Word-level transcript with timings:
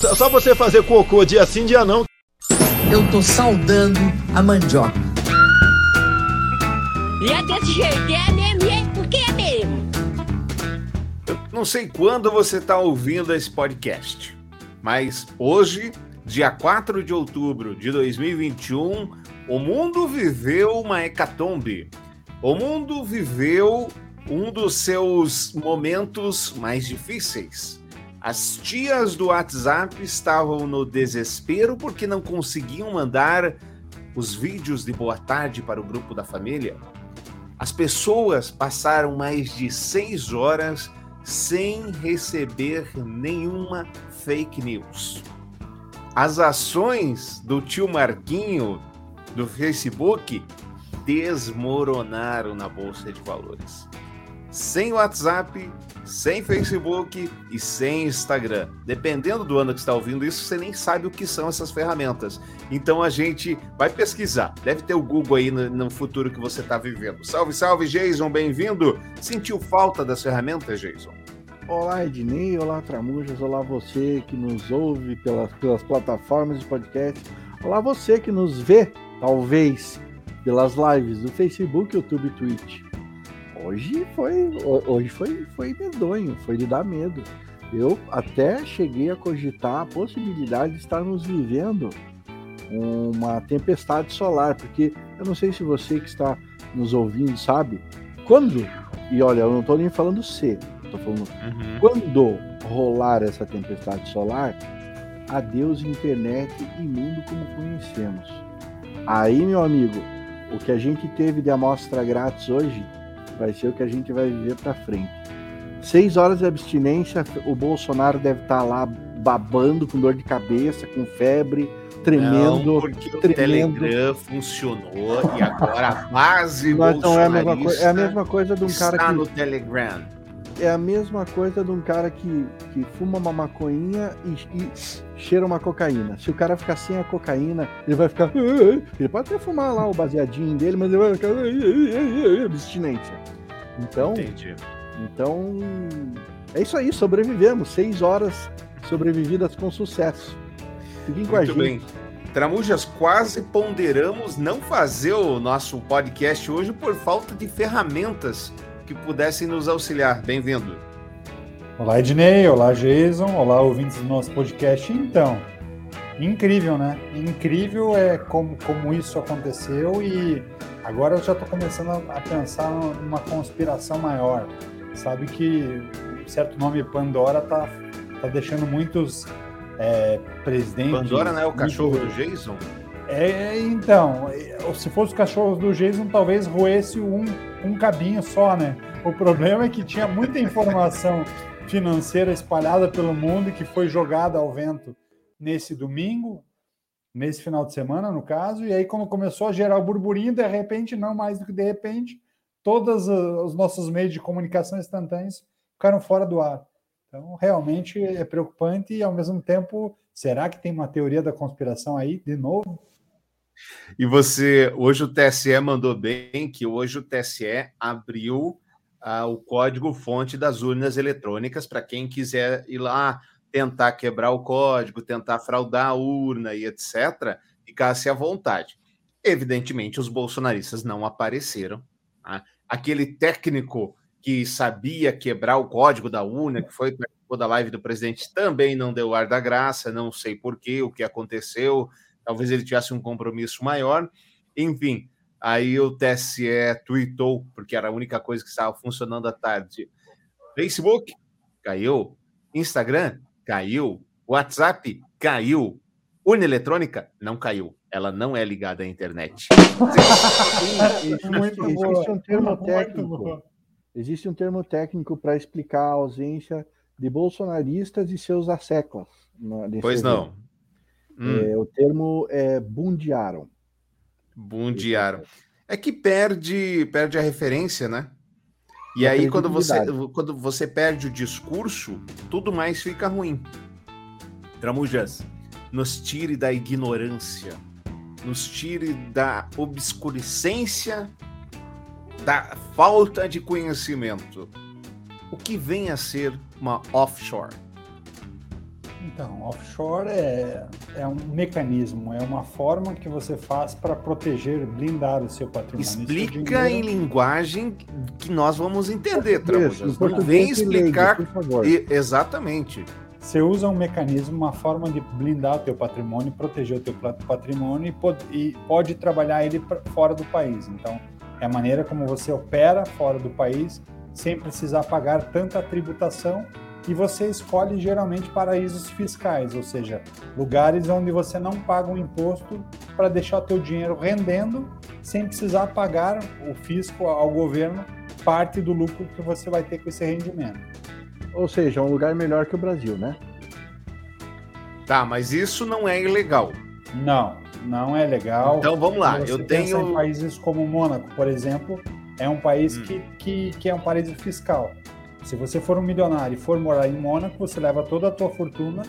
Só 0.00 0.30
você 0.30 0.54
fazer 0.54 0.82
cocô 0.84 1.26
dia 1.26 1.44
sim, 1.44 1.66
dia 1.66 1.84
não. 1.84 2.06
Eu 2.90 3.06
tô 3.10 3.20
saudando 3.20 4.00
a 4.34 4.42
mandioca. 4.42 4.98
E 7.20 7.30
é 7.30 7.42
desse 7.42 7.72
jeito, 7.74 8.10
é 8.10 8.32
mesmo, 8.32 8.70
é 8.70 8.94
porque 8.94 9.18
é 9.18 9.32
mesmo. 9.32 9.90
Eu 11.26 11.38
não 11.52 11.66
sei 11.66 11.86
quando 11.86 12.30
você 12.30 12.56
está 12.56 12.78
ouvindo 12.78 13.34
esse 13.34 13.50
podcast, 13.50 14.34
mas 14.80 15.26
hoje, 15.38 15.92
dia 16.24 16.50
4 16.50 17.04
de 17.04 17.12
outubro 17.12 17.76
de 17.76 17.92
2021, 17.92 19.10
o 19.46 19.58
mundo 19.58 20.08
viveu 20.08 20.80
uma 20.80 21.04
hecatombe. 21.04 21.90
O 22.40 22.54
mundo 22.54 23.04
viveu 23.04 23.88
um 24.30 24.50
dos 24.50 24.76
seus 24.76 25.52
momentos 25.52 26.54
mais 26.56 26.88
difíceis. 26.88 27.79
As 28.20 28.58
tias 28.58 29.16
do 29.16 29.28
WhatsApp 29.28 30.02
estavam 30.02 30.66
no 30.66 30.84
desespero 30.84 31.74
porque 31.74 32.06
não 32.06 32.20
conseguiam 32.20 32.92
mandar 32.92 33.54
os 34.14 34.34
vídeos 34.34 34.84
de 34.84 34.92
boa 34.92 35.16
tarde 35.16 35.62
para 35.62 35.80
o 35.80 35.84
grupo 35.84 36.14
da 36.14 36.22
família. 36.22 36.76
As 37.58 37.72
pessoas 37.72 38.50
passaram 38.50 39.16
mais 39.16 39.56
de 39.56 39.70
seis 39.70 40.34
horas 40.34 40.90
sem 41.24 41.90
receber 41.92 42.90
nenhuma 42.94 43.86
fake 44.22 44.62
news. 44.62 45.22
As 46.14 46.38
ações 46.38 47.40
do 47.40 47.62
tio 47.62 47.88
Marquinho 47.88 48.82
do 49.34 49.46
Facebook 49.46 50.44
desmoronaram 51.06 52.54
na 52.54 52.68
bolsa 52.68 53.10
de 53.10 53.20
valores 53.22 53.88
sem 54.50 54.92
WhatsApp, 54.92 55.70
sem 56.10 56.42
Facebook 56.42 57.30
e 57.52 57.58
sem 57.58 58.06
Instagram. 58.06 58.68
Dependendo 58.84 59.44
do 59.44 59.58
ano 59.58 59.72
que 59.72 59.78
está 59.78 59.94
ouvindo 59.94 60.24
isso, 60.24 60.44
você 60.44 60.56
nem 60.56 60.72
sabe 60.72 61.06
o 61.06 61.10
que 61.10 61.24
são 61.24 61.48
essas 61.48 61.70
ferramentas. 61.70 62.40
Então 62.68 63.00
a 63.00 63.08
gente 63.08 63.56
vai 63.78 63.88
pesquisar. 63.88 64.52
Deve 64.64 64.82
ter 64.82 64.94
o 64.94 65.02
Google 65.02 65.36
aí 65.36 65.50
no, 65.52 65.70
no 65.70 65.88
futuro 65.88 66.28
que 66.28 66.40
você 66.40 66.62
está 66.62 66.76
vivendo. 66.78 67.24
Salve, 67.24 67.52
salve, 67.52 67.86
Jason, 67.86 68.28
bem-vindo. 68.28 68.98
Sentiu 69.20 69.60
falta 69.60 70.04
das 70.04 70.20
ferramentas, 70.20 70.80
Jason? 70.80 71.14
Olá, 71.68 72.04
Ednei, 72.04 72.58
olá, 72.58 72.82
Tramujas, 72.82 73.40
olá 73.40 73.62
você 73.62 74.24
que 74.26 74.36
nos 74.36 74.68
ouve 74.68 75.14
pelas, 75.14 75.52
pelas 75.60 75.82
plataformas 75.84 76.58
de 76.58 76.66
podcast, 76.66 77.22
olá 77.62 77.80
você 77.80 78.18
que 78.18 78.32
nos 78.32 78.60
vê, 78.60 78.92
talvez, 79.20 80.00
pelas 80.42 80.74
lives 80.74 81.20
do 81.20 81.28
Facebook, 81.28 81.94
YouTube 81.94 82.26
e 82.26 82.30
Twitch. 82.30 82.89
Hoje 83.64 84.06
foi, 84.14 84.50
hoje 84.64 85.08
foi, 85.08 85.46
foi 85.54 85.74
medonho, 85.78 86.36
foi 86.44 86.56
de 86.56 86.66
dar 86.66 86.84
medo. 86.84 87.22
Eu 87.72 87.98
até 88.10 88.64
cheguei 88.64 89.10
a 89.10 89.16
cogitar 89.16 89.82
a 89.82 89.86
possibilidade 89.86 90.74
de 90.74 90.80
estarmos 90.80 91.24
vivendo 91.24 91.90
uma 92.70 93.40
tempestade 93.42 94.12
solar, 94.12 94.54
porque 94.54 94.92
eu 95.18 95.24
não 95.24 95.34
sei 95.34 95.52
se 95.52 95.62
você 95.62 96.00
que 96.00 96.08
está 96.08 96.36
nos 96.74 96.94
ouvindo 96.94 97.36
sabe 97.36 97.80
quando, 98.26 98.66
e 99.10 99.22
olha, 99.22 99.40
eu 99.40 99.50
não 99.50 99.60
estou 99.60 99.76
nem 99.76 99.88
falando 99.88 100.22
se, 100.22 100.58
estou 100.84 101.00
falando 101.00 101.20
uhum. 101.20 101.78
quando 101.80 102.38
rolar 102.64 103.22
essa 103.22 103.44
tempestade 103.44 104.08
solar, 104.08 104.56
adeus 105.28 105.82
internet 105.82 106.52
e 106.78 106.82
mundo 106.82 107.22
como 107.28 107.44
conhecemos. 107.56 108.28
Aí, 109.06 109.44
meu 109.44 109.62
amigo, 109.62 109.98
o 110.52 110.58
que 110.58 110.70
a 110.70 110.78
gente 110.78 111.06
teve 111.08 111.42
de 111.42 111.50
amostra 111.50 112.04
grátis 112.04 112.48
hoje 112.48 112.84
vai 113.40 113.52
ser 113.54 113.68
o 113.68 113.72
que 113.72 113.82
a 113.82 113.88
gente 113.88 114.12
vai 114.12 114.28
viver 114.28 114.54
para 114.56 114.74
frente. 114.74 115.10
Seis 115.82 116.16
horas 116.18 116.38
de 116.38 116.46
abstinência, 116.46 117.24
o 117.46 117.56
Bolsonaro 117.56 118.18
deve 118.18 118.42
estar 118.42 118.58
tá 118.58 118.62
lá 118.62 118.86
babando 118.86 119.86
com 119.86 119.98
dor 119.98 120.14
de 120.14 120.22
cabeça, 120.22 120.86
com 120.86 121.06
febre, 121.06 121.68
tremendo. 122.04 122.64
Não, 122.64 122.80
porque 122.80 123.10
tremendo. 123.18 123.76
o 123.76 123.80
Telegram 123.80 124.14
funcionou 124.14 125.36
e 125.38 125.42
agora 125.42 125.88
a 125.88 125.94
base 126.08 126.74
Mas 126.74 127.00
não 127.00 127.18
é 127.18 127.24
a 127.24 127.30
mesma 127.30 127.56
coisa, 127.56 127.82
é 127.82 127.88
a 127.88 127.94
mesma 127.94 128.24
coisa 128.24 128.56
de 128.56 128.64
um 128.64 128.72
cara 128.72 128.98
que 128.98 129.12
no 129.12 129.26
Telegram. 129.26 130.19
É 130.60 130.70
a 130.70 130.76
mesma 130.76 131.24
coisa 131.24 131.64
de 131.64 131.70
um 131.70 131.80
cara 131.80 132.10
que, 132.10 132.46
que 132.72 132.84
fuma 132.98 133.16
uma 133.16 133.32
maconhinha 133.32 134.10
e, 134.26 134.58
e 134.58 134.70
cheira 135.16 135.46
uma 135.46 135.58
cocaína. 135.58 136.18
Se 136.18 136.30
o 136.30 136.34
cara 136.34 136.54
ficar 136.54 136.76
sem 136.76 136.98
a 136.98 137.04
cocaína, 137.04 137.66
ele 137.86 137.96
vai 137.96 138.08
ficar. 138.08 138.30
Ele 138.34 139.08
pode 139.08 139.30
até 139.30 139.38
fumar 139.38 139.74
lá 139.74 139.88
o 139.88 139.94
baseadinho 139.94 140.58
dele, 140.58 140.76
mas 140.76 140.92
ele 140.92 140.98
vai 140.98 141.14
ficar. 141.14 141.28
abstinência. 142.44 143.14
Então. 143.78 144.12
Entendi. 144.12 144.54
Então. 145.02 145.58
É 146.54 146.60
isso 146.60 146.76
aí, 146.76 146.92
sobrevivemos. 146.92 147.70
Seis 147.70 148.02
horas 148.02 148.50
sobrevividas 148.88 149.56
com 149.56 149.70
sucesso. 149.70 150.36
Fiquem 151.06 151.24
com 151.24 151.36
a 151.36 151.44
gente. 151.44 151.58
Bem. 151.58 151.80
Tramujas, 152.34 152.84
quase 152.84 153.42
ponderamos 153.42 154.36
não 154.36 154.60
fazer 154.60 155.14
o 155.14 155.40
nosso 155.40 155.80
podcast 155.80 156.50
hoje 156.50 156.72
por 156.72 156.94
falta 156.94 157.34
de 157.34 157.48
ferramentas 157.48 158.52
que 158.90 158.94
pudessem 158.94 159.46
nos 159.46 159.68
auxiliar. 159.68 160.20
Bem-vindo. 160.20 160.76
Olá, 161.78 162.00
Ednei. 162.00 162.48
Olá, 162.48 162.72
Jason. 162.72 163.32
Olá, 163.36 163.60
ouvintes 163.60 163.98
do 163.98 164.02
nosso 164.02 164.32
podcast. 164.32 164.92
Então, 164.92 165.38
incrível, 166.18 166.76
né? 166.76 166.98
Incrível 167.14 167.96
é 167.96 168.18
como, 168.18 168.58
como 168.66 168.92
isso 168.92 169.16
aconteceu 169.16 170.02
e 170.02 170.42
agora 170.82 171.14
eu 171.14 171.22
já 171.22 171.34
estou 171.34 171.46
começando 171.46 171.90
a 172.10 172.20
pensar 172.20 172.68
numa 172.68 173.20
conspiração 173.20 173.96
maior. 173.96 174.48
Sabe 174.94 175.26
que 175.26 175.88
certo 176.26 176.58
nome 176.58 176.82
Pandora 176.82 177.42
tá, 177.42 177.68
tá 178.20 178.26
deixando 178.26 178.66
muitos 178.66 179.24
é, 179.78 180.18
presidentes. 180.42 180.90
Pandora 180.90 181.30
não 181.30 181.40
é 181.40 181.46
o 181.46 181.52
cachorro 181.52 181.96
do 181.96 182.08
Jason? 182.08 182.56
É, 183.12 183.58
então, 183.58 184.28
se 184.74 184.88
fosse 184.88 185.12
o 185.12 185.16
cachorro 185.16 185.56
do 185.56 185.72
Jason, 185.72 186.06
talvez 186.06 186.46
roesse 186.46 187.00
um, 187.00 187.24
um 187.64 187.76
cabinho 187.76 188.22
só, 188.22 188.56
né? 188.56 188.76
O 189.04 189.12
problema 189.12 189.64
é 189.64 189.68
que 189.68 189.82
tinha 189.82 190.06
muita 190.06 190.38
informação 190.38 191.24
financeira 191.66 192.32
espalhada 192.32 192.88
pelo 192.88 193.12
mundo 193.12 193.48
e 193.48 193.52
que 193.52 193.64
foi 193.64 193.88
jogada 193.88 194.38
ao 194.38 194.52
vento 194.52 194.96
nesse 195.40 195.74
domingo, 195.74 196.44
nesse 197.12 197.42
final 197.42 197.66
de 197.66 197.74
semana, 197.74 198.12
no 198.12 198.22
caso, 198.22 198.64
e 198.64 198.72
aí 198.72 198.84
quando 198.84 199.08
começou 199.08 199.48
a 199.48 199.52
gerar 199.52 199.76
o 199.76 199.84
burburinho, 199.84 200.32
de 200.32 200.46
repente, 200.46 200.94
não 200.94 201.12
mais 201.12 201.36
do 201.40 201.44
que 201.44 201.52
de 201.52 201.64
repente, 201.64 202.20
todos 202.62 203.08
os 203.08 203.56
nossos 203.56 203.90
meios 203.90 204.12
de 204.12 204.20
comunicação 204.20 204.78
instantâneos 204.78 205.44
ficaram 205.72 206.00
fora 206.00 206.24
do 206.24 206.40
ar. 206.40 206.64
Então, 207.08 207.34
realmente 207.34 208.00
é 208.00 208.24
preocupante 208.24 208.94
e, 208.94 209.02
ao 209.02 209.12
mesmo 209.12 209.42
tempo, 209.42 209.98
será 210.14 210.48
que 210.48 210.62
tem 210.62 210.70
uma 210.70 210.86
teoria 210.86 211.20
da 211.20 211.32
conspiração 211.32 211.96
aí, 211.96 212.22
de 212.24 212.36
novo? 212.36 212.78
E 213.98 214.06
você, 214.06 214.72
hoje 214.76 215.04
o 215.04 215.08
TSE 215.12 215.58
mandou 215.60 215.94
bem 215.94 216.50
que 216.50 216.66
hoje 216.66 216.98
o 216.98 217.02
TSE 217.02 217.70
abriu 217.78 218.60
ah, 219.00 219.26
o 219.26 219.36
código-fonte 219.38 220.36
das 220.36 220.62
urnas 220.62 220.96
eletrônicas 220.96 221.66
para 221.66 221.82
quem 221.82 222.08
quiser 222.08 222.64
ir 222.68 222.78
lá 222.78 223.20
tentar 223.50 223.92
quebrar 223.92 224.30
o 224.30 224.42
código, 224.42 225.02
tentar 225.02 225.38
fraudar 225.40 225.86
a 225.86 225.94
urna 225.94 226.54
e 226.54 226.64
etc., 226.64 227.38
ficasse 227.64 228.08
à 228.08 228.14
vontade. 228.14 228.78
Evidentemente, 229.22 230.00
os 230.00 230.08
bolsonaristas 230.08 230.84
não 230.84 231.04
apareceram. 231.04 231.82
Tá? 232.22 232.44
Aquele 232.68 233.06
técnico 233.06 233.96
que 234.22 234.44
sabia 234.44 235.12
quebrar 235.12 235.56
o 235.56 235.68
código 235.68 236.08
da 236.08 236.22
urna, 236.22 236.62
que 236.62 236.72
foi 236.72 236.96
da 237.38 237.46
live 237.46 237.70
do 237.70 237.80
presidente, 237.80 238.32
também 238.34 238.76
não 238.76 238.92
deu 238.92 239.14
ar 239.14 239.26
da 239.26 239.40
graça, 239.40 239.90
não 239.90 240.12
sei 240.12 240.36
porquê, 240.36 240.82
o 240.82 240.90
que 240.90 241.02
aconteceu, 241.02 241.88
talvez 242.30 242.52
ele 242.52 242.64
tivesse 242.64 242.94
um 242.94 243.00
compromisso 243.02 243.64
maior. 243.64 244.08
Enfim, 244.56 245.10
Aí 245.40 245.80
o 245.80 245.96
TSE 245.96 246.46
tweetou, 246.84 247.46
porque 247.54 247.74
era 247.74 247.88
a 247.88 247.90
única 247.90 248.20
coisa 248.20 248.44
que 248.44 248.50
estava 248.50 248.76
funcionando 248.76 249.26
à 249.26 249.32
tarde. 249.32 249.88
Facebook 250.54 251.14
caiu, 251.62 252.14
Instagram 252.54 253.18
caiu, 253.46 254.04
WhatsApp 254.28 255.00
caiu, 255.18 255.80
urna 256.22 256.44
eletrônica 256.44 257.10
não 257.18 257.38
caiu. 257.38 257.74
Ela 257.90 258.12
não 258.12 258.36
é 258.36 258.44
ligada 258.44 258.82
à 258.82 258.86
internet. 258.86 259.48
existe, 261.02 261.60
existe 261.62 262.10
um 262.10 262.18
termo 262.20 262.56
técnico. 262.58 263.42
Existe 263.94 264.28
um 264.28 264.34
termo 264.34 264.62
técnico 264.62 265.16
para 265.16 265.36
explicar 265.36 265.86
a 265.86 265.92
ausência 265.92 266.66
de 266.98 267.08
bolsonaristas 267.08 268.10
e 268.10 268.18
seus 268.18 268.48
asseclas. 268.48 269.08
Pois 269.80 270.02
não. 270.02 270.34
Hum. 271.18 271.36
É, 271.38 271.56
o 271.56 271.66
termo 271.66 272.26
é 272.30 272.60
bundiaram. 272.60 273.48
Bundiaram. 274.34 275.22
É 275.68 275.76
que 275.76 275.92
perde, 275.92 276.86
perde 276.92 277.18
a 277.18 277.20
referência, 277.20 277.88
né? 277.88 278.10
E 278.96 279.06
aí, 279.06 279.30
quando 279.30 279.48
você, 279.48 279.74
quando 280.12 280.36
você 280.36 280.66
perde 280.66 281.06
o 281.06 281.10
discurso, 281.10 282.00
tudo 282.28 282.52
mais 282.52 282.82
fica 282.82 283.06
ruim. 283.06 283.40
Tramujas, 284.60 285.22
nos 285.70 286.00
tire 286.00 286.36
da 286.36 286.52
ignorância, 286.52 287.52
nos 288.24 288.48
tire 288.48 288.92
da 289.12 289.48
obscurecência, 289.56 291.08
da 292.24 292.56
falta 292.74 293.28
de 293.28 293.40
conhecimento. 293.40 294.48
O 295.30 295.36
que 295.36 295.56
vem 295.56 295.90
a 295.90 295.96
ser 295.96 296.38
uma 296.60 296.82
offshore? 296.92 297.54
Então, 299.12 299.42
offshore 299.42 300.08
é, 300.08 300.64
é 300.96 301.06
um 301.06 301.16
mecanismo, 301.32 302.14
é 302.14 302.22
uma 302.22 302.42
forma 302.42 302.94
que 302.94 303.08
você 303.08 303.36
faz 303.36 303.74
para 303.74 303.94
proteger, 303.94 304.64
blindar 304.66 305.22
o 305.22 305.28
seu 305.28 305.48
patrimônio. 305.48 305.82
Explica 305.82 306.70
em 306.70 306.80
linguagem 306.80 307.76
que 308.18 308.30
nós 308.30 308.56
vamos 308.56 308.88
entender, 308.88 309.40
Tramujas. 309.40 309.98
Não 309.98 310.20
vem 310.20 310.50
explicar. 310.50 311.18
Leigo, 311.18 311.32
por 311.32 311.42
favor. 311.42 311.66
exatamente. 311.66 312.84
Você 313.18 313.42
usa 313.42 313.68
um 313.68 313.76
mecanismo, 313.76 314.36
uma 314.36 314.52
forma 314.52 314.90
de 314.90 315.00
blindar 315.00 315.56
o 315.56 315.58
teu 315.58 315.74
patrimônio, 315.74 316.32
proteger 316.32 316.78
o 316.78 316.80
teu 316.80 316.94
patrimônio 316.94 317.88
e 317.88 317.92
pode, 317.92 318.24
e 318.30 318.56
pode 318.66 318.94
trabalhar 318.94 319.44
ele 319.44 319.62
fora 319.92 320.14
do 320.14 320.24
país. 320.26 320.68
Então, 320.68 320.98
é 321.40 321.44
a 321.44 321.48
maneira 321.48 321.84
como 321.84 322.06
você 322.06 322.32
opera 322.32 322.86
fora 322.86 323.18
do 323.18 323.28
país 323.28 323.82
sem 324.14 324.38
precisar 324.38 324.84
pagar 324.84 325.30
tanta 325.30 325.62
tributação 325.62 326.46
e 326.88 326.94
você 326.94 327.28
escolhe 327.28 327.78
geralmente 327.78 328.28
paraísos 328.30 328.88
fiscais, 328.90 329.54
ou 329.54 329.62
seja, 329.62 330.02
lugares 330.36 330.88
onde 330.88 331.10
você 331.10 331.38
não 331.38 331.52
paga 331.52 331.90
um 331.90 331.96
imposto 331.96 332.64
para 332.96 333.08
deixar 333.08 333.38
o 333.38 333.42
teu 333.42 333.58
dinheiro 333.58 333.94
rendendo 333.94 334.68
sem 335.02 335.26
precisar 335.26 335.68
pagar 335.68 336.18
o 336.48 336.54
fisco 336.54 337.06
ao 337.06 337.30
governo 337.30 337.84
parte 338.24 338.60
do 338.60 338.72
lucro 338.72 339.06
que 339.14 339.22
você 339.22 339.48
vai 339.50 339.62
ter 339.62 339.78
com 339.78 339.88
esse 339.88 340.04
rendimento. 340.04 340.60
Ou 341.34 341.48
seja, 341.48 341.80
um 341.80 341.86
lugar 341.86 342.14
melhor 342.14 342.46
que 342.46 342.54
o 342.54 342.58
Brasil, 342.58 342.96
né? 342.96 343.16
Tá, 344.86 345.04
mas 345.04 345.32
isso 345.32 345.64
não 345.64 345.88
é 345.88 346.02
ilegal. 346.02 346.52
Não, 346.94 347.36
não 347.64 347.96
é 347.96 348.06
legal. 348.06 348.58
Então 348.58 348.76
vamos 348.76 348.98
lá, 348.98 349.20
eu 349.20 349.44
tenho 349.46 349.90
em 349.90 349.94
países 349.94 350.36
como 350.36 350.66
Mônaco, 350.66 351.08
por 351.14 351.28
exemplo, 351.28 351.80
é 352.18 352.28
um 352.28 352.40
país 352.40 352.76
hum. 352.76 352.82
que, 352.82 353.00
que, 353.18 353.50
que 353.58 353.68
é 353.68 353.74
um 353.74 353.80
paraíso 353.80 354.14
fiscal. 354.16 354.72
Se 355.24 355.36
você 355.36 355.60
for 355.60 355.78
um 355.78 355.82
milionário 355.82 356.34
e 356.34 356.40
for 356.40 356.58
morar 356.58 356.88
em 356.88 356.92
Mônaco, 356.92 357.38
você 357.38 357.60
leva 357.60 357.82
toda 357.82 358.08
a 358.08 358.10
tua 358.10 358.30
fortuna 358.30 358.82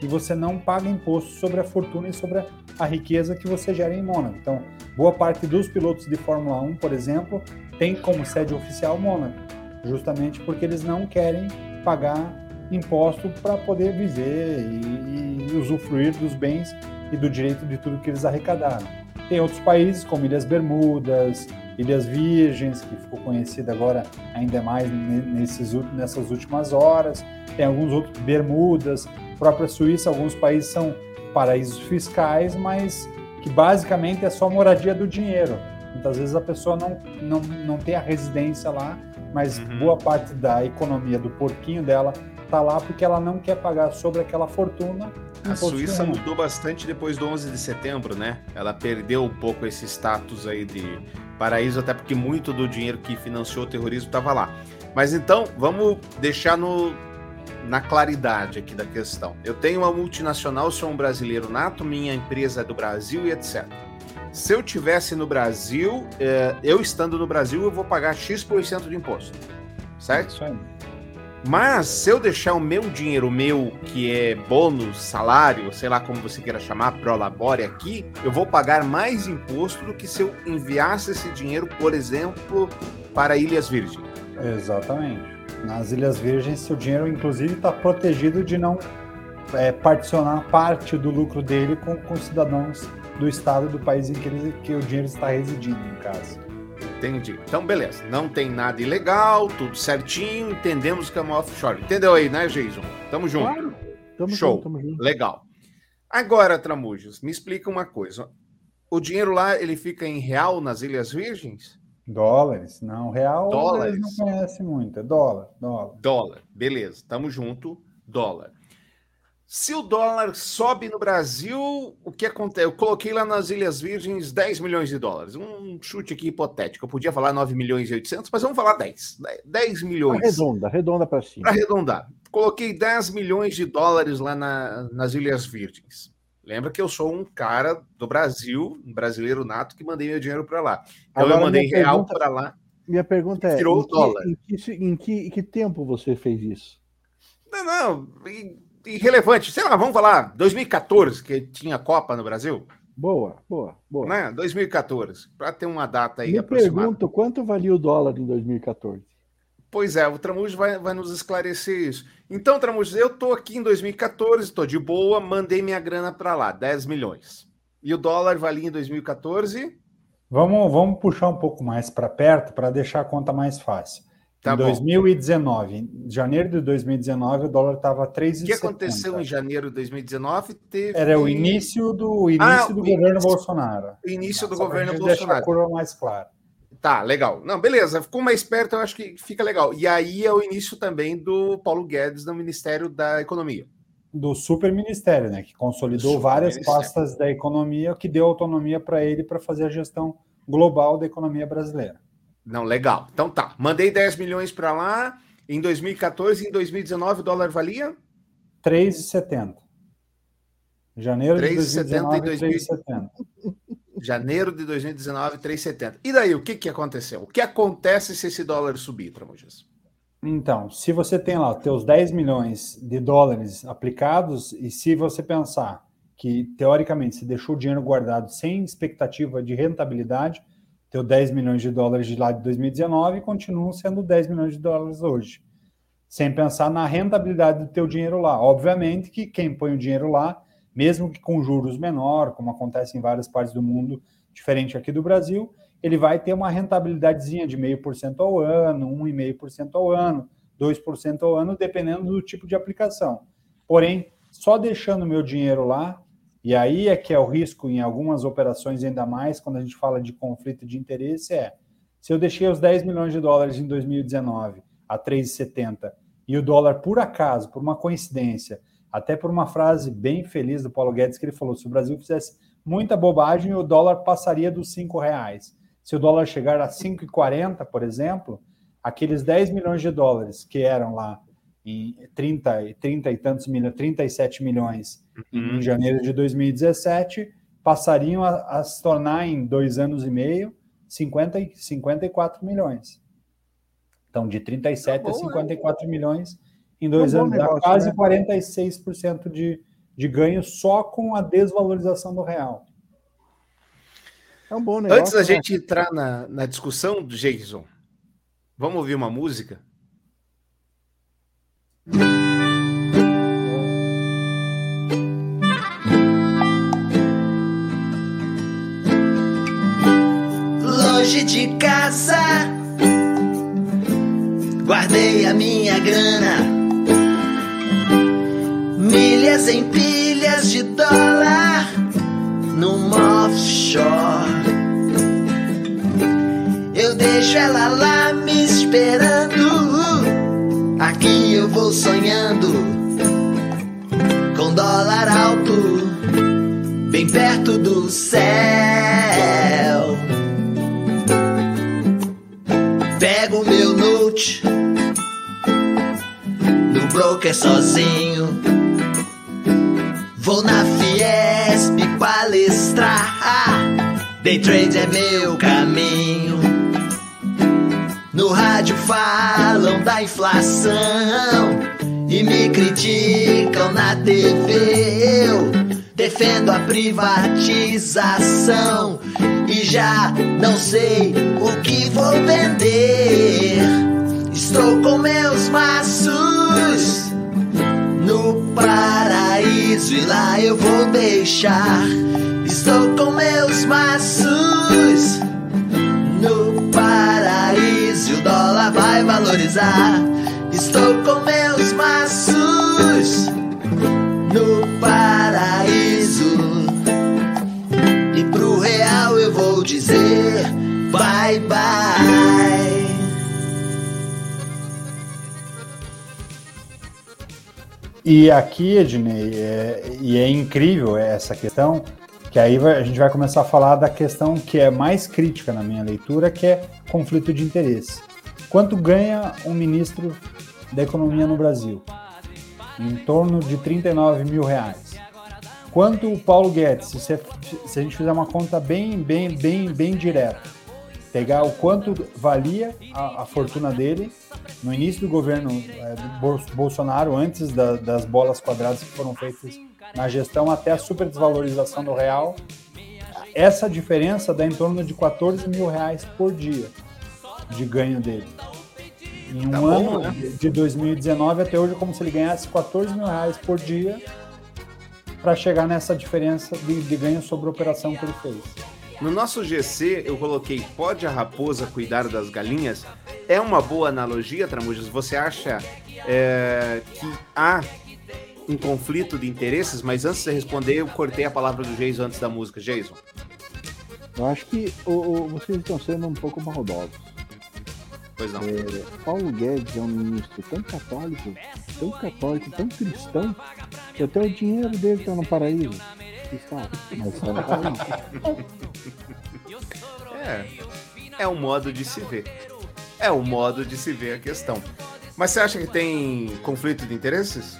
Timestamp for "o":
53.64-53.68, 72.54-72.60, 94.74-94.80, 108.88-109.00, 119.74-119.82, 122.02-122.10, 157.74-157.78, 160.06-160.18, 167.94-167.98, 177.46-177.48, 178.42-178.44, 181.16-181.28, 184.04-184.10, 190.32-190.42, 207.20-207.24, 216.34-216.42, 217.22-217.26, 227.56-227.58, 239.72-239.78, 257.18-257.26, 266.36-266.42, 271.66-271.70, 273.54-273.62, 275.96-275.98, 381.40-381.58, 436.12-436.18, 441.44-441.52, 484.84-484.92, 484.92-485.28, 494.20-494.30, 503.10-503.16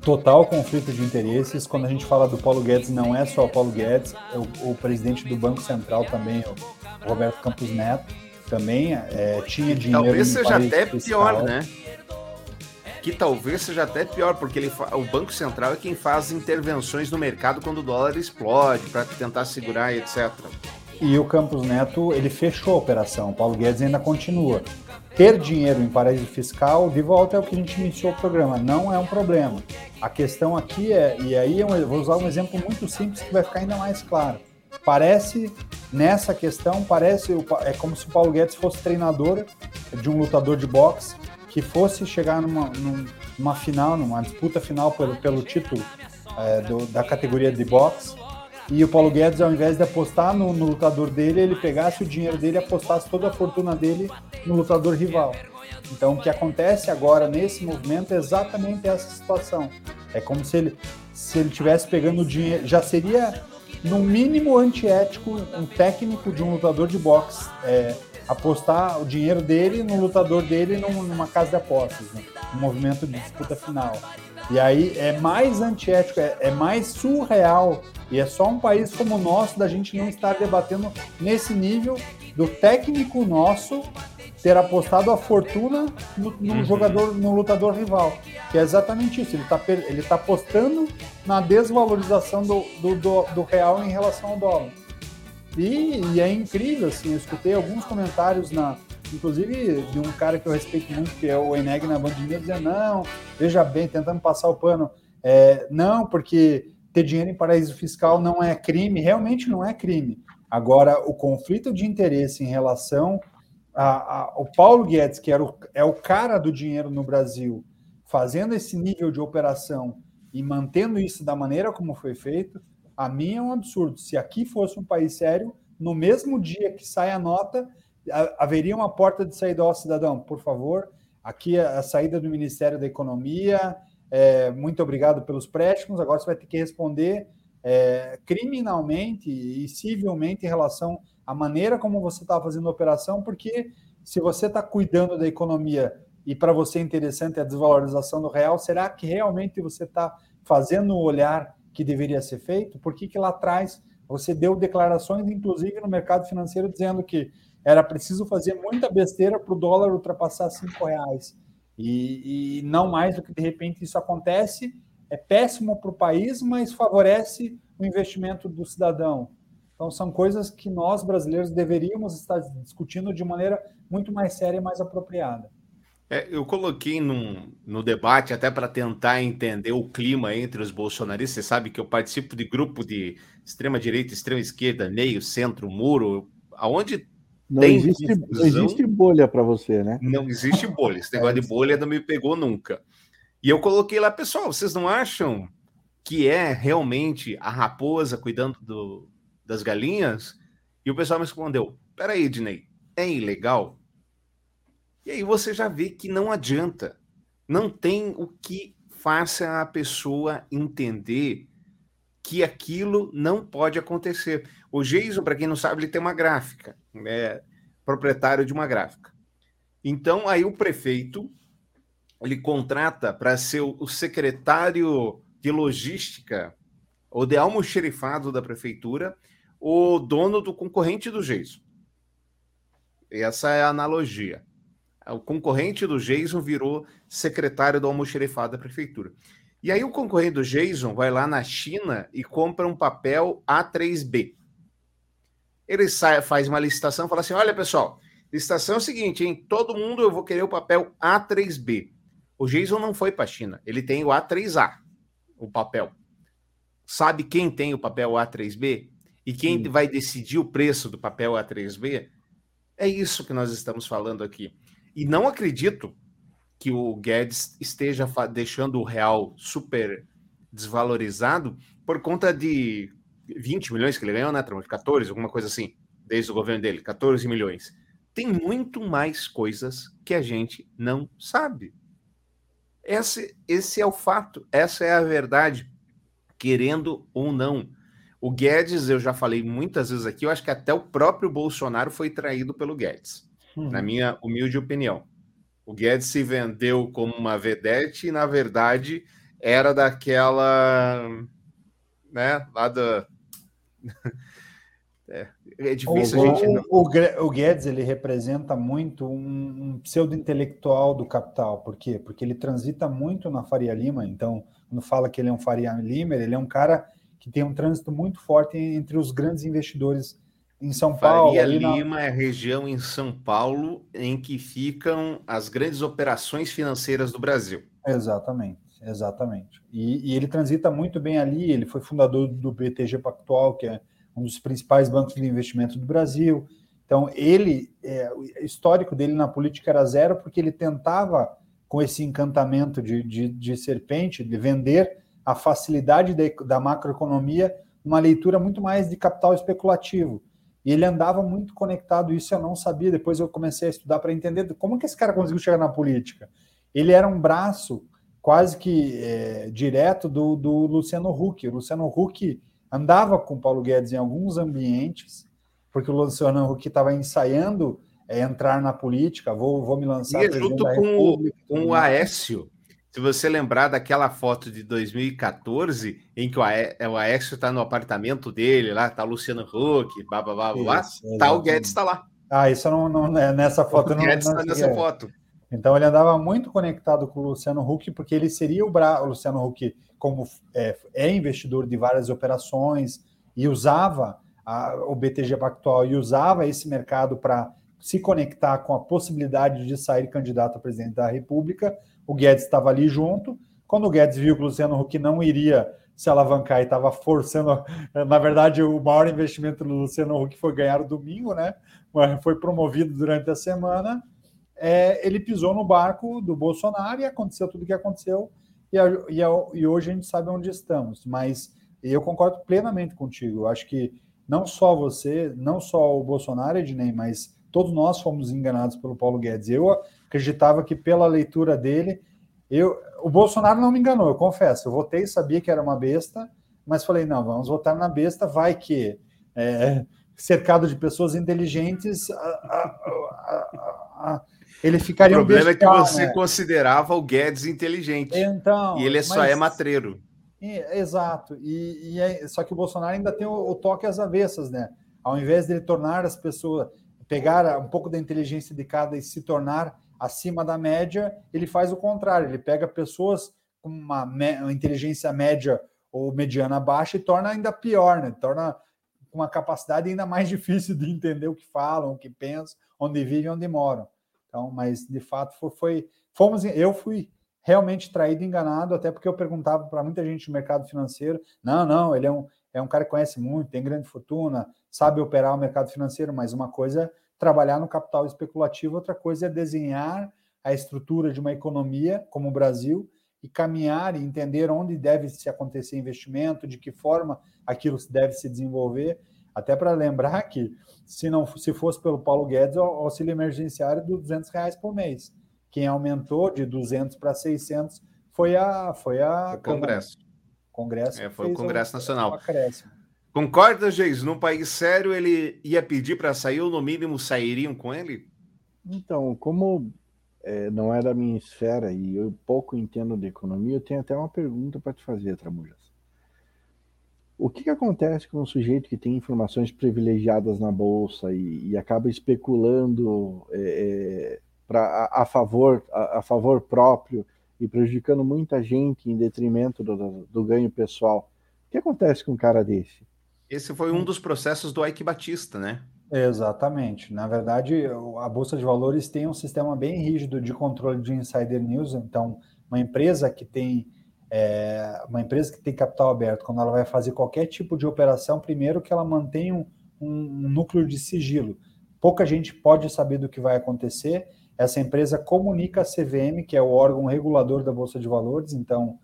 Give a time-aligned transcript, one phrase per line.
[0.00, 1.66] total conflito de interesses.
[1.66, 4.70] Quando a gente fala do Paulo Guedes, não é só o Paulo Guedes, é o,
[4.70, 6.44] o presidente do Banco Central também,
[7.04, 8.14] o Roberto Campos Neto,
[8.48, 10.04] também é, tinha dinheiro.
[10.04, 11.00] Talvez seja até fiscal.
[11.00, 11.66] pior, né?
[13.02, 17.18] Que talvez seja até pior, porque ele, o Banco Central é quem faz intervenções no
[17.18, 20.30] mercado quando o dólar explode, para tentar segurar etc.
[21.00, 24.62] E o Campos Neto, ele fechou a operação, o Paulo Guedes ainda continua.
[25.16, 28.58] ter dinheiro em paraíso fiscal, de volta é o que a gente iniciou o programa,
[28.58, 29.62] não é um problema.
[30.00, 33.42] A questão aqui é, e aí eu vou usar um exemplo muito simples que vai
[33.42, 34.38] ficar ainda mais claro.
[34.84, 35.52] Parece,
[35.92, 39.44] nessa questão, parece, é como se o Paulo Guedes fosse treinador
[39.92, 41.16] de um lutador de boxe
[41.48, 42.70] que fosse chegar numa,
[43.38, 45.82] numa final, numa disputa final pelo, pelo título
[46.38, 48.16] é, do, da categoria de boxe,
[48.70, 52.06] e o Paulo Guedes, ao invés de apostar no, no, lutador dele, ele pegasse o
[52.06, 54.10] dinheiro dele e apostasse toda a fortuna dele
[54.44, 55.34] no lutador rival.
[55.90, 59.70] Então, o que acontece agora nesse movimento é exatamente essa situação.
[60.12, 60.78] É como se ele
[61.18, 63.42] se ele tivesse pegando o dinheiro, já seria
[63.84, 67.94] no mínimo antiético um técnico de um lutador de boxe é,
[68.28, 72.22] apostar o dinheiro dele no lutador dele numa casa de apostas, né?
[72.54, 73.92] um movimento de disputa final.
[74.50, 77.82] E aí é mais antiético, é, é, mais surreal.
[78.10, 81.98] E é só um país como o nosso da gente não estar debatendo nesse nível
[82.34, 83.82] do técnico nosso
[84.42, 86.64] ter apostado a fortuna no, no uhum.
[86.64, 88.12] jogador, no lutador rival.
[88.50, 89.34] Que é exatamente isso.
[89.34, 90.88] Ele está ele tá apostando
[91.26, 94.70] na desvalorização do, do, do, do, real em relação ao dólar.
[95.56, 98.76] E, e é incrível, assim, eu escutei alguns comentários na,
[99.12, 102.40] inclusive de um cara que eu respeito muito, que é o Eneg na Band News,
[102.40, 103.02] dizendo, não,
[103.38, 104.88] veja bem, tentando passar o pano,
[105.22, 110.18] é, não, porque ter dinheiro em paraíso fiscal não é crime, realmente não é crime.
[110.50, 113.20] Agora, o conflito de interesse em relação
[113.80, 117.64] ao Paulo Guedes, que era o, é o cara do dinheiro no Brasil,
[118.04, 122.60] fazendo esse nível de operação e mantendo isso da maneira como foi feito,
[122.96, 123.96] a mim é um absurdo.
[123.96, 127.68] Se aqui fosse um país sério, no mesmo dia que sai a nota,
[128.36, 130.88] haveria uma porta de saída ao cidadão, por favor.
[131.22, 133.76] Aqui é a saída do Ministério da Economia.
[134.10, 136.00] É, muito obrigado pelos préstimos.
[136.00, 137.28] Agora você vai ter que responder
[137.62, 143.70] é, criminalmente e civilmente em relação à maneira como você está fazendo a operação, porque
[144.02, 145.92] se você está cuidando da economia
[146.24, 150.94] e para você é interessante a desvalorização do real, será que realmente você está fazendo
[150.94, 152.78] o olhar que deveria ser feito?
[152.78, 157.30] Por que, que lá atrás você deu declarações, inclusive no mercado financeiro, dizendo que
[157.62, 161.36] era preciso fazer muita besteira para o dólar ultrapassar cinco reais.
[161.76, 164.72] E, e, não mais do que de repente isso acontece,
[165.10, 169.28] é péssimo para o país, mas favorece o investimento do cidadão.
[169.78, 174.60] Então são coisas que nós brasileiros deveríamos estar discutindo de maneira muito mais séria e
[174.60, 175.48] mais apropriada.
[176.10, 181.44] É, eu coloquei num, no debate até para tentar entender o clima entre os bolsonaristas.
[181.44, 186.28] Você sabe que eu participo de grupo de extrema direita, extrema esquerda, meio, centro, muro,
[186.56, 187.06] aonde
[187.48, 190.00] não existe, não existe bolha para você, né?
[190.02, 190.98] Não existe bolha.
[190.98, 192.82] Esse negócio é, de bolha não me pegou nunca.
[193.40, 195.48] E eu coloquei lá, pessoal, vocês não acham
[196.02, 199.08] que é realmente a raposa cuidando do,
[199.48, 200.38] das galinhas?
[200.84, 203.80] E o pessoal me respondeu: peraí, Ednei, é ilegal?
[205.04, 207.00] E aí você já vê que não adianta.
[207.48, 211.48] Não tem o que faça a pessoa entender
[212.22, 214.46] que aquilo não pode acontecer.
[214.70, 217.42] O Jason, para quem não sabe, ele tem uma gráfica, é
[217.86, 219.10] proprietário de uma gráfica.
[219.82, 221.32] Então, aí o prefeito
[222.20, 226.54] ele contrata para ser o secretário de logística
[227.10, 229.16] ou de almoxerifado da prefeitura
[229.60, 231.60] o dono do concorrente do Jason.
[233.10, 234.44] Essa é a analogia.
[235.06, 239.12] O concorrente do Jason virou secretário do almoxerifado da prefeitura.
[239.62, 244.34] E aí o concorrente do Jason vai lá na China e compra um papel A3B.
[245.66, 248.00] Ele sai, faz uma licitação e fala assim: olha, pessoal,
[248.32, 249.46] licitação é o seguinte, hein?
[249.48, 251.92] Todo mundo eu vou querer o papel A3B.
[252.38, 254.76] O Jason não foi para a China, ele tem o A3A,
[255.36, 255.90] o papel.
[256.86, 258.90] Sabe quem tem o papel A3B?
[259.28, 259.68] E quem Sim.
[259.68, 262.08] vai decidir o preço do papel A3B?
[262.78, 264.56] É isso que nós estamos falando aqui.
[264.96, 265.94] E não acredito
[266.58, 270.08] que o Guedes esteja deixando o real super
[270.50, 272.90] desvalorizado por conta de
[273.36, 274.64] 20 milhões que ele ganhou, né, Trump?
[274.64, 275.74] 14, alguma coisa assim,
[276.06, 277.70] desde o governo dele, 14 milhões.
[278.14, 281.74] Tem muito mais coisas que a gente não sabe.
[282.82, 285.70] Esse, esse é o fato, essa é a verdade,
[286.38, 287.76] querendo ou não.
[288.20, 291.90] O Guedes, eu já falei muitas vezes aqui, eu acho que até o próprio Bolsonaro
[291.90, 293.70] foi traído pelo Guedes, hum.
[293.70, 295.04] na minha humilde opinião.
[295.64, 299.04] O Guedes se vendeu como uma vedete e, na verdade,
[299.38, 301.08] era daquela.
[302.10, 303.06] Né, lá da.
[305.08, 305.28] é,
[305.58, 306.66] é, difícil o, a gente.
[306.70, 311.60] O, o, Guedes ele representa muito um, um pseudo-intelectual do capital.
[311.60, 311.98] Por quê?
[311.98, 314.06] Porque ele transita muito na Faria Lima.
[314.06, 317.42] Então, quando fala que ele é um Faria Lima, ele é um cara que tem
[317.42, 320.18] um trânsito muito forte entre os grandes investidores
[320.60, 321.28] em São Paulo.
[321.28, 325.82] Faria ali na- Lima é a região em São Paulo em que ficam as grandes
[325.82, 327.62] operações financeiras do Brasil.
[327.86, 329.62] Exatamente, exatamente.
[329.72, 331.50] E, e ele transita muito bem ali.
[331.50, 333.80] Ele foi fundador do BTG Pactual, que é
[334.16, 336.46] um dos principais bancos de investimento do Brasil.
[336.84, 341.36] Então, ele, é, o histórico dele na política era zero, porque ele tentava,
[341.68, 344.98] com esse encantamento de, de, de serpente, de vender
[345.28, 350.22] a facilidade da, da macroeconomia, uma leitura muito mais de capital especulativo.
[350.64, 352.90] E ele andava muito conectado, isso eu não sabia.
[352.90, 356.30] Depois eu comecei a estudar para entender como que esse cara conseguiu chegar na política.
[356.74, 357.84] Ele era um braço
[358.22, 361.46] quase que é, direto do, do Luciano Huck.
[361.46, 362.40] O Luciano Huck
[362.72, 365.28] andava com o Paulo Guedes em alguns ambientes,
[365.70, 370.32] porque o Luciano Huck estava ensaiando é, entrar na política, vou, vou me lançar E
[370.32, 371.74] junto com com o.
[371.74, 372.50] Aécio.
[372.98, 377.60] Se você lembrar daquela foto de 2014, em que o Aé- o Aécio está no
[377.60, 381.40] apartamento dele, lá tá o Luciano Huck, blá, blá, blá, blá, Isso, tá o.
[381.40, 382.08] Guedes está lá.
[382.28, 383.92] Ah, isso não, não é nessa foto.
[383.92, 385.08] O não, Guedes está nessa foto.
[385.52, 389.00] Então ele andava muito conectado com o Luciano Huck, porque ele seria o, bra...
[389.00, 393.04] o Luciano Huck, como é, é investidor de várias operações
[393.36, 398.80] e usava a- o BTG Pactual e usava esse mercado para se conectar com a
[398.80, 401.78] possibilidade de sair candidato a presidente da República.
[402.08, 403.38] O Guedes estava ali junto.
[403.68, 407.62] Quando o Guedes viu que o Luciano Huck não iria se alavancar e estava forçando,
[407.94, 411.54] na verdade, o maior investimento do Luciano Huck foi ganhar o domingo, né?
[412.22, 414.02] Foi promovido durante a semana
[414.56, 418.30] é, ele pisou no barco do Bolsonaro e aconteceu tudo o que aconteceu,
[418.72, 421.04] e, a- e a- e hoje a gente sabe onde estamos.
[421.06, 423.40] Mas eu concordo plenamente contigo.
[423.42, 423.92] Eu acho que
[424.28, 429.18] não só você, não só o Bolsonaro, Ednei, mas todos nós fomos enganados pelo Paulo
[429.18, 429.48] Guedes.
[429.48, 429.70] Eu
[430.08, 432.00] acreditava que pela leitura dele,
[432.50, 434.68] eu, o Bolsonaro não me enganou, eu confesso.
[434.68, 436.28] Eu votei, sabia que era uma besta,
[436.66, 438.98] mas falei, não, vamos votar na besta, vai que
[439.36, 439.84] é,
[440.16, 443.50] cercado de pessoas inteligentes, a- a-
[444.00, 444.22] a-
[444.64, 446.12] ele O ficaria um problema é que bestial, você né?
[446.12, 448.18] considerava o Guedes inteligente.
[448.18, 450.00] Então, e ele só mas- é matreiro.
[450.40, 451.36] É, Exato.
[451.40, 454.68] E, e é- só que o Bolsonaro ainda tem o, o toque às avessas, né?
[455.04, 456.68] Ao invés de ele tornar as pessoas,
[457.08, 461.72] pegar um pouco da inteligência de cada e se tornar acima da média, ele faz
[461.72, 462.28] o contrário.
[462.28, 468.02] Ele pega pessoas com uma, uma inteligência média ou mediana baixa e torna ainda pior,
[468.02, 468.14] né?
[468.20, 468.56] Torna
[469.10, 473.04] com uma capacidade ainda mais difícil de entender o que falam, o que pensam, onde
[473.04, 473.88] vivem, onde moram.
[474.28, 479.14] Então, mas de fato foi, foi fomos, eu fui realmente traído, enganado, até porque eu
[479.14, 482.84] perguntava para muita gente no mercado financeiro, não, não, ele é um, é um cara
[482.84, 487.58] que conhece muito, tem grande fortuna, sabe operar o mercado financeiro, mas uma coisa trabalhar
[487.58, 492.88] no capital especulativo, outra coisa é desenhar a estrutura de uma economia como o Brasil
[493.22, 498.28] e caminhar e entender onde deve se acontecer investimento, de que forma aquilo deve se
[498.28, 499.00] desenvolver,
[499.34, 500.52] até para lembrar que
[500.86, 505.12] se não se fosse pelo Paulo Guedes, o auxílio emergenciário de 200 reais por mês.
[505.50, 509.98] Quem aumentou de 200 para 600 foi a foi a O Congresso.
[510.52, 511.00] Congresso.
[511.00, 512.10] É, foi o Congresso Nacional.
[512.10, 512.77] o acréscimo.
[513.12, 514.02] Concorda, Geis?
[514.02, 518.08] Num país sério, ele ia pedir para sair, ou no mínimo sairiam com ele?
[518.66, 519.72] Então, como
[520.24, 523.96] é, não é da minha esfera e eu pouco entendo de economia, eu tenho até
[523.96, 525.72] uma pergunta para te fazer, Tramujas.
[527.16, 531.56] O que, que acontece com um sujeito que tem informações privilegiadas na bolsa e, e
[531.56, 534.60] acaba especulando é, é, pra,
[534.92, 537.04] a, a favor, a, a favor próprio
[537.40, 541.10] e prejudicando muita gente em detrimento do, do- do ganho pessoal?
[541.48, 542.86] O que acontece com um cara desse?
[543.30, 545.62] Esse foi um dos processos do Ike Batista, né?
[545.90, 546.92] Exatamente.
[546.92, 547.66] Na verdade,
[548.00, 551.74] a Bolsa de Valores tem um sistema bem rígido de controle de insider news.
[551.74, 552.18] Então,
[552.50, 553.66] uma empresa que tem
[554.10, 558.18] é, uma empresa que tem capital aberto, quando ela vai fazer qualquer tipo de operação,
[558.18, 559.46] primeiro que ela mantém um,
[559.80, 561.36] um núcleo de sigilo.
[561.80, 564.08] Pouca gente pode saber do que vai acontecer.
[564.36, 568.32] Essa empresa comunica a CVM, que é o órgão regulador da Bolsa de Valores.
[568.32, 568.78] Então,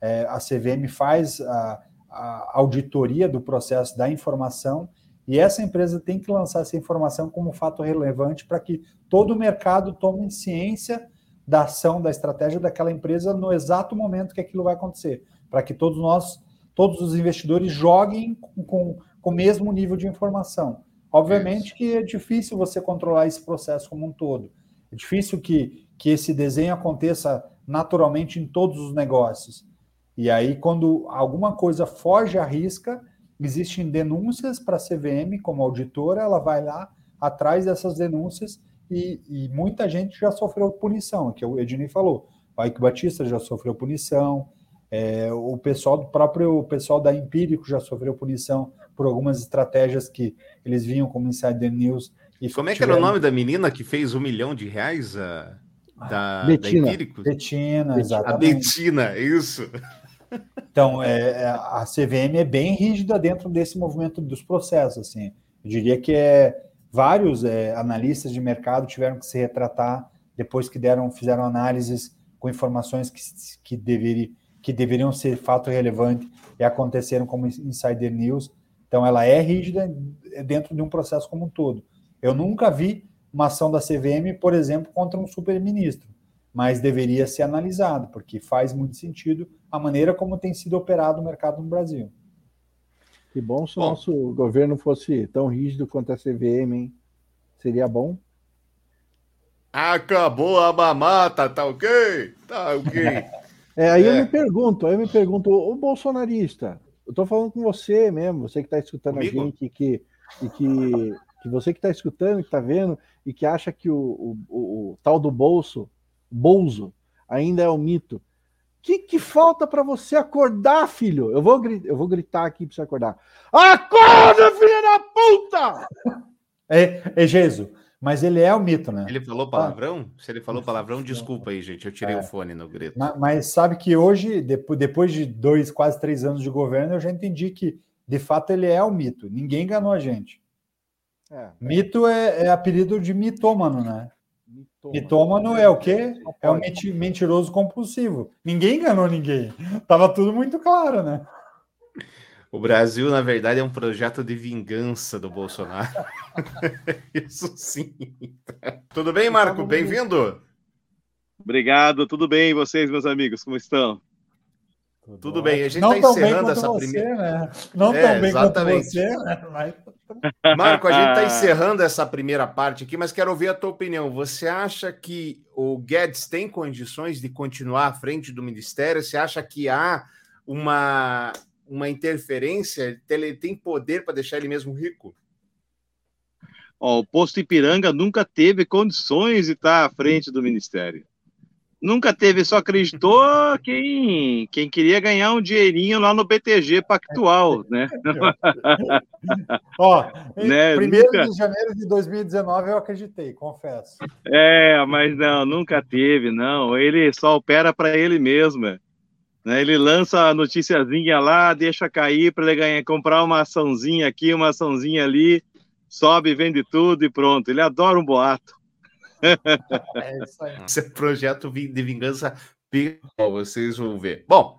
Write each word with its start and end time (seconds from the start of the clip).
é, 0.00 0.22
a 0.22 0.38
CVM 0.38 0.88
faz 0.88 1.40
a, 1.40 1.82
a 2.12 2.58
auditoria 2.58 3.28
do 3.28 3.40
processo 3.40 3.96
da 3.96 4.10
informação 4.10 4.88
e 5.26 5.38
essa 5.38 5.62
empresa 5.62 6.00
tem 6.00 6.18
que 6.18 6.30
lançar 6.30 6.60
essa 6.60 6.76
informação 6.76 7.30
como 7.30 7.52
fato 7.52 7.82
relevante 7.82 8.44
para 8.44 8.60
que 8.60 8.82
todo 9.08 9.32
o 9.32 9.38
mercado 9.38 9.92
tome 9.92 10.30
ciência 10.30 11.08
da 11.46 11.62
ação, 11.62 12.00
da 12.00 12.10
estratégia 12.10 12.60
daquela 12.60 12.92
empresa 12.92 13.32
no 13.32 13.52
exato 13.52 13.96
momento 13.96 14.34
que 14.34 14.40
aquilo 14.40 14.64
vai 14.64 14.74
acontecer, 14.74 15.22
para 15.50 15.62
que 15.62 15.74
todos 15.74 15.98
nós, 15.98 16.40
todos 16.74 17.00
os 17.00 17.14
investidores 17.14 17.72
joguem 17.72 18.34
com, 18.34 18.62
com, 18.64 18.98
com 19.20 19.30
o 19.30 19.34
mesmo 19.34 19.72
nível 19.72 19.96
de 19.96 20.06
informação. 20.06 20.82
Obviamente 21.10 21.66
Isso. 21.66 21.74
que 21.76 21.96
é 21.96 22.02
difícil 22.02 22.56
você 22.56 22.80
controlar 22.80 23.26
esse 23.26 23.44
processo 23.44 23.88
como 23.88 24.06
um 24.06 24.12
todo. 24.12 24.50
É 24.90 24.96
difícil 24.96 25.40
que, 25.40 25.86
que 25.98 26.10
esse 26.10 26.32
desenho 26.34 26.74
aconteça 26.74 27.44
naturalmente 27.66 28.40
em 28.40 28.46
todos 28.46 28.78
os 28.78 28.94
negócios. 28.94 29.64
E 30.22 30.30
aí, 30.30 30.54
quando 30.54 31.04
alguma 31.08 31.56
coisa 31.56 31.84
foge 31.84 32.38
à 32.38 32.44
risca, 32.44 33.02
existem 33.40 33.90
denúncias 33.90 34.60
para 34.60 34.76
a 34.76 34.78
CVM 34.78 35.36
como 35.42 35.64
auditora, 35.64 36.22
ela 36.22 36.38
vai 36.38 36.62
lá 36.62 36.88
atrás 37.20 37.64
dessas 37.64 37.96
denúncias 37.96 38.62
e, 38.88 39.20
e 39.28 39.48
muita 39.48 39.88
gente 39.88 40.16
já 40.16 40.30
sofreu 40.30 40.70
punição, 40.70 41.32
que 41.32 41.44
o 41.44 41.58
Ednei 41.58 41.88
falou. 41.88 42.28
O 42.56 42.64
Ike 42.64 42.80
Batista 42.80 43.24
já 43.24 43.40
sofreu 43.40 43.74
punição, 43.74 44.48
É, 44.92 45.32
o 45.32 45.56
pessoal 45.56 45.98
do 45.98 46.06
próprio 46.06 46.58
o 46.58 46.64
pessoal 46.64 47.00
da 47.00 47.12
Empírico 47.12 47.66
já 47.66 47.80
sofreu 47.80 48.14
punição 48.14 48.72
por 48.94 49.06
algumas 49.06 49.40
estratégias 49.40 50.08
que 50.08 50.36
eles 50.64 50.84
vinham 50.84 51.08
como 51.08 51.26
Insider 51.26 51.72
News. 51.72 52.12
E 52.40 52.48
Como 52.48 52.68
é 52.68 52.74
que 52.74 52.78
tiveram... 52.78 52.98
era 52.98 53.02
o 53.02 53.06
nome 53.08 53.18
da 53.18 53.30
menina 53.32 53.72
que 53.72 53.82
fez 53.82 54.14
um 54.14 54.20
milhão 54.20 54.54
de 54.54 54.68
reais 54.68 55.16
a, 55.16 55.58
da, 56.08 56.44
Betina. 56.44 56.86
da 56.86 56.88
Empíricos? 56.92 57.24
Betina, 57.24 57.98
exatamente. 57.98 58.52
A 58.52 58.54
Betina, 58.54 59.18
isso. 59.18 59.68
Então, 60.70 61.02
é, 61.02 61.44
a 61.46 61.84
CVM 61.84 62.36
é 62.36 62.44
bem 62.44 62.74
rígida 62.74 63.18
dentro 63.18 63.48
desse 63.48 63.78
movimento 63.78 64.20
dos 64.20 64.42
processos. 64.42 65.08
Assim. 65.08 65.32
Eu 65.64 65.70
diria 65.70 66.00
que 66.00 66.14
é, 66.14 66.64
vários 66.90 67.44
é, 67.44 67.74
analistas 67.74 68.32
de 68.32 68.40
mercado 68.40 68.86
tiveram 68.86 69.18
que 69.18 69.26
se 69.26 69.38
retratar 69.38 70.10
depois 70.36 70.68
que 70.68 70.78
deram, 70.78 71.10
fizeram 71.10 71.44
análises 71.44 72.16
com 72.38 72.48
informações 72.48 73.10
que, 73.10 73.20
que, 73.62 73.76
deveri, 73.76 74.34
que 74.62 74.72
deveriam 74.72 75.12
ser 75.12 75.36
fato 75.36 75.70
relevante 75.70 76.28
e 76.58 76.64
aconteceram 76.64 77.26
como 77.26 77.46
insider 77.46 78.10
news. 78.10 78.50
Então, 78.88 79.06
ela 79.06 79.24
é 79.24 79.40
rígida 79.40 79.94
dentro 80.44 80.74
de 80.74 80.82
um 80.82 80.88
processo 80.88 81.28
como 81.28 81.46
um 81.46 81.48
todo. 81.48 81.84
Eu 82.20 82.34
nunca 82.34 82.70
vi 82.70 83.08
uma 83.32 83.46
ação 83.46 83.70
da 83.70 83.80
CVM, 83.80 84.38
por 84.40 84.52
exemplo, 84.52 84.92
contra 84.92 85.18
um 85.18 85.26
superministro, 85.26 86.08
mas 86.52 86.80
deveria 86.80 87.26
ser 87.26 87.42
analisado, 87.42 88.08
porque 88.08 88.40
faz 88.40 88.72
muito 88.72 88.96
sentido 88.96 89.48
a 89.70 89.78
maneira 89.78 90.12
como 90.12 90.38
tem 90.38 90.52
sido 90.52 90.76
operado 90.76 91.20
o 91.20 91.24
mercado 91.24 91.62
no 91.62 91.68
Brasil. 91.68 92.12
Que 93.32 93.40
bom 93.40 93.66
se 93.66 93.78
o 93.78 93.80
nosso 93.80 94.12
governo 94.34 94.76
fosse 94.76 95.26
tão 95.28 95.46
rígido 95.46 95.86
quanto 95.86 96.12
a 96.12 96.16
CVM, 96.16 96.74
hein? 96.74 96.94
Seria 97.58 97.88
bom. 97.88 98.18
Acabou 99.72 100.60
a 100.60 100.70
mamata, 100.70 101.48
tá 101.48 101.64
ok? 101.64 101.88
Tá 102.46 102.74
ok. 102.76 103.02
é, 103.74 103.90
aí 103.90 104.04
é. 104.04 104.08
eu 104.08 104.24
me 104.24 104.26
pergunto, 104.30 104.86
aí 104.86 104.92
eu 104.92 104.98
me 104.98 105.08
pergunto, 105.08 105.50
o 105.50 105.74
bolsonarista, 105.74 106.78
eu 107.06 107.14
tô 107.14 107.24
falando 107.24 107.52
com 107.52 107.62
você 107.62 108.10
mesmo, 108.10 108.46
você 108.46 108.60
que 108.60 108.66
está 108.66 108.78
escutando 108.78 109.14
Comigo? 109.14 109.40
a 109.40 109.44
gente 109.46 109.68
que, 109.70 110.02
e 110.42 110.48
que, 110.50 111.14
que 111.42 111.48
você 111.48 111.72
que 111.72 111.78
está 111.78 111.88
escutando, 111.88 112.40
que 112.40 112.48
está 112.48 112.60
vendo, 112.60 112.98
e 113.24 113.32
que 113.32 113.46
acha 113.46 113.72
que 113.72 113.88
o, 113.88 113.96
o, 113.96 114.38
o, 114.48 114.90
o 114.92 114.98
tal 115.02 115.18
do 115.18 115.30
bolso, 115.30 115.88
bolso, 116.32 116.92
ainda 117.28 117.62
é 117.62 117.70
um 117.70 117.78
mito 117.78 118.20
que, 118.82 118.98
que 118.98 119.18
falta 119.18 119.66
para 119.66 119.82
você 119.82 120.16
acordar, 120.16 120.88
filho? 120.88 121.30
Eu 121.30 121.40
vou, 121.40 121.64
eu 121.84 121.96
vou 121.96 122.08
gritar 122.08 122.44
aqui 122.44 122.66
para 122.66 122.74
você 122.74 122.82
acordar. 122.82 123.16
Acorda, 123.52 124.50
filha 124.50 124.82
da 124.82 124.98
puta! 124.98 125.88
É, 126.68 127.12
é 127.14 127.26
Jesus. 127.26 127.68
Mas 128.00 128.24
ele 128.24 128.40
é 128.40 128.52
o 128.52 128.58
mito, 128.58 128.90
né? 128.90 129.06
Ele 129.08 129.24
falou 129.24 129.48
palavrão? 129.48 130.10
Se 130.18 130.32
ele 130.32 130.40
falou 130.40 130.60
palavrão, 130.60 131.00
desculpa 131.00 131.52
aí, 131.52 131.62
gente. 131.62 131.86
Eu 131.86 131.92
tirei 131.92 132.16
é. 132.16 132.18
o 132.18 132.22
fone 132.24 132.52
no 132.52 132.68
grito. 132.68 132.98
Mas, 132.98 133.16
mas, 133.16 133.46
sabe 133.52 133.76
que 133.76 133.96
hoje, 133.96 134.40
depois 134.40 135.12
de 135.12 135.24
dois, 135.24 135.70
quase 135.70 136.00
três 136.00 136.24
anos 136.24 136.42
de 136.42 136.50
governo, 136.50 136.94
eu 136.94 137.00
já 137.00 137.12
entendi 137.12 137.50
que, 137.50 137.78
de 138.08 138.18
fato, 138.18 138.50
ele 138.50 138.66
é 138.66 138.82
o 138.82 138.90
mito. 138.90 139.30
Ninguém 139.30 139.62
enganou 139.62 139.92
a 139.92 140.00
gente. 140.00 140.42
É. 141.30 141.50
Mito 141.60 142.04
é, 142.08 142.46
é 142.46 142.48
apelido 142.48 142.98
de 142.98 143.14
mitômano, 143.14 143.84
né? 143.84 144.10
Mitômano 144.84 145.56
é 145.56 145.68
o 145.68 145.76
quê? 145.76 146.14
É 146.40 146.50
um 146.50 146.60
mentiroso 146.94 147.52
compulsivo. 147.52 148.30
Ninguém 148.44 148.78
enganou 148.78 149.06
ninguém. 149.06 149.52
Tava 149.86 150.08
tudo 150.08 150.32
muito 150.32 150.58
claro, 150.58 151.02
né? 151.02 151.24
O 152.50 152.60
Brasil, 152.60 153.08
na 153.08 153.22
verdade, 153.22 153.60
é 153.60 153.64
um 153.64 153.70
projeto 153.70 154.22
de 154.22 154.34
vingança 154.34 155.18
do 155.18 155.30
Bolsonaro. 155.30 155.88
Isso 157.14 157.52
sim. 157.56 157.94
Tudo 158.90 159.12
bem, 159.12 159.30
Marco? 159.30 159.64
Bem-vindo. 159.64 160.42
Obrigado, 161.38 162.06
tudo 162.06 162.28
bem? 162.28 162.50
E 162.50 162.54
vocês, 162.54 162.90
meus 162.90 163.06
amigos, 163.06 163.42
como 163.42 163.56
estão? 163.56 164.00
Tudo, 165.04 165.18
tudo 165.18 165.42
bem, 165.42 165.64
a 165.64 165.68
gente 165.68 165.82
está 165.82 165.98
encerrando 165.98 166.50
essa 166.50 166.68
você, 166.68 166.86
primeira. 166.86 167.16
Né? 167.16 167.50
Não 167.74 167.94
é, 167.94 168.02
tão 168.02 168.20
bem 168.20 168.30
exatamente. 168.30 168.84
quanto 168.84 168.92
você, 168.92 169.16
né? 169.24 169.46
Mas... 169.50 169.74
Marco, 170.56 170.88
a 170.88 170.92
gente 170.92 171.08
está 171.08 171.24
encerrando 171.26 171.82
essa 171.82 172.06
primeira 172.06 172.46
parte 172.46 172.84
aqui, 172.84 172.96
mas 172.96 173.12
quero 173.12 173.30
ouvir 173.30 173.48
a 173.48 173.54
tua 173.54 173.70
opinião. 173.70 174.10
Você 174.10 174.46
acha 174.48 174.92
que 174.92 175.42
o 175.54 175.78
Guedes 175.78 176.26
tem 176.26 176.48
condições 176.48 177.20
de 177.20 177.28
continuar 177.28 177.86
à 177.86 177.92
frente 177.92 178.32
do 178.32 178.42
ministério? 178.42 179.02
Você 179.02 179.16
acha 179.16 179.42
que 179.42 179.68
há 179.68 180.04
uma, 180.46 181.32
uma 181.66 181.88
interferência? 181.88 183.00
Ele 183.08 183.34
tem 183.34 183.56
poder 183.56 184.04
para 184.04 184.14
deixar 184.14 184.38
ele 184.38 184.48
mesmo 184.48 184.72
rico? 184.72 185.14
O 186.78 187.04
posto 187.04 187.38
Ipiranga 187.38 187.92
nunca 187.92 188.24
teve 188.24 188.64
condições 188.64 189.46
de 189.46 189.52
estar 189.52 189.86
à 189.86 189.90
frente 189.90 190.32
do 190.32 190.42
ministério 190.42 191.06
nunca 191.82 192.14
teve, 192.14 192.44
só 192.44 192.58
acreditou 192.58 193.20
quem, 193.62 194.46
quem 194.52 194.70
queria 194.70 195.00
ganhar 195.00 195.32
um 195.32 195.42
dinheirinho 195.42 195.98
lá 195.98 196.14
no 196.14 196.24
BTG 196.24 196.82
Pactual, 196.82 197.64
né? 197.68 197.88
Ó, 199.78 200.04
né? 200.36 200.76
primeiro 200.76 201.06
nunca... 201.06 201.28
de 201.28 201.36
janeiro 201.36 201.74
de 201.74 201.88
2019 201.88 202.70
eu 202.70 202.78
acreditei, 202.78 203.32
confesso. 203.32 203.96
É, 204.24 204.84
mas 204.86 205.16
não, 205.16 205.44
nunca 205.44 205.82
teve, 205.82 206.30
não. 206.30 206.78
Ele 206.78 207.12
só 207.12 207.36
opera 207.36 207.74
para 207.74 207.96
ele 207.96 208.20
mesmo. 208.20 208.78
Né? 209.44 209.60
Ele 209.60 209.76
lança 209.76 210.28
a 210.28 210.34
noticiazinha 210.34 211.18
lá, 211.18 211.52
deixa 211.52 211.90
cair 211.90 212.32
para 212.32 212.44
ele 212.44 212.60
ganhar, 212.60 212.84
comprar 212.84 213.24
uma 213.24 213.40
açãozinha 213.40 214.06
aqui, 214.06 214.32
uma 214.32 214.50
açãozinha 214.50 215.02
ali, 215.02 215.42
sobe, 215.88 216.32
vende 216.34 216.62
tudo 216.62 217.04
e 217.04 217.10
pronto. 217.10 217.48
Ele 217.48 217.60
adora 217.60 217.98
um 217.98 218.04
boato. 218.04 218.61
É 219.22 220.18
isso 220.24 220.44
aí. 220.44 220.64
Esse 220.64 220.80
é 220.80 220.90
projeto 220.90 221.50
de 221.50 221.82
vingança 221.82 222.36
vocês 223.30 223.76
vão 223.76 223.98
ver. 223.98 224.24
Bom. 224.26 224.58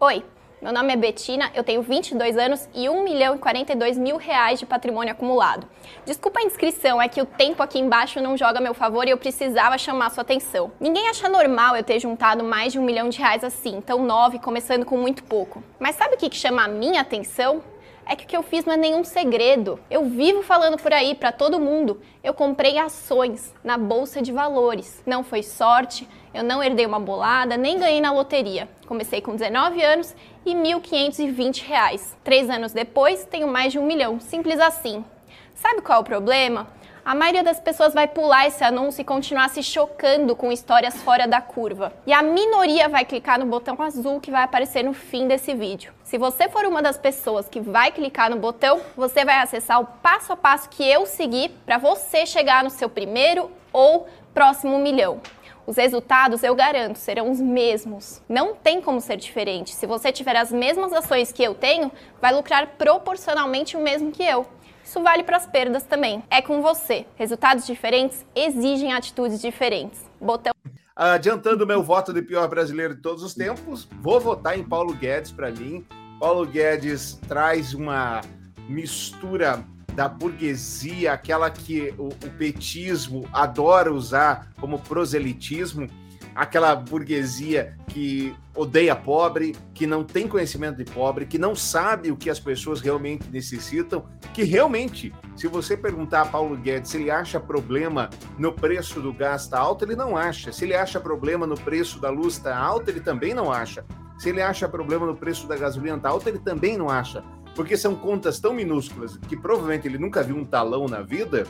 Oi, 0.00 0.24
meu 0.60 0.72
nome 0.72 0.92
é 0.94 0.96
Betina, 0.96 1.50
eu 1.54 1.62
tenho 1.62 1.82
22 1.82 2.38
anos 2.38 2.66
e 2.74 2.88
1 2.88 3.04
milhão 3.04 3.36
e 3.36 3.38
42 3.38 3.98
mil 3.98 4.16
reais 4.16 4.58
de 4.58 4.64
patrimônio 4.64 5.12
acumulado. 5.12 5.68
Desculpa 6.06 6.40
a 6.40 6.42
inscrição, 6.42 7.00
é 7.00 7.08
que 7.08 7.20
o 7.20 7.26
tempo 7.26 7.62
aqui 7.62 7.78
embaixo 7.78 8.22
não 8.22 8.38
joga 8.38 8.58
a 8.58 8.62
meu 8.62 8.72
favor 8.72 9.06
e 9.06 9.10
eu 9.10 9.18
precisava 9.18 9.76
chamar 9.76 10.10
sua 10.10 10.22
atenção. 10.22 10.72
Ninguém 10.80 11.08
acha 11.08 11.28
normal 11.28 11.76
eu 11.76 11.84
ter 11.84 12.00
juntado 12.00 12.42
mais 12.42 12.72
de 12.72 12.78
um 12.78 12.84
milhão 12.84 13.10
de 13.10 13.18
reais 13.18 13.44
assim, 13.44 13.82
tão 13.82 14.02
nove, 14.02 14.38
começando 14.38 14.86
com 14.86 14.96
muito 14.96 15.22
pouco. 15.24 15.62
Mas 15.78 15.96
sabe 15.96 16.14
o 16.14 16.18
que 16.18 16.34
chama 16.34 16.64
a 16.64 16.68
minha 16.68 17.02
atenção? 17.02 17.62
É 18.06 18.14
que 18.14 18.24
o 18.24 18.28
que 18.28 18.36
eu 18.36 18.42
fiz 18.42 18.64
não 18.64 18.74
é 18.74 18.76
nenhum 18.76 19.02
segredo. 19.02 19.80
Eu 19.90 20.04
vivo 20.04 20.42
falando 20.42 20.78
por 20.78 20.92
aí 20.92 21.14
para 21.14 21.32
todo 21.32 21.58
mundo. 21.58 22.00
Eu 22.22 22.32
comprei 22.32 22.78
ações 22.78 23.52
na 23.64 23.76
bolsa 23.76 24.22
de 24.22 24.30
valores. 24.30 25.02
Não 25.04 25.24
foi 25.24 25.42
sorte, 25.42 26.08
eu 26.32 26.44
não 26.44 26.62
herdei 26.62 26.86
uma 26.86 27.00
bolada, 27.00 27.56
nem 27.56 27.78
ganhei 27.78 28.00
na 28.00 28.12
loteria. 28.12 28.68
Comecei 28.86 29.20
com 29.20 29.34
19 29.34 29.82
anos 29.82 30.14
e 30.44 30.54
1.520 30.54 31.66
reais. 31.66 32.16
Três 32.22 32.48
anos 32.48 32.72
depois, 32.72 33.24
tenho 33.24 33.48
mais 33.48 33.72
de 33.72 33.78
um 33.78 33.84
milhão. 33.84 34.20
Simples 34.20 34.60
assim. 34.60 35.04
Sabe 35.52 35.82
qual 35.82 35.98
é 35.98 36.00
o 36.02 36.04
problema? 36.04 36.68
A 37.06 37.14
maioria 37.14 37.44
das 37.44 37.60
pessoas 37.60 37.94
vai 37.94 38.08
pular 38.08 38.48
esse 38.48 38.64
anúncio 38.64 39.00
e 39.00 39.04
continuar 39.04 39.48
se 39.48 39.62
chocando 39.62 40.34
com 40.34 40.50
histórias 40.50 41.00
fora 41.02 41.28
da 41.28 41.40
curva. 41.40 41.92
E 42.04 42.12
a 42.12 42.20
minoria 42.20 42.88
vai 42.88 43.04
clicar 43.04 43.38
no 43.38 43.46
botão 43.46 43.80
azul 43.80 44.20
que 44.20 44.32
vai 44.32 44.42
aparecer 44.42 44.82
no 44.82 44.92
fim 44.92 45.28
desse 45.28 45.54
vídeo. 45.54 45.94
Se 46.02 46.18
você 46.18 46.48
for 46.48 46.64
uma 46.64 46.82
das 46.82 46.98
pessoas 46.98 47.48
que 47.48 47.60
vai 47.60 47.92
clicar 47.92 48.28
no 48.28 48.38
botão, 48.38 48.80
você 48.96 49.24
vai 49.24 49.36
acessar 49.36 49.80
o 49.80 49.86
passo 49.86 50.32
a 50.32 50.36
passo 50.36 50.68
que 50.68 50.82
eu 50.82 51.06
segui 51.06 51.48
para 51.64 51.78
você 51.78 52.26
chegar 52.26 52.64
no 52.64 52.70
seu 52.70 52.88
primeiro 52.88 53.52
ou 53.72 54.08
próximo 54.34 54.76
milhão. 54.76 55.20
Os 55.64 55.76
resultados, 55.76 56.42
eu 56.42 56.56
garanto, 56.56 56.98
serão 56.98 57.30
os 57.30 57.40
mesmos. 57.40 58.20
Não 58.28 58.52
tem 58.52 58.80
como 58.80 59.00
ser 59.00 59.16
diferente. 59.16 59.72
Se 59.76 59.86
você 59.86 60.10
tiver 60.10 60.34
as 60.34 60.50
mesmas 60.50 60.92
ações 60.92 61.30
que 61.30 61.44
eu 61.44 61.54
tenho, 61.54 61.92
vai 62.20 62.34
lucrar 62.34 62.66
proporcionalmente 62.76 63.76
o 63.76 63.80
mesmo 63.80 64.10
que 64.10 64.24
eu. 64.24 64.44
Isso 64.86 65.02
vale 65.02 65.24
para 65.24 65.36
as 65.36 65.46
perdas 65.46 65.82
também. 65.82 66.22
É 66.30 66.40
com 66.40 66.62
você. 66.62 67.06
Resultados 67.16 67.66
diferentes 67.66 68.24
exigem 68.36 68.92
atitudes 68.92 69.40
diferentes. 69.40 70.08
Botão. 70.20 70.52
Adiantando 70.94 71.66
meu 71.66 71.82
voto 71.82 72.12
de 72.12 72.22
pior 72.22 72.46
brasileiro 72.46 72.94
de 72.94 73.02
todos 73.02 73.24
os 73.24 73.34
tempos, 73.34 73.88
vou 74.00 74.20
votar 74.20 74.56
em 74.56 74.62
Paulo 74.62 74.94
Guedes 74.94 75.32
para 75.32 75.50
mim. 75.50 75.84
Paulo 76.20 76.46
Guedes 76.46 77.18
traz 77.26 77.74
uma 77.74 78.20
mistura 78.68 79.64
da 79.92 80.08
burguesia, 80.08 81.12
aquela 81.12 81.50
que 81.50 81.92
o, 81.98 82.06
o 82.06 82.30
petismo 82.38 83.28
adora 83.32 83.92
usar 83.92 84.52
como 84.60 84.78
proselitismo 84.78 85.88
aquela 86.36 86.76
burguesia 86.76 87.74
que 87.88 88.36
odeia 88.54 88.94
pobre, 88.94 89.56
que 89.72 89.86
não 89.86 90.04
tem 90.04 90.28
conhecimento 90.28 90.76
de 90.76 90.84
pobre, 90.84 91.24
que 91.24 91.38
não 91.38 91.56
sabe 91.56 92.10
o 92.10 92.16
que 92.16 92.28
as 92.28 92.38
pessoas 92.38 92.80
realmente 92.80 93.26
necessitam, 93.30 94.06
que 94.34 94.44
realmente, 94.44 95.14
se 95.34 95.48
você 95.48 95.76
perguntar 95.76 96.22
a 96.22 96.26
Paulo 96.26 96.56
Guedes 96.56 96.90
se 96.90 96.98
ele 96.98 97.10
acha 97.10 97.40
problema 97.40 98.10
no 98.38 98.52
preço 98.52 99.00
do 99.00 99.12
gás 99.12 99.42
está 99.42 99.58
alto, 99.58 99.84
ele 99.84 99.96
não 99.96 100.16
acha. 100.16 100.52
Se 100.52 100.64
ele 100.64 100.74
acha 100.74 101.00
problema 101.00 101.46
no 101.46 101.56
preço 101.56 101.98
da 102.00 102.10
luz 102.10 102.34
está 102.34 102.56
alto, 102.56 102.90
ele 102.90 103.00
também 103.00 103.32
não 103.32 103.50
acha. 103.50 103.84
Se 104.18 104.28
ele 104.28 104.42
acha 104.42 104.68
problema 104.68 105.06
no 105.06 105.16
preço 105.16 105.48
da 105.48 105.56
gasolina 105.56 105.96
está 105.96 106.10
alto, 106.10 106.28
ele 106.28 106.38
também 106.38 106.76
não 106.76 106.90
acha. 106.90 107.24
Porque 107.54 107.76
são 107.76 107.94
contas 107.94 108.38
tão 108.38 108.52
minúsculas 108.52 109.16
que 109.16 109.36
provavelmente 109.36 109.88
ele 109.88 109.98
nunca 109.98 110.22
viu 110.22 110.36
um 110.36 110.44
talão 110.44 110.86
na 110.86 111.00
vida 111.00 111.46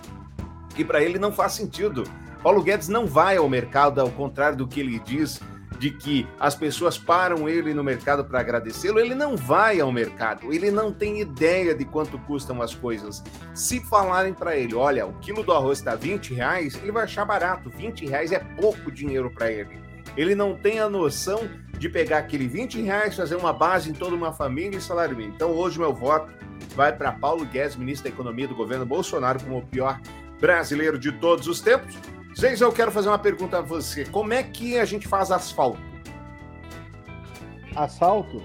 que 0.77 0.85
para 0.85 1.03
ele 1.03 1.19
não 1.19 1.33
faz 1.33 1.53
sentido. 1.55 2.05
Paulo 2.47 2.63
Guedes 2.63 2.87
não 2.87 3.07
vai 3.07 3.39
ao 3.39 3.49
mercado, 3.49 4.01
ao 4.01 4.09
contrário 4.09 4.57
do 4.57 4.69
que 4.69 4.79
ele 4.79 5.01
diz, 5.01 5.41
de 5.81 5.91
que 5.91 6.25
as 6.39 6.55
pessoas 6.55 6.97
param 6.97 7.49
ele 7.49 7.75
no 7.75 7.83
mercado 7.83 8.25
para 8.25 8.39
agradecê-lo, 8.39 9.01
ele 9.01 9.17
não 9.17 9.37
vai 9.37 9.81
ao 9.81 9.91
mercado, 9.91 10.53
ele 10.53 10.71
não 10.71 10.93
tem 10.93 11.21
ideia 11.21 11.75
de 11.75 11.85
quanto 11.85 12.17
custam 12.21 12.63
as 12.63 12.73
coisas. 12.73 13.21
Se 13.53 13.81
falarem 13.81 14.33
para 14.33 14.57
ele, 14.57 14.77
olha, 14.77 15.05
o 15.05 15.15
quilo 15.15 15.43
do 15.43 15.53
arroz 15.53 15.81
está 15.81 15.97
20 15.97 16.35
reais, 16.35 16.79
ele 16.81 16.93
vai 16.93 17.03
achar 17.03 17.25
barato, 17.25 17.69
20 17.69 18.07
reais 18.07 18.31
é 18.31 18.39
pouco 18.39 18.93
dinheiro 18.93 19.29
para 19.29 19.51
ele. 19.51 19.81
Ele 20.17 20.37
não 20.37 20.55
tem 20.55 20.79
a 20.79 20.89
noção 20.89 21.51
de 21.77 21.89
pegar 21.89 22.19
aquele 22.19 22.47
20 22.47 22.81
reais, 22.81 23.17
fazer 23.17 23.35
uma 23.35 23.53
base 23.53 23.91
em 23.91 23.93
toda 23.93 24.15
uma 24.15 24.33
família 24.33 24.79
e 24.79 24.81
salário 24.81 25.17
mínimo. 25.17 25.35
Então 25.35 25.51
hoje 25.51 25.81
meu 25.81 25.93
voto 25.93 26.33
vai 26.77 26.97
para 26.97 27.11
Paulo 27.11 27.45
Guedes, 27.45 27.75
ministro 27.75 28.09
da 28.09 28.15
Economia 28.15 28.47
do 28.47 28.55
governo 28.55 28.87
Bolsonaro, 28.87 29.41
como 29.41 29.59
o 29.59 29.67
pior 29.67 30.01
brasileiro 30.41 30.97
de 30.97 31.11
todos 31.11 31.49
os 31.49 31.61
tempos. 31.61 31.99
Gente, 32.37 32.63
eu 32.63 32.71
quero 32.71 32.93
fazer 32.93 33.09
uma 33.09 33.19
pergunta 33.19 33.57
a 33.59 33.63
você. 33.63 34.05
Como 34.05 34.35
é 34.35 34.43
que 34.43 34.79
a 34.79 34.85
gente 34.85 35.09
faz 35.09 35.31
asfalto? 35.31 35.81
Assalto? 37.75 38.43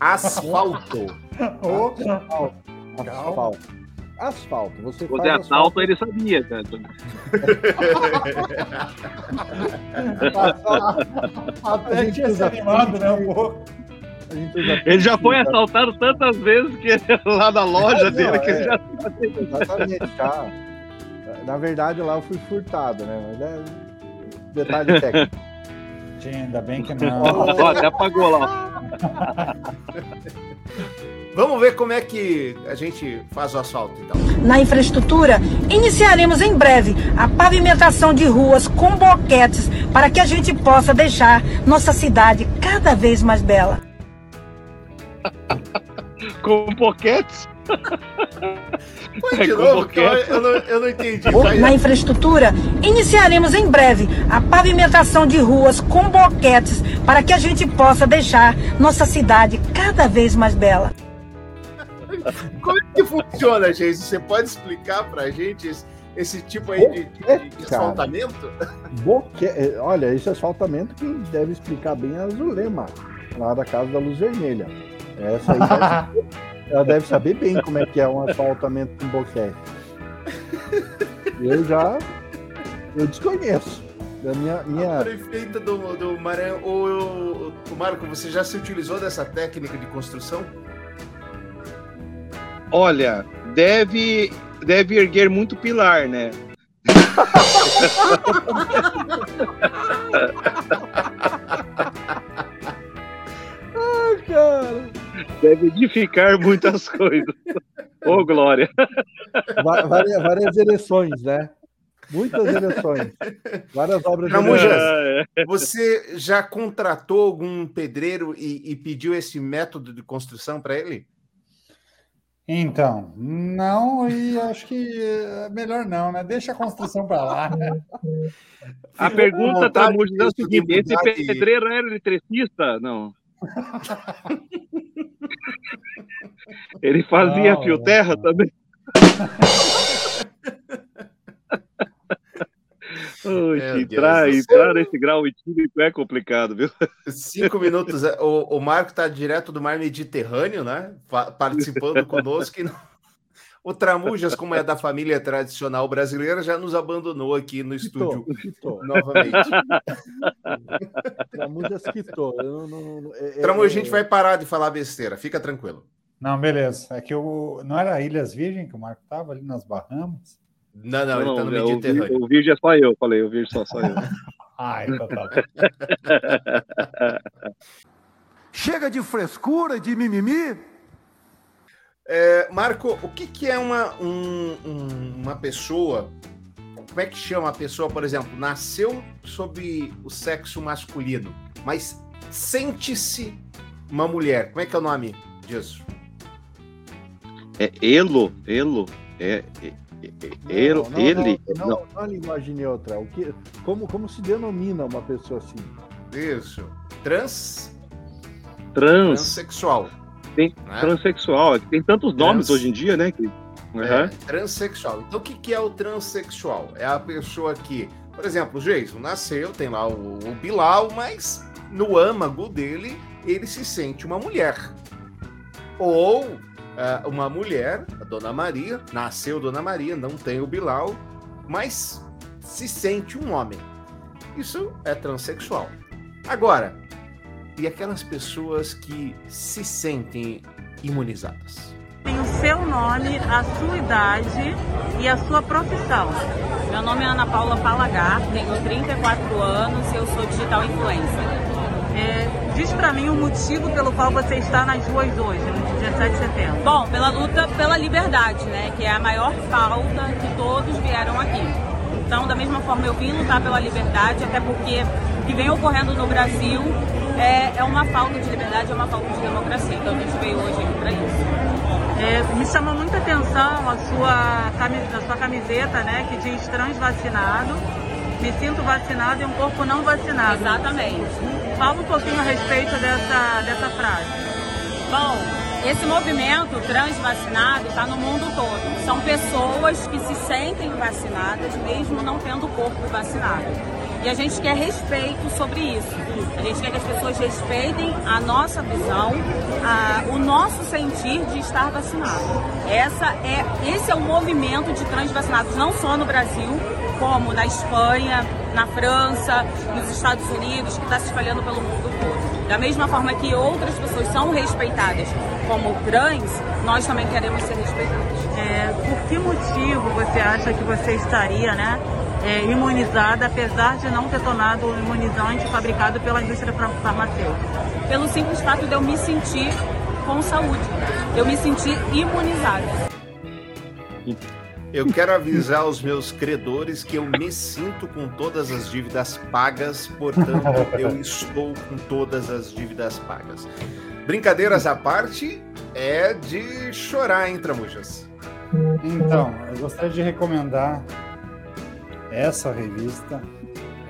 Asfalto. 0.00 1.06
Asfalto. 1.38 2.02
Asfalto. 2.98 3.58
Asfalto. 4.18 4.82
Você 4.82 5.06
Fazer 5.06 5.28
faz 5.28 5.46
assalto 5.46 5.80
ele 5.80 5.94
sabia, 5.96 6.42
cara. 6.42 6.64
Até 11.62 11.98
A 11.98 12.04
gente 12.04 12.14
tinha 12.16 12.30
se 12.30 12.42
animado, 12.42 12.98
né? 12.98 13.12
Um 13.12 13.32
pouco. 13.32 13.64
Ele 14.84 15.00
já 15.00 15.16
foi 15.16 15.36
tudo, 15.36 15.48
assaltado 15.48 15.96
tantas 15.98 16.36
vezes 16.36 16.76
que 16.76 16.88
lá 17.28 17.52
na 17.52 17.64
loja 17.64 18.04
Não, 18.04 18.10
dele 18.10 18.38
que 18.40 18.50
é. 18.50 18.54
ele 18.54 18.64
já 18.64 18.80
Exatamente, 19.40 20.08
tá? 20.16 20.69
Na 21.44 21.56
verdade, 21.56 22.00
lá 22.00 22.16
eu 22.16 22.22
fui 22.22 22.38
furtado, 22.48 23.04
né? 23.04 23.22
Mas 23.28 23.40
é 23.40 23.62
detalhe 24.52 25.00
técnico. 25.00 25.36
Gente, 26.20 26.36
ainda 26.36 26.60
bem 26.60 26.82
que 26.82 26.92
não. 26.94 27.22
Ó, 27.22 27.70
até 27.70 27.86
apagou 27.86 28.30
lá. 28.30 28.82
Vamos 31.34 31.60
ver 31.60 31.76
como 31.76 31.92
é 31.92 32.00
que 32.00 32.56
a 32.66 32.74
gente 32.74 33.22
faz 33.30 33.54
o 33.54 33.58
asfalto, 33.58 33.94
então. 34.02 34.20
Na 34.42 34.60
infraestrutura, 34.60 35.40
iniciaremos 35.70 36.42
em 36.42 36.54
breve 36.54 36.94
a 37.16 37.28
pavimentação 37.28 38.12
de 38.12 38.24
ruas 38.24 38.66
com 38.66 38.96
boquetes 38.96 39.70
para 39.92 40.10
que 40.10 40.18
a 40.18 40.26
gente 40.26 40.52
possa 40.52 40.92
deixar 40.92 41.42
nossa 41.66 41.92
cidade 41.92 42.48
cada 42.60 42.94
vez 42.94 43.22
mais 43.22 43.40
bela. 43.40 43.80
Com 46.42 46.66
boquetes. 46.74 47.48
Põe 49.20 49.38
de 49.38 49.50
É, 49.52 49.54
com 49.54 49.62
novo, 49.62 49.86
que 49.88 49.98
eu, 50.00 50.04
eu 50.04 50.40
não, 50.40 50.50
eu 50.50 50.80
não 50.80 50.88
entendi. 50.88 51.28
Na 51.60 51.72
infraestrutura, 51.72 52.52
iniciaremos 52.82 53.54
em 53.54 53.66
breve 53.68 54.08
a 54.30 54.40
pavimentação 54.40 55.26
de 55.26 55.38
ruas 55.38 55.80
com 55.80 56.08
boquetes 56.08 56.82
para 57.04 57.22
que 57.22 57.32
a 57.32 57.38
gente 57.38 57.66
possa 57.66 58.06
deixar 58.06 58.54
nossa 58.78 59.04
cidade 59.04 59.60
cada 59.74 60.08
vez 60.08 60.34
mais 60.36 60.54
bela. 60.54 60.92
Como 62.60 62.78
é 62.78 62.82
que 62.94 63.04
funciona, 63.04 63.72
gente? 63.72 63.96
Você 63.98 64.18
pode 64.18 64.48
explicar 64.48 65.04
pra 65.10 65.30
gente 65.30 65.68
esse, 65.68 65.84
esse 66.16 66.42
tipo 66.42 66.72
aí 66.72 66.80
de, 66.90 67.04
de- 67.04 67.48
de 67.56 67.64
asfaltamento? 67.64 68.50
Boque... 69.02 69.46
é, 69.46 69.76
Olha, 69.80 70.12
esse 70.14 70.28
asfaltamento 70.28 70.94
quem 70.96 71.22
deve 71.32 71.52
explicar 71.52 71.94
bem 71.94 72.16
a 72.18 72.28
Zulema, 72.28 72.86
lá 73.38 73.54
da 73.54 73.64
Casa 73.64 73.90
da 73.90 73.98
Luz 73.98 74.18
Vermelha. 74.18 74.66
Essa 75.18 75.52
aí. 75.52 76.20
ela 76.70 76.84
deve 76.84 77.06
saber 77.06 77.34
bem 77.34 77.60
como 77.62 77.78
é 77.78 77.86
que 77.86 78.00
é 78.00 78.08
um 78.08 78.28
asfaltamento 78.28 78.92
com 78.98 79.06
boquete. 79.08 79.56
Eu 81.40 81.64
já. 81.64 81.98
Eu 82.96 83.06
desconheço. 83.06 83.82
Da 84.22 84.34
minha, 84.34 84.62
minha... 84.64 85.00
Prefeita 85.00 85.58
do, 85.58 85.96
do 85.96 86.20
Maranhão, 86.20 86.58
o, 86.58 87.52
o 87.70 87.76
Marco, 87.76 88.06
você 88.06 88.30
já 88.30 88.44
se 88.44 88.54
utilizou 88.56 89.00
dessa 89.00 89.24
técnica 89.24 89.78
de 89.78 89.86
construção? 89.86 90.44
Olha, 92.70 93.24
deve, 93.54 94.30
deve 94.64 94.98
erguer 94.98 95.30
muito 95.30 95.56
pilar, 95.56 96.06
né? 96.06 96.30
Cara, 104.30 104.90
Deve 105.40 105.66
edificar 105.68 106.38
muitas 106.38 106.88
coisas. 106.90 107.34
Ô, 108.04 108.24
Glória. 108.24 108.68
va- 109.64 109.82
várias, 109.82 110.22
várias 110.22 110.56
eleições, 110.56 111.22
né? 111.22 111.50
Muitas 112.10 112.44
eleições. 112.54 113.12
Várias 113.72 114.04
obras 114.04 114.28
de 114.30 114.32
Tramujas, 114.36 114.64
eleições. 114.64 115.26
É, 115.36 115.44
você 115.44 116.18
já 116.18 116.42
contratou 116.42 117.22
algum 117.26 117.66
pedreiro 117.66 118.34
e, 118.36 118.72
e 118.72 118.74
pediu 118.74 119.14
esse 119.14 119.38
método 119.38 119.92
de 119.94 120.02
construção 120.02 120.60
para 120.60 120.76
ele? 120.76 121.06
Então, 122.48 123.12
não, 123.16 124.08
e 124.10 124.36
acho 124.40 124.66
que 124.66 125.00
é 125.00 125.48
melhor 125.50 125.84
não, 125.86 126.10
né? 126.10 126.24
Deixa 126.24 126.50
a 126.50 126.54
construção 126.54 127.06
para 127.06 127.22
lá. 127.22 127.50
A 128.98 129.08
com 129.08 129.16
pergunta, 129.16 129.70
Tramujas, 129.70 130.18
é 130.18 130.24
o 130.24 130.28
de 130.30 130.42
seguinte: 130.42 130.72
esse 130.72 130.96
de- 131.14 131.26
pedreiro 131.26 131.66
era 131.66 131.86
eletricista? 131.86 132.80
Não. 132.80 133.14
Ele 136.82 137.02
fazia 137.04 137.54
Não, 137.54 137.62
fio 137.62 137.76
não, 137.76 137.84
terra 137.84 138.16
não. 138.16 138.22
também? 138.22 138.52
Oxe, 143.24 143.82
entrar, 143.82 144.28
entrar 144.32 144.74
nesse 144.74 144.98
grau 144.98 145.26
etílico 145.26 145.80
é 145.80 145.90
complicado, 145.90 146.56
viu? 146.56 146.70
Cinco 147.06 147.58
minutos. 147.58 148.02
é, 148.02 148.18
O, 148.20 148.56
o 148.56 148.60
Marco 148.60 148.90
está 148.90 149.06
direto 149.08 149.52
do 149.52 149.60
mar 149.60 149.78
Mediterrâneo, 149.78 150.64
né? 150.64 150.94
Pa- 151.08 151.30
Participando 151.30 152.04
conosco. 152.08 152.60
E 152.60 152.64
não- 152.64 152.89
O 153.62 153.74
Tramujas, 153.74 154.34
como 154.34 154.54
é 154.54 154.62
da 154.62 154.74
família 154.74 155.20
tradicional 155.20 155.86
brasileira, 155.86 156.42
já 156.42 156.56
nos 156.56 156.74
abandonou 156.74 157.34
aqui 157.34 157.62
no 157.62 157.74
estúdio 157.74 158.24
Quitou, 158.24 158.80
quitou. 158.80 158.84
novamente. 158.86 159.32
Tramujas 161.30 161.82
quitou. 161.92 162.34
Eu 162.40 162.66
não- 162.66 162.68
não- 162.68 163.00
não- 163.02 163.14
é- 163.14 163.38
é- 163.38 163.42
Tramujas, 163.42 163.72
a 163.72 163.74
gente 163.74 163.90
vai 163.90 164.02
parar 164.02 164.36
de 164.36 164.46
falar 164.46 164.70
besteira, 164.70 165.18
fica 165.18 165.38
tranquilo. 165.38 165.84
Não, 166.18 166.38
beleza. 166.40 166.86
É 166.94 167.00
que 167.02 167.14
o 167.14 167.62
não 167.64 167.78
era 167.78 168.00
Ilhas 168.00 168.32
Virgem 168.34 168.66
que 168.66 168.74
o 168.74 168.78
Marco 168.78 169.02
estava 169.02 169.32
ali 169.32 169.42
nas 169.42 169.62
Bahamas? 169.64 170.40
Não, 170.74 171.04
não, 171.04 171.20
ele 171.20 171.30
está 171.30 171.44
no 171.44 171.56
é, 171.56 171.62
o 171.62 171.68
Mediterrâneo. 171.68 172.24
O 172.24 172.28
vídeo 172.28 172.52
é 172.52 172.56
só 172.56 172.74
eu, 172.76 172.96
falei, 172.98 173.22
o 173.22 173.28
vídeo 173.30 173.48
só 173.50 173.64
só 173.66 173.78
eu. 173.80 173.94
Ah, 174.62 174.84
então 174.86 175.08
tá. 175.08 175.30
Chega 178.52 178.90
de 178.90 179.02
frescura, 179.02 179.80
de 179.80 179.96
mimimi. 179.96 180.54
É, 182.12 182.48
Marco, 182.52 182.98
o 183.04 183.08
que, 183.08 183.24
que 183.24 183.46
é 183.46 183.56
uma, 183.56 183.94
um- 184.02 184.56
um- 184.66 185.22
uma 185.22 185.36
pessoa? 185.36 186.10
Como 186.74 187.00
é 187.00 187.06
que 187.06 187.16
chama 187.16 187.48
a 187.48 187.52
pessoa, 187.52 187.88
por 187.88 188.02
exemplo, 188.02 188.36
nasceu 188.36 189.00
sob 189.22 189.94
o 190.02 190.10
sexo 190.10 190.60
masculino, 190.60 191.32
mas 191.64 192.02
sente-se 192.32 193.38
uma 193.88 194.08
mulher? 194.08 194.48
Como 194.48 194.60
é 194.60 194.66
que 194.66 194.74
é 194.74 194.78
o 194.80 194.82
nome 194.82 195.14
disso? 195.46 195.84
É 197.60 197.70
Elo, 197.80 198.32
Elo, 198.44 198.86
é, 199.20 199.44
é, 199.62 199.66
é- 199.68 199.72
é- 200.48 200.66
Elo, 200.66 200.82
Não, 200.84 200.90
não, 200.90 200.98
ele? 200.98 201.40
Não, 201.56 201.66
não, 201.68 201.68
não 201.94 202.02
a 202.02 202.06
linguagem 202.08 202.56
neutra. 202.56 202.98
O 202.98 203.06
que, 203.06 203.32
como, 203.64 203.86
como 203.86 204.08
se 204.08 204.20
denomina 204.20 204.84
uma 204.84 205.02
pessoa 205.02 205.38
assim? 205.38 205.54
Isso. 206.12 206.64
Trans, 207.04 207.70
Trans, 208.74 209.20
transexual. 209.20 209.88
Tem 210.34 210.54
né? 210.66 210.80
transexual, 210.80 211.56
é 211.56 211.58
tem 211.58 211.82
tantos 211.82 212.14
nomes 212.14 212.46
Trans. 212.46 212.58
hoje 212.58 212.68
em 212.68 212.72
dia, 212.72 212.96
né? 212.96 213.10
que- 213.10 213.30
É, 213.74 213.78
Aham. 213.78 214.08
transexual. 214.26 215.04
Então, 215.06 215.20
o 215.20 215.22
que, 215.22 215.34
que 215.34 215.54
é 215.54 215.60
o 215.60 215.70
transexual? 215.70 216.72
É 216.74 216.84
a 216.84 216.98
pessoa 216.98 217.54
que, 217.54 217.88
por 218.12 218.24
exemplo, 218.24 218.58
o 218.58 218.62
Jason 218.62 218.98
nasceu, 218.98 219.50
tem 219.52 219.68
lá 219.68 219.86
o, 219.86 220.18
o 220.18 220.34
Bilal, 220.42 220.90
mas 220.94 221.48
no 221.70 221.96
âmago 221.96 222.48
dele, 222.48 222.98
ele 223.24 223.46
se 223.46 223.64
sente 223.64 224.04
uma 224.04 224.18
mulher. 224.18 224.56
Ou 225.78 226.36
ah, 226.76 227.02
uma 227.06 227.28
mulher, 227.28 227.84
a 228.00 228.04
Dona 228.04 228.32
Maria, 228.32 228.80
nasceu 228.92 229.38
Dona 229.38 229.62
Maria, 229.62 229.94
não 229.96 230.10
tem 230.10 230.40
o 230.40 230.46
Bilal, 230.46 230.96
mas 231.48 232.04
se 232.40 232.66
sente 232.66 233.18
um 233.18 233.32
homem. 233.32 233.58
Isso 234.36 234.72
é 234.84 234.94
transexual. 234.94 235.68
Agora, 236.26 236.74
e 237.58 237.66
aquelas 237.66 238.02
pessoas 238.02 238.74
que 238.74 239.14
se 239.28 239.64
sentem 239.64 240.42
imunizadas? 240.82 241.74
Tem 242.04 242.18
o 242.18 242.24
seu 242.24 242.64
nome, 242.66 243.18
a 243.18 243.44
sua 243.58 243.76
idade 243.76 244.56
e 244.98 245.08
a 245.08 245.16
sua 245.18 245.42
profissão. 245.42 246.08
Meu 246.70 246.82
nome 246.82 247.04
é 247.04 247.06
Ana 247.06 247.26
Paula 247.26 247.56
Palagar, 247.58 248.20
tenho 248.32 248.62
34 248.62 249.42
anos 249.42 249.92
e 249.92 249.96
eu 249.96 250.06
sou 250.06 250.24
digital 250.26 250.64
influencer. 250.64 251.50
É, 251.94 252.52
diz 252.54 252.72
pra 252.72 252.92
mim 252.92 253.08
o 253.10 253.14
motivo 253.14 253.68
pelo 253.70 253.92
qual 253.92 254.10
você 254.10 254.36
está 254.36 254.64
nas 254.64 254.86
ruas 254.86 255.16
hoje, 255.18 255.40
no 255.40 255.78
dia 255.78 255.92
7 255.92 256.12
de 256.12 256.18
setembro. 256.18 256.62
Bom, 256.64 256.86
pela 256.88 257.10
luta 257.10 257.48
pela 257.48 257.76
liberdade, 257.76 258.44
né? 258.46 258.72
Que 258.76 258.84
é 258.84 258.90
a 258.90 258.98
maior 258.98 259.34
pauta 259.50 260.12
que 260.12 260.36
todos 260.36 260.78
vieram 260.78 261.20
aqui. 261.20 261.42
Então, 262.06 262.26
da 262.26 262.34
mesma 262.34 262.60
forma, 262.60 262.86
eu 262.86 262.94
vim 262.94 263.12
lutar 263.12 263.40
pela 263.40 263.60
liberdade, 263.60 264.24
até 264.24 264.40
porque 264.40 264.84
que 265.26 265.34
vem 265.34 265.50
ocorrendo 265.50 265.94
no 265.94 266.06
Brasil 266.06 266.60
é, 267.18 267.52
é 267.56 267.64
uma 267.64 267.84
falta 267.86 268.18
de 268.18 268.28
liberdade, 268.28 268.70
é 268.70 268.74
uma 268.74 268.86
falta 268.86 269.08
de 269.08 269.20
democracia. 269.20 269.76
Então 269.76 269.94
a 269.94 269.98
gente 269.98 270.18
veio 270.18 270.36
hoje 270.36 270.62
aqui 270.62 270.78
para 270.78 270.92
isso. 270.92 271.50
É, 272.00 272.34
me 272.34 272.46
chamou 272.46 272.74
muita 272.74 272.96
atenção 272.96 273.68
a 273.68 273.76
sua, 273.76 274.48
a 274.96 275.06
sua 275.06 275.16
camiseta, 275.16 275.82
né, 275.82 276.06
que 276.08 276.16
diz 276.18 276.46
transvacinado. 276.48 277.54
Me 278.20 278.32
sinto 278.32 278.62
vacinado 278.62 279.22
e 279.22 279.24
um 279.24 279.32
corpo 279.32 279.64
não 279.64 279.82
vacinado. 279.82 280.40
Exatamente. 280.40 281.10
Fala 281.58 281.80
um 281.80 281.84
pouquinho 281.84 282.18
a 282.20 282.22
respeito 282.22 282.72
dessa, 282.72 283.42
dessa 283.44 283.70
frase. 283.70 284.30
Bom, 284.90 285.16
esse 285.68 285.84
movimento 285.86 286.58
transvacinado 286.66 287.68
está 287.68 287.86
no 287.86 287.96
mundo 287.96 288.34
todo. 288.34 288.84
São 288.84 289.00
pessoas 289.00 289.86
que 289.86 289.98
se 290.00 290.14
sentem 290.26 290.70
vacinadas 290.70 291.54
mesmo 291.56 292.02
não 292.02 292.18
tendo 292.18 292.46
o 292.46 292.48
corpo 292.48 292.80
vacinado. 292.88 293.79
E 294.02 294.08
a 294.08 294.14
gente 294.14 294.40
quer 294.40 294.56
respeito 294.56 295.28
sobre 295.36 295.60
isso. 295.60 295.94
A 296.38 296.42
gente 296.42 296.60
quer 296.60 296.70
que 296.70 296.76
as 296.78 296.82
pessoas 296.82 297.18
respeitem 297.18 297.94
a 298.06 298.18
nossa 298.20 298.62
visão, 298.62 299.12
a, 299.62 300.02
o 300.10 300.18
nosso 300.18 300.64
sentir 300.64 301.22
de 301.26 301.38
estar 301.38 301.70
vacinado. 301.70 302.24
Essa 302.66 303.06
é, 303.24 303.44
esse 303.74 303.90
é 303.90 303.94
o 303.94 304.00
movimento 304.00 304.72
de 304.72 304.84
transvacinados, 304.86 305.54
não 305.54 305.72
só 305.74 305.98
no 305.98 306.06
Brasil, 306.06 306.48
como 306.98 307.34
na 307.34 307.44
Espanha, 307.44 308.24
na 308.54 308.66
França, 308.68 309.44
nos 309.74 309.90
Estados 309.90 310.28
Unidos, 310.30 310.78
que 310.78 310.84
está 310.84 310.98
se 310.98 311.06
espalhando 311.06 311.42
pelo 311.42 311.60
mundo 311.60 311.90
todo. 312.00 312.48
Da 312.48 312.56
mesma 312.56 312.88
forma 312.88 313.12
que 313.14 313.34
outras 313.34 313.74
pessoas 313.78 314.08
são 314.08 314.30
respeitadas 314.30 315.08
como 315.46 315.74
trans, 315.84 316.30
nós 316.64 316.86
também 316.86 317.06
queremos 317.08 317.42
ser 317.42 317.54
respeitados. 317.54 318.18
É, 318.38 318.72
por 318.72 319.08
que 319.08 319.18
motivo 319.18 319.90
você 319.90 320.20
acha 320.20 320.52
que 320.54 320.64
você 320.64 320.94
estaria, 320.94 321.54
né? 321.54 321.78
É, 322.24 322.44
imunizada, 322.44 323.26
apesar 323.26 323.78
de 323.78 323.90
não 323.90 324.08
ter 324.08 324.20
tomado 324.20 324.66
o 324.66 324.78
imunizante 324.78 325.46
fabricado 325.48 326.00
pela 326.00 326.22
indústria 326.22 326.52
farmacêutica. 326.52 327.60
Pelo 327.88 328.08
simples 328.08 328.40
fato 328.40 328.66
de 328.66 328.72
eu 328.72 328.80
me 328.80 328.96
sentir 328.96 329.50
com 330.06 330.20
saúde, 330.22 330.60
eu 331.16 331.24
me 331.24 331.36
sentir 331.36 331.76
imunizada. 331.92 332.90
Eu 334.72 334.86
quero 334.86 335.12
avisar 335.12 335.66
os 335.66 335.82
meus 335.82 336.12
credores 336.12 336.84
que 336.84 336.96
eu 336.96 337.04
me 337.04 337.32
sinto 337.32 337.88
com 337.88 338.06
todas 338.08 338.52
as 338.52 338.70
dívidas 338.70 339.18
pagas, 339.32 339.88
portanto, 339.98 340.46
eu 340.78 341.00
estou 341.00 341.54
com 341.68 341.76
todas 341.88 342.30
as 342.30 342.52
dívidas 342.52 342.98
pagas. 343.00 343.48
Brincadeiras 344.06 344.66
à 344.66 344.76
parte, 344.76 345.42
é 345.74 346.14
de 346.14 346.72
chorar, 346.72 347.28
hein, 347.28 347.38
Tramujas? 347.38 348.08
Então, 348.82 349.34
eu 349.48 349.58
gostaria 349.58 349.90
de 349.90 350.02
recomendar 350.02 350.82
essa 352.10 352.52
revista. 352.52 353.22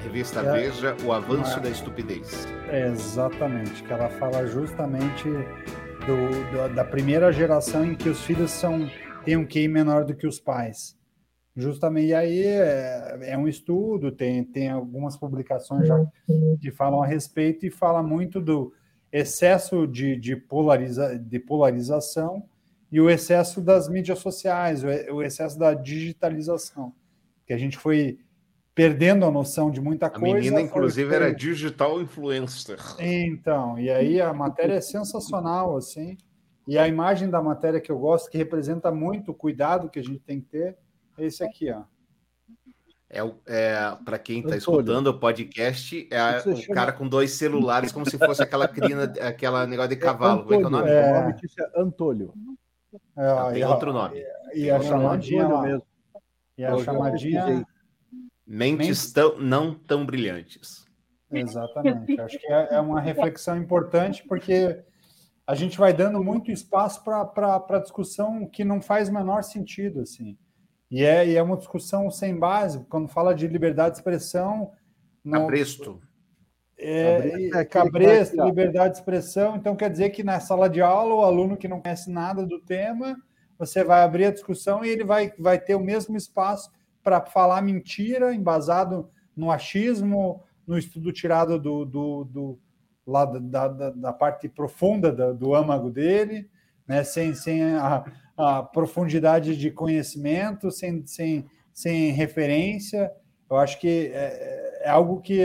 Revista 0.03 0.41
é, 0.41 0.53
Veja, 0.53 0.97
O 1.05 1.13
Avanço 1.13 1.55
uma, 1.55 1.61
da 1.61 1.71
Estupidez. 1.71 2.47
É, 2.69 2.89
exatamente, 2.89 3.83
que 3.83 3.93
ela 3.93 4.09
fala 4.11 4.47
justamente 4.47 5.29
do, 5.29 6.69
do, 6.69 6.75
da 6.75 6.85
primeira 6.85 7.33
geração 7.33 7.85
em 7.85 7.95
que 7.95 8.09
os 8.09 8.23
filhos 8.25 8.51
são, 8.51 8.91
têm 9.25 9.37
um 9.37 9.47
QI 9.47 9.69
menor 9.69 10.05
do 10.05 10.15
que 10.15 10.27
os 10.27 10.41
pais. 10.41 10.99
Justamente, 11.57 12.09
e 12.09 12.15
aí 12.15 12.43
é, 12.43 13.19
é, 13.23 13.39
um 13.39 13.49
estudo, 13.49 14.13
tem, 14.13 14.45
tem 14.45 14.71
algumas 14.71 15.17
publicações 15.17 15.87
já 15.87 16.07
que 16.61 16.71
falam 16.71 17.03
a 17.03 17.07
respeito 17.07 17.67
e 17.67 17.71
fala 17.71 18.03
muito 18.03 18.41
do 18.41 18.73
excesso 19.13 19.87
de, 19.87 20.17
de, 20.17 20.37
polariza, 20.37 21.19
de 21.19 21.39
polarização 21.41 22.45
e 22.91 23.01
o 23.01 23.11
excesso 23.11 23.61
das 23.61 23.89
mídias 23.89 24.21
sociais, 24.21 24.85
o, 24.85 25.15
o 25.17 25.23
excesso 25.23 25.59
da 25.59 25.75
digitalização 25.75 26.95
que 27.51 27.55
a 27.55 27.59
gente 27.59 27.77
foi 27.77 28.17
perdendo 28.73 29.27
a 29.27 29.31
noção 29.31 29.73
de 29.73 29.81
muita 29.81 30.09
coisa. 30.09 30.25
A 30.25 30.39
menina, 30.39 30.61
inclusive, 30.61 31.09
foi... 31.09 31.17
era 31.17 31.35
digital 31.35 32.01
influencer. 32.01 32.79
Então, 33.01 33.77
e 33.77 33.91
aí 33.91 34.21
a 34.21 34.33
matéria 34.33 34.75
é 34.75 34.81
sensacional, 34.81 35.77
assim. 35.77 36.17
E 36.69 36.79
a 36.79 36.87
imagem 36.87 37.29
da 37.29 37.43
matéria 37.43 37.81
que 37.81 37.91
eu 37.91 37.99
gosto, 37.99 38.31
que 38.31 38.39
representa 38.39 38.93
muito 38.93 39.33
o 39.33 39.35
cuidado 39.35 39.91
que 39.91 39.99
a 39.99 40.03
gente 40.03 40.21
tem 40.21 40.41
que 40.41 40.47
ter, 40.47 40.79
é 41.19 41.25
esse 41.25 41.43
aqui, 41.43 41.73
ó. 41.73 41.83
É, 43.11 43.19
é 43.49 43.97
para 44.05 44.17
quem 44.17 44.43
está 44.43 44.57
escutando 44.57 45.09
o 45.09 45.19
podcast, 45.19 46.09
é 46.09 46.49
um 46.49 46.55
chama... 46.55 46.75
cara 46.77 46.93
com 46.93 47.09
dois 47.09 47.33
celulares, 47.33 47.91
como 47.91 48.09
se 48.09 48.17
fosse 48.17 48.41
aquela 48.45 48.69
crina, 48.69 49.13
aquela 49.23 49.67
negócio 49.67 49.91
de 49.91 49.97
cavalo. 49.97 50.43
Antônio, 50.43 50.63
Como 50.63 50.77
é 50.77 50.83
que 50.83 50.89
é 50.89 51.01
o 51.01 51.15
nome? 51.19 51.35
É... 51.35 51.79
A 51.79 51.83
Antônio. 51.83 52.33
É, 53.17 53.53
tem 53.55 53.65
outro 53.65 53.93
nome. 53.93 54.25
E, 54.55 54.67
e 54.67 54.71
a 54.71 54.81
chamadinha 54.81 55.49
lá. 55.49 55.63
mesmo. 55.63 55.90
E 56.61 56.65
a 56.65 56.77
chamadinha. 56.79 57.67
Mentes 58.47 59.13
tão, 59.13 59.39
não 59.39 59.73
tão 59.73 60.05
brilhantes. 60.05 60.85
Exatamente. 61.33 62.21
Acho 62.21 62.39
que 62.39 62.47
é, 62.53 62.69
é 62.73 62.81
uma 62.81 63.01
reflexão 63.01 63.57
importante, 63.57 64.25
porque 64.29 64.79
a 65.47 65.55
gente 65.55 65.79
vai 65.79 65.95
dando 65.95 66.23
muito 66.23 66.51
espaço 66.51 67.03
para 67.03 67.79
discussão 67.79 68.47
que 68.47 68.63
não 68.63 68.81
faz 68.83 69.09
o 69.09 69.15
menor 69.15 69.43
sentido. 69.43 70.01
assim. 70.01 70.37
E 70.91 71.03
é, 71.03 71.27
e 71.27 71.37
é 71.37 71.43
uma 71.43 71.57
discussão 71.57 72.11
sem 72.11 72.37
base. 72.37 72.85
Quando 72.91 73.09
fala 73.09 73.35
de 73.35 73.47
liberdade 73.47 73.93
de 73.93 73.99
expressão. 73.99 74.73
Não, 75.25 75.43
Cabresto. 75.43 76.03
É, 76.77 77.51
é 77.55 77.65
cabresto, 77.65 78.43
liberdade 78.43 78.95
de 78.95 79.01
expressão. 79.01 79.55
Então, 79.57 79.77
quer 79.77 79.91
dizer 79.91 80.11
que 80.11 80.23
na 80.23 80.41
sala 80.41 80.69
de 80.69 80.81
aula, 80.81 81.15
o 81.15 81.25
aluno 81.25 81.57
que 81.57 81.69
não 81.69 81.81
conhece 81.81 82.11
nada 82.11 82.45
do 82.45 82.59
tema 82.59 83.17
você 83.61 83.85
vai 83.85 84.03
abrir 84.03 84.25
a 84.25 84.33
discussão 84.33 84.83
e 84.83 84.89
ele 84.89 85.05
vai, 85.05 85.35
vai 85.39 85.61
ter 85.61 85.75
o 85.75 85.85
mesmo 85.85 86.17
espaço 86.17 86.73
para 87.03 87.21
falar 87.21 87.61
mentira, 87.61 88.35
embasado 88.35 89.11
no 89.37 89.51
achismo, 89.51 90.43
no 90.67 90.79
estudo 90.79 91.13
tirado 91.13 91.59
do, 91.59 91.85
do, 91.85 92.25
do 92.25 92.59
lá 93.07 93.27
da, 93.27 93.69
da, 93.69 93.91
da, 93.91 94.13
parte 94.15 94.49
profunda 94.49 95.13
do, 95.13 95.35
do 95.35 95.55
âmago 95.55 95.91
dele, 95.91 96.49
né? 96.89 97.05
sem, 97.05 97.35
sem 97.35 97.63
a, 97.75 98.03
a 98.35 98.63
profundidade 98.63 99.55
de 99.55 99.71
conhecimento, 99.71 100.71
sem, 100.71 101.07
sem, 101.07 101.45
sem 101.71 102.13
referência. 102.13 103.13
Eu 103.51 103.59
acho 103.59 103.79
que 103.79 104.11
é, 104.15 104.85
é 104.85 104.89
algo 104.89 105.21
que 105.21 105.43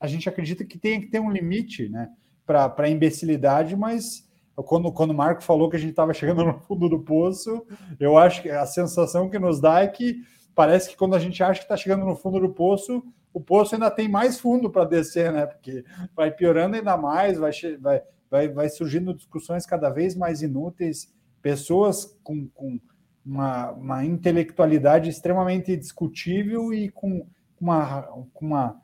a 0.00 0.06
gente 0.06 0.26
acredita 0.26 0.64
que 0.64 0.78
tem 0.78 1.02
que 1.02 1.08
ter 1.08 1.20
um 1.20 1.30
limite 1.30 1.90
né? 1.90 2.08
para 2.46 2.74
a 2.78 2.88
imbecilidade, 2.88 3.76
mas 3.76 4.26
quando, 4.56 4.92
quando 4.92 5.10
o 5.10 5.14
Marco 5.14 5.42
falou 5.42 5.70
que 5.70 5.76
a 5.76 5.78
gente 5.78 5.90
estava 5.90 6.12
chegando 6.12 6.44
no 6.44 6.58
fundo 6.60 6.88
do 6.88 7.00
poço, 7.00 7.64
eu 7.98 8.18
acho 8.18 8.42
que 8.42 8.50
a 8.50 8.66
sensação 8.66 9.30
que 9.30 9.38
nos 9.38 9.60
dá 9.60 9.80
é 9.80 9.88
que 9.88 10.22
parece 10.54 10.90
que 10.90 10.96
quando 10.96 11.14
a 11.14 11.18
gente 11.18 11.42
acha 11.42 11.60
que 11.60 11.64
está 11.64 11.76
chegando 11.76 12.04
no 12.04 12.14
fundo 12.14 12.38
do 12.38 12.50
poço, 12.50 13.02
o 13.32 13.40
poço 13.40 13.74
ainda 13.74 13.90
tem 13.90 14.08
mais 14.08 14.38
fundo 14.38 14.70
para 14.70 14.84
descer, 14.84 15.32
né? 15.32 15.46
Porque 15.46 15.84
vai 16.14 16.30
piorando 16.30 16.76
ainda 16.76 16.96
mais, 16.96 17.38
vai, 17.38 17.50
vai, 17.80 18.02
vai, 18.30 18.48
vai 18.48 18.68
surgindo 18.68 19.14
discussões 19.14 19.64
cada 19.64 19.88
vez 19.88 20.14
mais 20.14 20.42
inúteis, 20.42 21.12
pessoas 21.40 22.18
com, 22.22 22.46
com 22.48 22.78
uma, 23.24 23.70
uma 23.72 24.04
intelectualidade 24.04 25.08
extremamente 25.08 25.76
discutível 25.76 26.74
e 26.74 26.90
com 26.90 27.26
uma, 27.60 28.02
com 28.34 28.46
uma, 28.46 28.82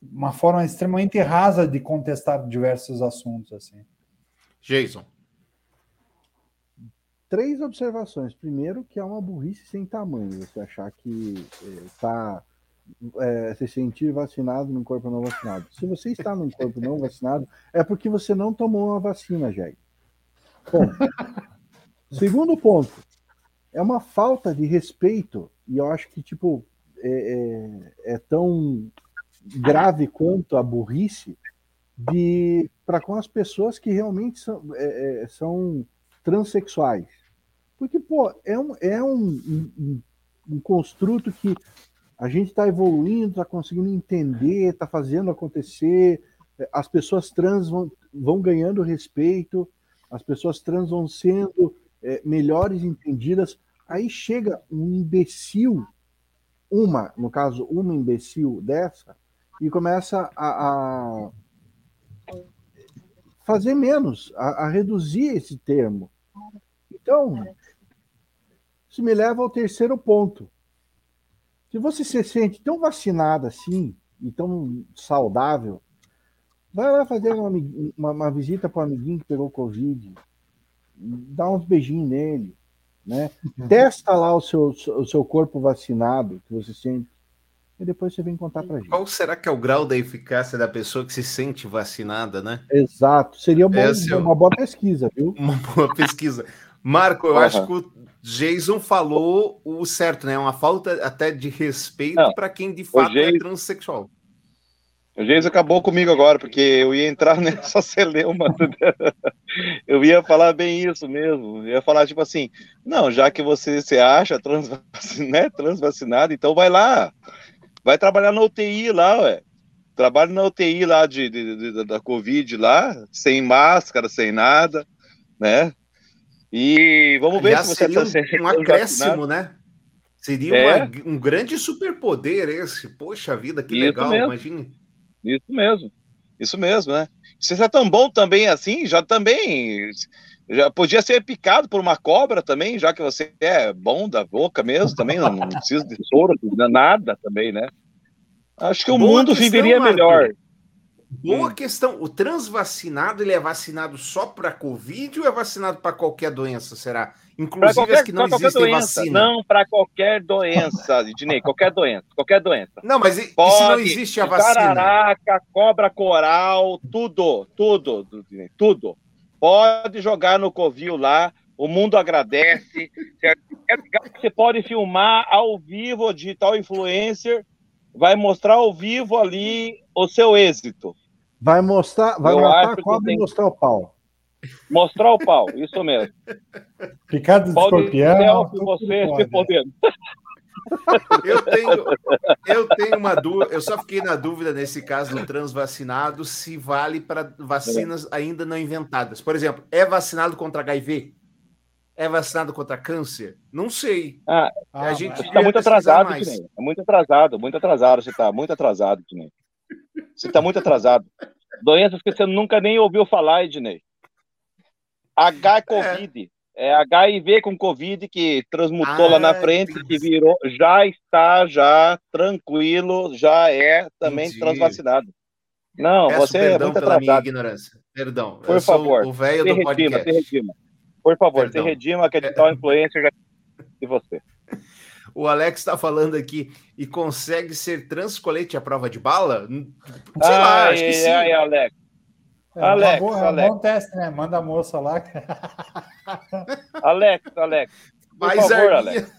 uma 0.00 0.32
forma 0.32 0.64
extremamente 0.64 1.18
rasa 1.18 1.66
de 1.66 1.80
contestar 1.80 2.46
diversos 2.46 3.02
assuntos, 3.02 3.52
assim. 3.52 3.80
Jason. 4.60 5.04
Três 7.28 7.60
observações. 7.60 8.34
Primeiro, 8.34 8.84
que 8.84 8.98
é 8.98 9.04
uma 9.04 9.20
burrice 9.20 9.66
sem 9.66 9.84
tamanho. 9.84 10.32
Você 10.32 10.60
achar 10.60 10.90
que 10.90 11.34
está 11.84 12.42
é, 13.18 13.54
se 13.54 13.68
sentir 13.68 14.12
vacinado 14.12 14.72
num 14.72 14.84
corpo 14.84 15.10
não 15.10 15.22
vacinado. 15.22 15.66
Se 15.70 15.86
você 15.86 16.12
está 16.12 16.34
num 16.34 16.50
corpo 16.50 16.80
não 16.80 16.98
vacinado, 16.98 17.46
é 17.72 17.84
porque 17.84 18.08
você 18.08 18.34
não 18.34 18.52
tomou 18.52 18.88
uma 18.88 19.00
vacina, 19.00 19.52
Jair. 19.52 19.76
Bom, 20.72 20.86
segundo 22.10 22.56
ponto, 22.56 22.92
é 23.72 23.80
uma 23.80 24.00
falta 24.00 24.54
de 24.54 24.64
respeito, 24.66 25.50
e 25.66 25.78
eu 25.78 25.90
acho 25.90 26.08
que, 26.10 26.22
tipo, 26.22 26.64
é, 26.98 27.92
é, 28.04 28.14
é 28.14 28.18
tão 28.18 28.90
grave 29.44 30.06
quanto 30.08 30.56
a 30.56 30.62
burrice 30.62 31.36
de 31.98 32.70
para 32.86 33.00
com 33.00 33.16
as 33.16 33.26
pessoas 33.26 33.78
que 33.78 33.90
realmente 33.90 34.38
são, 34.38 34.62
é, 34.74 35.22
é, 35.22 35.28
são 35.28 35.84
transexuais. 36.22 37.08
Porque, 37.76 37.98
pô, 37.98 38.32
é 38.44 38.58
um, 38.58 38.74
é 38.80 39.02
um, 39.02 39.70
um, 39.78 40.02
um 40.48 40.60
construto 40.60 41.32
que 41.32 41.54
a 42.16 42.28
gente 42.28 42.48
está 42.48 42.66
evoluindo, 42.66 43.30
está 43.30 43.44
conseguindo 43.44 43.88
entender, 43.88 44.70
está 44.70 44.86
fazendo 44.86 45.30
acontecer, 45.30 46.22
as 46.72 46.88
pessoas 46.88 47.30
trans 47.30 47.68
vão, 47.68 47.90
vão 48.12 48.40
ganhando 48.40 48.82
respeito, 48.82 49.68
as 50.10 50.22
pessoas 50.22 50.60
trans 50.60 50.90
vão 50.90 51.06
sendo 51.06 51.74
é, 52.02 52.20
melhores 52.24 52.82
entendidas. 52.82 53.58
Aí 53.88 54.08
chega 54.08 54.60
um 54.70 54.94
imbecil, 54.94 55.86
uma, 56.70 57.12
no 57.16 57.30
caso, 57.30 57.64
uma 57.64 57.94
imbecil 57.94 58.60
dessa, 58.62 59.16
e 59.60 59.70
começa 59.70 60.30
a, 60.36 60.48
a 60.48 61.30
fazer 63.48 63.74
menos, 63.74 64.30
a, 64.36 64.66
a 64.66 64.68
reduzir 64.68 65.34
esse 65.34 65.56
termo. 65.56 66.10
Então, 66.92 67.42
isso 68.86 69.02
me 69.02 69.14
leva 69.14 69.40
ao 69.40 69.48
terceiro 69.48 69.96
ponto. 69.96 70.50
Se 71.70 71.78
você 71.78 72.04
se 72.04 72.22
sente 72.24 72.60
tão 72.60 72.78
vacinada 72.78 73.48
assim, 73.48 73.96
e 74.20 74.30
tão 74.30 74.84
saudável, 74.94 75.80
vai 76.74 76.92
lá 76.92 77.06
fazer 77.06 77.32
uma, 77.32 77.48
uma, 77.96 78.10
uma 78.10 78.30
visita 78.30 78.68
para 78.68 78.82
um 78.82 78.84
amiguinho 78.84 79.20
que 79.20 79.24
pegou 79.24 79.50
Covid, 79.50 80.12
dá 80.94 81.50
uns 81.50 81.64
beijinhos 81.64 82.06
nele, 82.06 82.54
né? 83.06 83.30
Testa 83.66 84.12
lá 84.14 84.36
o 84.36 84.42
seu, 84.42 84.74
o 84.88 85.06
seu 85.06 85.24
corpo 85.24 85.58
vacinado, 85.58 86.42
que 86.46 86.52
você 86.52 86.74
sente, 86.74 87.08
e 87.80 87.84
depois 87.84 88.14
você 88.14 88.22
vem 88.22 88.36
contar 88.36 88.62
pra 88.62 88.76
gente. 88.78 88.88
Qual 88.88 89.06
será 89.06 89.36
que 89.36 89.48
é 89.48 89.52
o 89.52 89.56
grau 89.56 89.84
da 89.86 89.96
eficácia 89.96 90.58
da 90.58 90.66
pessoa 90.68 91.04
que 91.06 91.12
se 91.12 91.22
sente 91.22 91.66
vacinada, 91.66 92.42
né? 92.42 92.60
Exato, 92.70 93.38
seria 93.40 93.66
Essa 93.74 94.14
é 94.14 94.16
o- 94.16 94.20
uma 94.20 94.34
boa 94.34 94.50
pesquisa, 94.50 95.08
viu? 95.14 95.34
Uma 95.38 95.54
boa 95.74 95.94
pesquisa. 95.94 96.44
Marco, 96.82 97.26
eu 97.26 97.36
Aham. 97.36 97.46
acho 97.46 97.66
que 97.66 97.72
o 97.72 97.92
Jason 98.22 98.80
falou 98.80 99.60
o 99.64 99.84
certo, 99.86 100.26
né? 100.26 100.38
Uma 100.38 100.52
falta 100.52 101.04
até 101.04 101.30
de 101.30 101.48
respeito 101.48 102.32
para 102.34 102.48
quem 102.48 102.74
de 102.74 102.84
fato 102.84 103.16
é 103.16 103.26
Jason- 103.26 103.38
transexual. 103.38 104.10
O 105.16 105.24
Geis 105.24 105.44
acabou 105.44 105.82
comigo 105.82 106.12
agora, 106.12 106.38
porque 106.38 106.60
eu 106.60 106.94
ia 106.94 107.08
entrar 107.08 107.40
nessa 107.72 107.82
celeuma. 107.82 108.54
Eu 109.84 110.04
ia 110.04 110.22
falar 110.22 110.52
bem 110.52 110.88
isso 110.88 111.08
mesmo. 111.08 111.58
Eu 111.58 111.66
ia 111.66 111.82
falar, 111.82 112.06
tipo 112.06 112.20
assim, 112.20 112.48
não, 112.86 113.10
já 113.10 113.28
que 113.28 113.42
você 113.42 113.82
se 113.82 113.98
acha 113.98 114.38
transvacinado, 114.40 114.82
né, 115.30 115.50
transvacinado, 115.50 116.32
então 116.32 116.54
vai 116.54 116.68
lá. 116.68 117.12
Vai 117.84 117.96
trabalhar 117.98 118.32
na 118.32 118.40
UTI 118.42 118.92
lá, 118.92 119.20
ué. 119.22 119.42
Trabalha 119.96 120.32
na 120.32 120.44
UTI 120.44 120.84
lá 120.84 121.06
de, 121.06 121.28
de- 121.28 121.56
de- 121.56 121.84
da 121.84 121.98
Covid 122.00 122.56
lá, 122.56 122.94
sem 123.12 123.42
máscara, 123.42 124.08
sem 124.08 124.30
nada, 124.30 124.86
né? 125.40 125.72
E 126.52 127.18
vamos 127.20 127.42
ver 127.42 127.50
Já 127.52 127.62
se 127.64 127.68
você 127.70 127.74
seria 127.74 128.06
se 128.06 128.18
é 128.18 128.40
um, 128.40 128.44
um 128.44 128.48
acréscimo, 128.48 129.26
né? 129.26 129.54
Seria 130.20 130.56
É. 130.56 130.76
uma- 130.84 130.90
um 131.06 131.18
grande 131.18 131.58
superpoder 131.58 132.48
esse. 132.48 132.88
Poxa 132.88 133.36
vida, 133.36 133.62
que 133.62 133.74
Isso 133.74 133.84
legal, 133.86 134.08
mesmo. 134.08 134.26
imagine. 134.26 134.72
Isso 135.24 135.44
mesmo. 135.48 135.92
Isso 136.38 136.58
mesmo, 136.58 136.92
né? 136.92 137.08
Se 137.40 137.56
você 137.56 137.64
é 137.64 137.68
tão 137.68 137.88
bom 137.88 138.08
também 138.10 138.46
assim, 138.48 138.86
já 138.86 139.02
também 139.02 139.90
já 140.48 140.70
podia 140.70 141.02
ser 141.02 141.22
picado 141.22 141.68
por 141.68 141.80
uma 141.80 141.96
cobra 141.96 142.42
também, 142.42 142.78
já 142.78 142.92
que 142.92 143.02
você 143.02 143.32
é 143.40 143.72
bom 143.72 144.08
da 144.08 144.24
boca 144.24 144.62
mesmo 144.62 144.96
também, 144.96 145.18
não, 145.18 145.30
não 145.30 145.48
precisa 145.48 145.84
de 145.84 145.96
soro, 146.06 146.34
nada 146.70 147.18
também, 147.22 147.52
né? 147.52 147.68
Acho 148.56 148.84
que 148.84 148.90
o 148.90 148.98
Boa 148.98 149.10
mundo 149.10 149.28
questão, 149.28 149.44
viveria 149.44 149.78
Marco. 149.78 149.94
melhor. 149.94 150.30
Boa 151.10 151.54
questão. 151.54 152.02
O 152.02 152.08
transvacinado, 152.08 153.22
ele 153.22 153.32
é 153.32 153.40
vacinado 153.40 153.96
só 153.96 154.26
para 154.26 154.52
Covid 154.52 155.20
ou 155.20 155.26
é 155.26 155.30
vacinado 155.30 155.78
para 155.78 155.92
qualquer 155.92 156.30
doença, 156.30 156.76
será? 156.76 157.14
Inclusive 157.38 157.74
qualquer, 157.74 157.94
as 157.94 158.02
que 158.02 158.12
não 158.12 158.26
existem 158.26 158.50
doença, 158.50 159.00
vacina. 159.00 159.20
não 159.20 159.44
para 159.44 159.64
qualquer 159.66 160.22
doença, 160.22 161.04
Dinei, 161.16 161.40
qualquer 161.40 161.70
doença, 161.70 162.04
qualquer 162.14 162.40
doença. 162.40 162.72
Não, 162.82 162.98
mas 162.98 163.16
e, 163.16 163.22
e 163.22 163.24
se 163.26 163.34
Pode, 163.34 163.62
não 163.62 163.80
existe 163.80 164.20
a 164.20 164.26
vacina? 164.26 164.54
Tararaca, 164.54 165.40
cobra 165.52 165.88
coral, 165.88 166.80
tudo, 166.90 167.46
tudo, 167.56 168.06
Dinei, 168.28 168.50
tudo. 168.56 168.96
Pode 169.40 170.00
jogar 170.00 170.38
no 170.38 170.50
covil 170.50 170.96
lá, 170.96 171.32
o 171.56 171.68
mundo 171.68 171.96
agradece. 171.96 172.90
Você 174.16 174.30
pode 174.30 174.62
filmar 174.62 175.26
ao 175.30 175.58
vivo, 175.58 176.12
digital 176.12 176.56
influencer, 176.56 177.44
vai 177.94 178.16
mostrar 178.16 178.54
ao 178.54 178.72
vivo 178.72 179.16
ali 179.16 179.74
o 179.94 180.08
seu 180.08 180.36
êxito. 180.36 180.94
Vai 181.40 181.60
mostrar, 181.60 182.18
vai 182.18 182.32
Eu 182.34 182.40
matar 182.40 182.72
a 182.72 182.76
que 182.76 182.82
cobra 182.82 183.06
tem- 183.06 183.16
e 183.16 183.18
mostrar 183.18 183.46
o 183.46 183.52
pau. 183.52 183.94
Mostrar 184.70 185.12
o 185.12 185.18
pau, 185.18 185.46
isso 185.56 185.82
mesmo. 185.82 186.12
Picado 187.08 187.48
de 187.48 187.54
Pau 187.54 187.70
de 187.70 187.76
escorpião. 187.76 188.48
tudo 188.50 188.64
você 188.64 189.06
pode. 189.06 189.22
se 189.24 189.30
podendo. 189.30 189.72
Eu 191.24 191.42
tenho, 191.42 191.84
eu 192.46 192.68
tenho 192.68 192.98
uma 192.98 193.14
dúvida, 193.14 193.52
eu 193.52 193.60
só 193.60 193.78
fiquei 193.78 194.00
na 194.00 194.16
dúvida 194.16 194.52
nesse 194.52 194.82
caso 194.82 195.14
do 195.14 195.26
transvacinado 195.26 196.24
se 196.24 196.56
vale 196.56 197.00
para 197.00 197.34
vacinas 197.38 198.06
ainda 198.12 198.44
não 198.44 198.56
inventadas. 198.56 199.20
Por 199.20 199.34
exemplo, 199.34 199.64
é 199.70 199.84
vacinado 199.84 200.36
contra 200.36 200.62
HIV? 200.62 201.14
É 201.96 202.08
vacinado 202.08 202.52
contra 202.52 202.78
câncer? 202.78 203.36
Não 203.52 203.68
sei. 203.68 204.20
Ah, 204.26 204.50
a 204.72 204.92
gente 204.94 205.16
Você 205.16 205.26
está 205.26 205.42
muito 205.42 205.58
atrasado, 205.58 206.10
mais. 206.10 206.28
É 206.28 206.44
muito 206.56 206.80
atrasado, 206.80 207.38
muito 207.38 207.56
atrasado. 207.56 208.02
Você 208.02 208.10
está 208.10 208.30
muito 208.30 208.52
atrasado, 208.52 209.02
Dinei. 209.08 209.32
Você 210.14 210.28
está 210.28 210.40
muito 210.40 210.58
atrasado. 210.58 211.04
Doenças 211.62 212.00
que 212.00 212.12
você 212.12 212.24
nunca 212.24 212.60
nem 212.60 212.78
ouviu 212.78 213.04
falar, 213.04 213.44
Ednei. 213.44 213.82
H 215.16 215.64
é. 215.70 216.28
É 216.60 216.74
HIV 216.74 217.40
com 217.42 217.56
Covid 217.56 218.08
que 218.08 218.42
transmutou 218.50 219.08
lá 219.08 219.20
na 219.20 219.30
Ah, 219.30 219.34
frente, 219.34 219.72
que 219.84 219.96
virou, 219.96 220.34
já 220.58 220.84
está 220.84 221.46
já 221.46 221.96
tranquilo, 222.10 223.16
já 223.16 223.48
é 223.48 223.86
também 223.96 224.26
Entendi. 224.26 224.40
transvacinado. 224.40 225.06
Não, 225.78 226.08
Peço 226.08 226.20
você 226.26 226.38
é 226.38 226.40
perdão 226.50 226.66
muito 226.68 226.80
pela 226.80 226.98
minha 226.98 227.18
ignorância. 227.18 227.78
Perdão. 227.94 228.40
Por 228.44 228.60
favor, 228.60 229.06
o 229.06 229.12
velho 229.12 229.44
do 229.44 229.54
redima, 229.54 229.64
podcast. 229.64 230.02
se 230.04 230.16
redima. 230.18 230.52
Por 231.00 231.16
favor, 231.16 231.42
Perdão. 231.42 231.62
se 231.62 231.68
redima, 231.68 232.10
que 232.10 232.16
é 232.16 232.20
digital 232.22 232.52
influencer 232.52 233.02
já 233.02 233.10
e 233.80 233.86
você. 233.86 234.20
O 235.14 235.28
Alex 235.28 235.60
está 235.60 235.78
falando 235.78 236.16
aqui 236.16 236.50
e 236.76 236.84
consegue 236.88 237.54
ser 237.54 237.86
transcolete 237.86 238.56
à 238.56 238.60
prova 238.60 238.90
de 238.90 238.98
bala? 238.98 239.46
Sei 239.46 239.64
Ai, 240.22 240.30
lá, 240.38 240.68
acho 240.70 240.82
que 240.82 240.92
sim. 240.92 241.08
ai, 241.08 241.30
Alex. 241.32 241.76
É, 242.58 242.62
Alex, 242.70 242.98
boa- 243.00 243.18
é 243.18 243.22
um 243.22 243.26
Alex. 243.26 243.48
bom 243.48 243.58
teste, 243.58 243.96
né? 243.96 244.10
Manda 244.10 244.38
a 244.38 244.42
moça 244.42 244.80
lá. 244.80 245.02
Alex, 246.82 247.24
Alex. 247.36 247.72
Por 248.18 248.26
Mais 248.26 248.40
favor, 248.48 248.72
arminha. 248.72 248.76
Alex. 248.78 249.12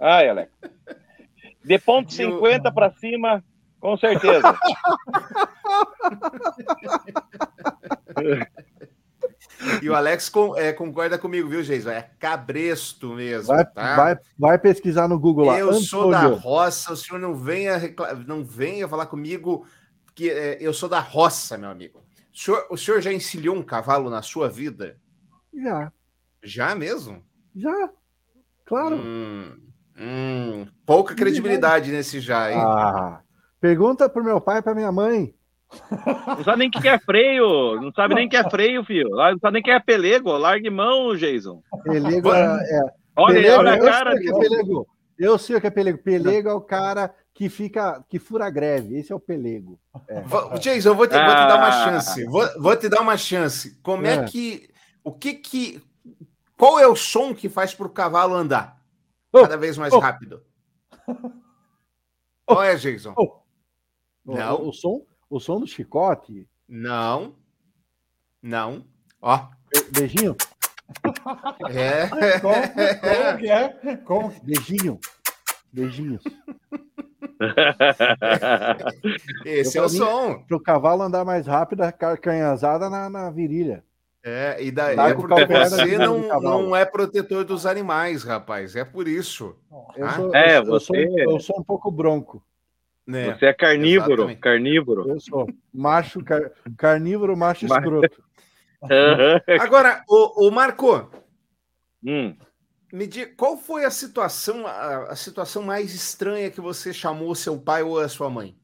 Ai, 0.00 0.28
Alex. 0.28 0.52
De 1.64 1.78
ponto 1.78 2.12
50 2.12 2.72
para 2.72 2.90
cima, 2.92 3.42
com 3.80 3.96
certeza. 3.96 4.58
E 9.82 9.88
o 9.90 9.94
Alex 9.94 10.28
con- 10.28 10.56
é, 10.56 10.72
concorda 10.72 11.18
comigo, 11.18 11.48
viu, 11.48 11.62
Geison? 11.64 11.90
É 11.90 12.10
cabresto 12.18 13.08
mesmo, 13.14 13.48
Vai, 13.54 13.64
tá? 13.64 13.96
vai, 13.96 14.16
vai 14.38 14.58
pesquisar 14.58 15.08
no 15.08 15.18
Google 15.18 15.46
lá. 15.46 15.58
Eu 15.58 15.72
sou 15.74 16.10
da 16.10 16.20
Antônio. 16.20 16.36
roça, 16.38 16.92
o 16.92 16.96
senhor 16.96 17.18
não 17.18 17.34
venha, 17.34 17.74
não 18.26 18.44
venha 18.44 18.86
falar 18.88 19.06
comigo 19.06 19.66
que 20.18 20.28
é, 20.28 20.58
eu 20.60 20.74
sou 20.74 20.88
da 20.88 20.98
roça, 20.98 21.56
meu 21.56 21.70
amigo. 21.70 22.02
O 22.34 22.36
senhor, 22.36 22.66
o 22.70 22.76
senhor 22.76 23.00
já 23.00 23.12
encilhou 23.12 23.54
um 23.54 23.62
cavalo 23.62 24.10
na 24.10 24.20
sua 24.20 24.48
vida? 24.48 24.96
Já, 25.54 25.92
Já 26.42 26.74
mesmo? 26.74 27.22
já. 27.54 27.90
Claro. 28.66 28.96
Hum, 28.96 29.56
hum, 29.96 30.66
pouca 30.84 31.14
credibilidade 31.14 31.92
nesse 31.92 32.18
já, 32.18 32.50
hein? 32.50 32.58
Ah, 32.60 33.20
pergunta 33.60 34.08
pro 34.08 34.24
meu 34.24 34.40
pai 34.40 34.58
e 34.58 34.62
pra 34.62 34.74
minha 34.74 34.90
mãe. 34.90 35.32
Não 36.26 36.42
sabe 36.44 36.58
nem 36.58 36.68
o 36.68 36.72
que 36.72 36.88
é 36.88 36.98
freio, 36.98 37.80
não 37.80 37.92
sabe 37.92 38.14
nem 38.16 38.26
o 38.26 38.30
que 38.30 38.36
é 38.36 38.50
freio, 38.50 38.84
filho. 38.84 39.08
Não 39.10 39.38
sabe 39.38 39.52
nem 39.52 39.60
o 39.62 39.64
que 39.64 39.70
é 39.70 39.78
pelego. 39.78 40.36
Largue 40.36 40.68
mão, 40.68 41.14
Jason. 41.14 41.62
Pelego 41.84 42.32
é. 42.34 42.42
é- 42.44 42.92
Olha, 43.16 43.34
pelego, 43.34 43.58
olha 43.58 43.72
a 43.72 43.76
eu 43.76 43.84
cara 43.84 44.16
sei 44.16 44.18
o 44.18 44.22
que 44.22 44.28
é 44.28 44.48
pelego. 44.48 44.86
Eu 45.18 45.38
sei 45.38 45.56
o 45.56 45.60
que 45.60 45.66
é 45.66 45.70
pelego. 45.70 45.98
Pelego 45.98 46.48
é 46.48 46.54
o 46.54 46.60
cara 46.60 47.14
que 47.38 47.48
fica, 47.48 48.04
que 48.08 48.18
fura 48.18 48.46
a 48.46 48.50
greve. 48.50 48.98
Esse 48.98 49.12
é 49.12 49.14
o 49.14 49.20
pelego. 49.20 49.78
É. 50.08 50.22
Jason, 50.58 50.88
eu 50.88 50.96
vou 50.96 51.06
te, 51.06 51.14
vou 51.14 51.24
te 51.24 51.46
dar 51.46 51.54
uma 51.56 51.68
Ah. 51.68 51.84
chance. 51.84 52.24
Vou, 52.24 52.60
vou 52.60 52.76
te 52.76 52.88
dar 52.88 53.00
uma 53.00 53.16
chance. 53.16 53.76
Como 53.80 54.04
é. 54.04 54.14
É. 54.14 54.24
que. 54.24 54.68
O 55.04 55.12
que 55.12 55.34
que. 55.34 55.80
Qual 56.56 56.80
é 56.80 56.86
o 56.88 56.96
som 56.96 57.32
que 57.32 57.48
faz 57.48 57.72
para 57.72 57.86
o 57.86 57.90
cavalo 57.90 58.34
andar 58.34 58.82
cada 59.32 59.56
vez 59.56 59.78
mais 59.78 59.92
oh. 59.92 60.00
rápido? 60.00 60.42
Qual 62.44 62.60
é, 62.60 62.74
Jason? 62.74 63.14
O- 63.16 63.40
Não. 64.24 64.56
O, 64.56 64.70
o 64.70 64.72
som, 64.72 65.06
o 65.30 65.38
som 65.38 65.60
do 65.60 65.66
chicote. 65.68 66.48
Não. 66.68 67.36
Não. 68.42 68.84
Ó. 69.22 69.46
Be- 69.72 69.86
Beijinho. 69.92 70.34
É. 71.70 72.08
Como, 72.40 72.54
como 72.54 73.38
que 73.38 73.48
é? 73.48 73.96
Como 74.04 74.32
que- 74.32 74.44
Beijinho. 74.44 74.98
Beijinhos. 75.72 76.24
Esse 79.44 79.78
é 79.78 79.80
Eu, 79.80 79.84
o 79.84 79.86
pra 79.86 79.92
mim, 79.92 79.98
som. 79.98 80.42
Pro 80.46 80.60
cavalo 80.60 81.02
andar 81.02 81.24
mais 81.24 81.46
rápido, 81.46 81.82
a 81.82 81.92
car- 81.92 82.20
canhazada 82.20 82.90
na, 82.90 83.08
na 83.08 83.30
virilha. 83.30 83.82
É, 84.24 84.62
e 84.62 84.70
daí 84.70 84.98
é 84.98 85.14
porque 85.14 85.46
você 85.46 85.96
não, 85.96 86.18
não 86.40 86.76
é 86.76 86.84
protetor 86.84 87.44
dos 87.44 87.64
animais, 87.64 88.24
rapaz. 88.24 88.74
É 88.76 88.84
por 88.84 89.06
isso. 89.08 89.56
Eu 89.96 90.06
Ah, 90.06 90.10
sou, 90.12 90.34
É, 90.34 90.58
eu, 90.58 90.64
eu 90.64 90.80
sou, 90.80 90.96
você- 90.96 91.14
eu 91.18 91.40
sou 91.40 91.60
um 91.60 91.64
pouco 91.64 91.90
bronco. 91.90 92.42
né? 93.06 93.34
Você 93.34 93.46
é 93.46 93.54
carnívoro, 93.54 94.12
Exatamente. 94.12 94.40
carnívoro. 94.40 95.08
Eu 95.08 95.20
sou 95.20 95.46
macho, 95.72 96.22
car- 96.24 96.50
carnívoro, 96.76 97.36
macho 97.36 97.64
escroto. 97.66 98.22
Agora, 99.60 100.02
o, 100.08 100.48
o 100.48 100.50
Marco, 100.50 101.10
Hum. 102.04 102.36
Me 102.92 103.06
diga, 103.06 103.32
qual 103.36 103.56
foi 103.56 103.84
a 103.84 103.90
situação, 103.90 104.66
a, 104.66 105.04
a 105.12 105.16
situação 105.16 105.62
mais 105.62 105.94
estranha 105.94 106.50
que 106.50 106.60
você 106.60 106.92
chamou 106.92 107.34
seu 107.34 107.58
pai 107.60 107.82
ou 107.82 107.98
a 107.98 108.08
sua 108.08 108.30
mãe? 108.30 108.56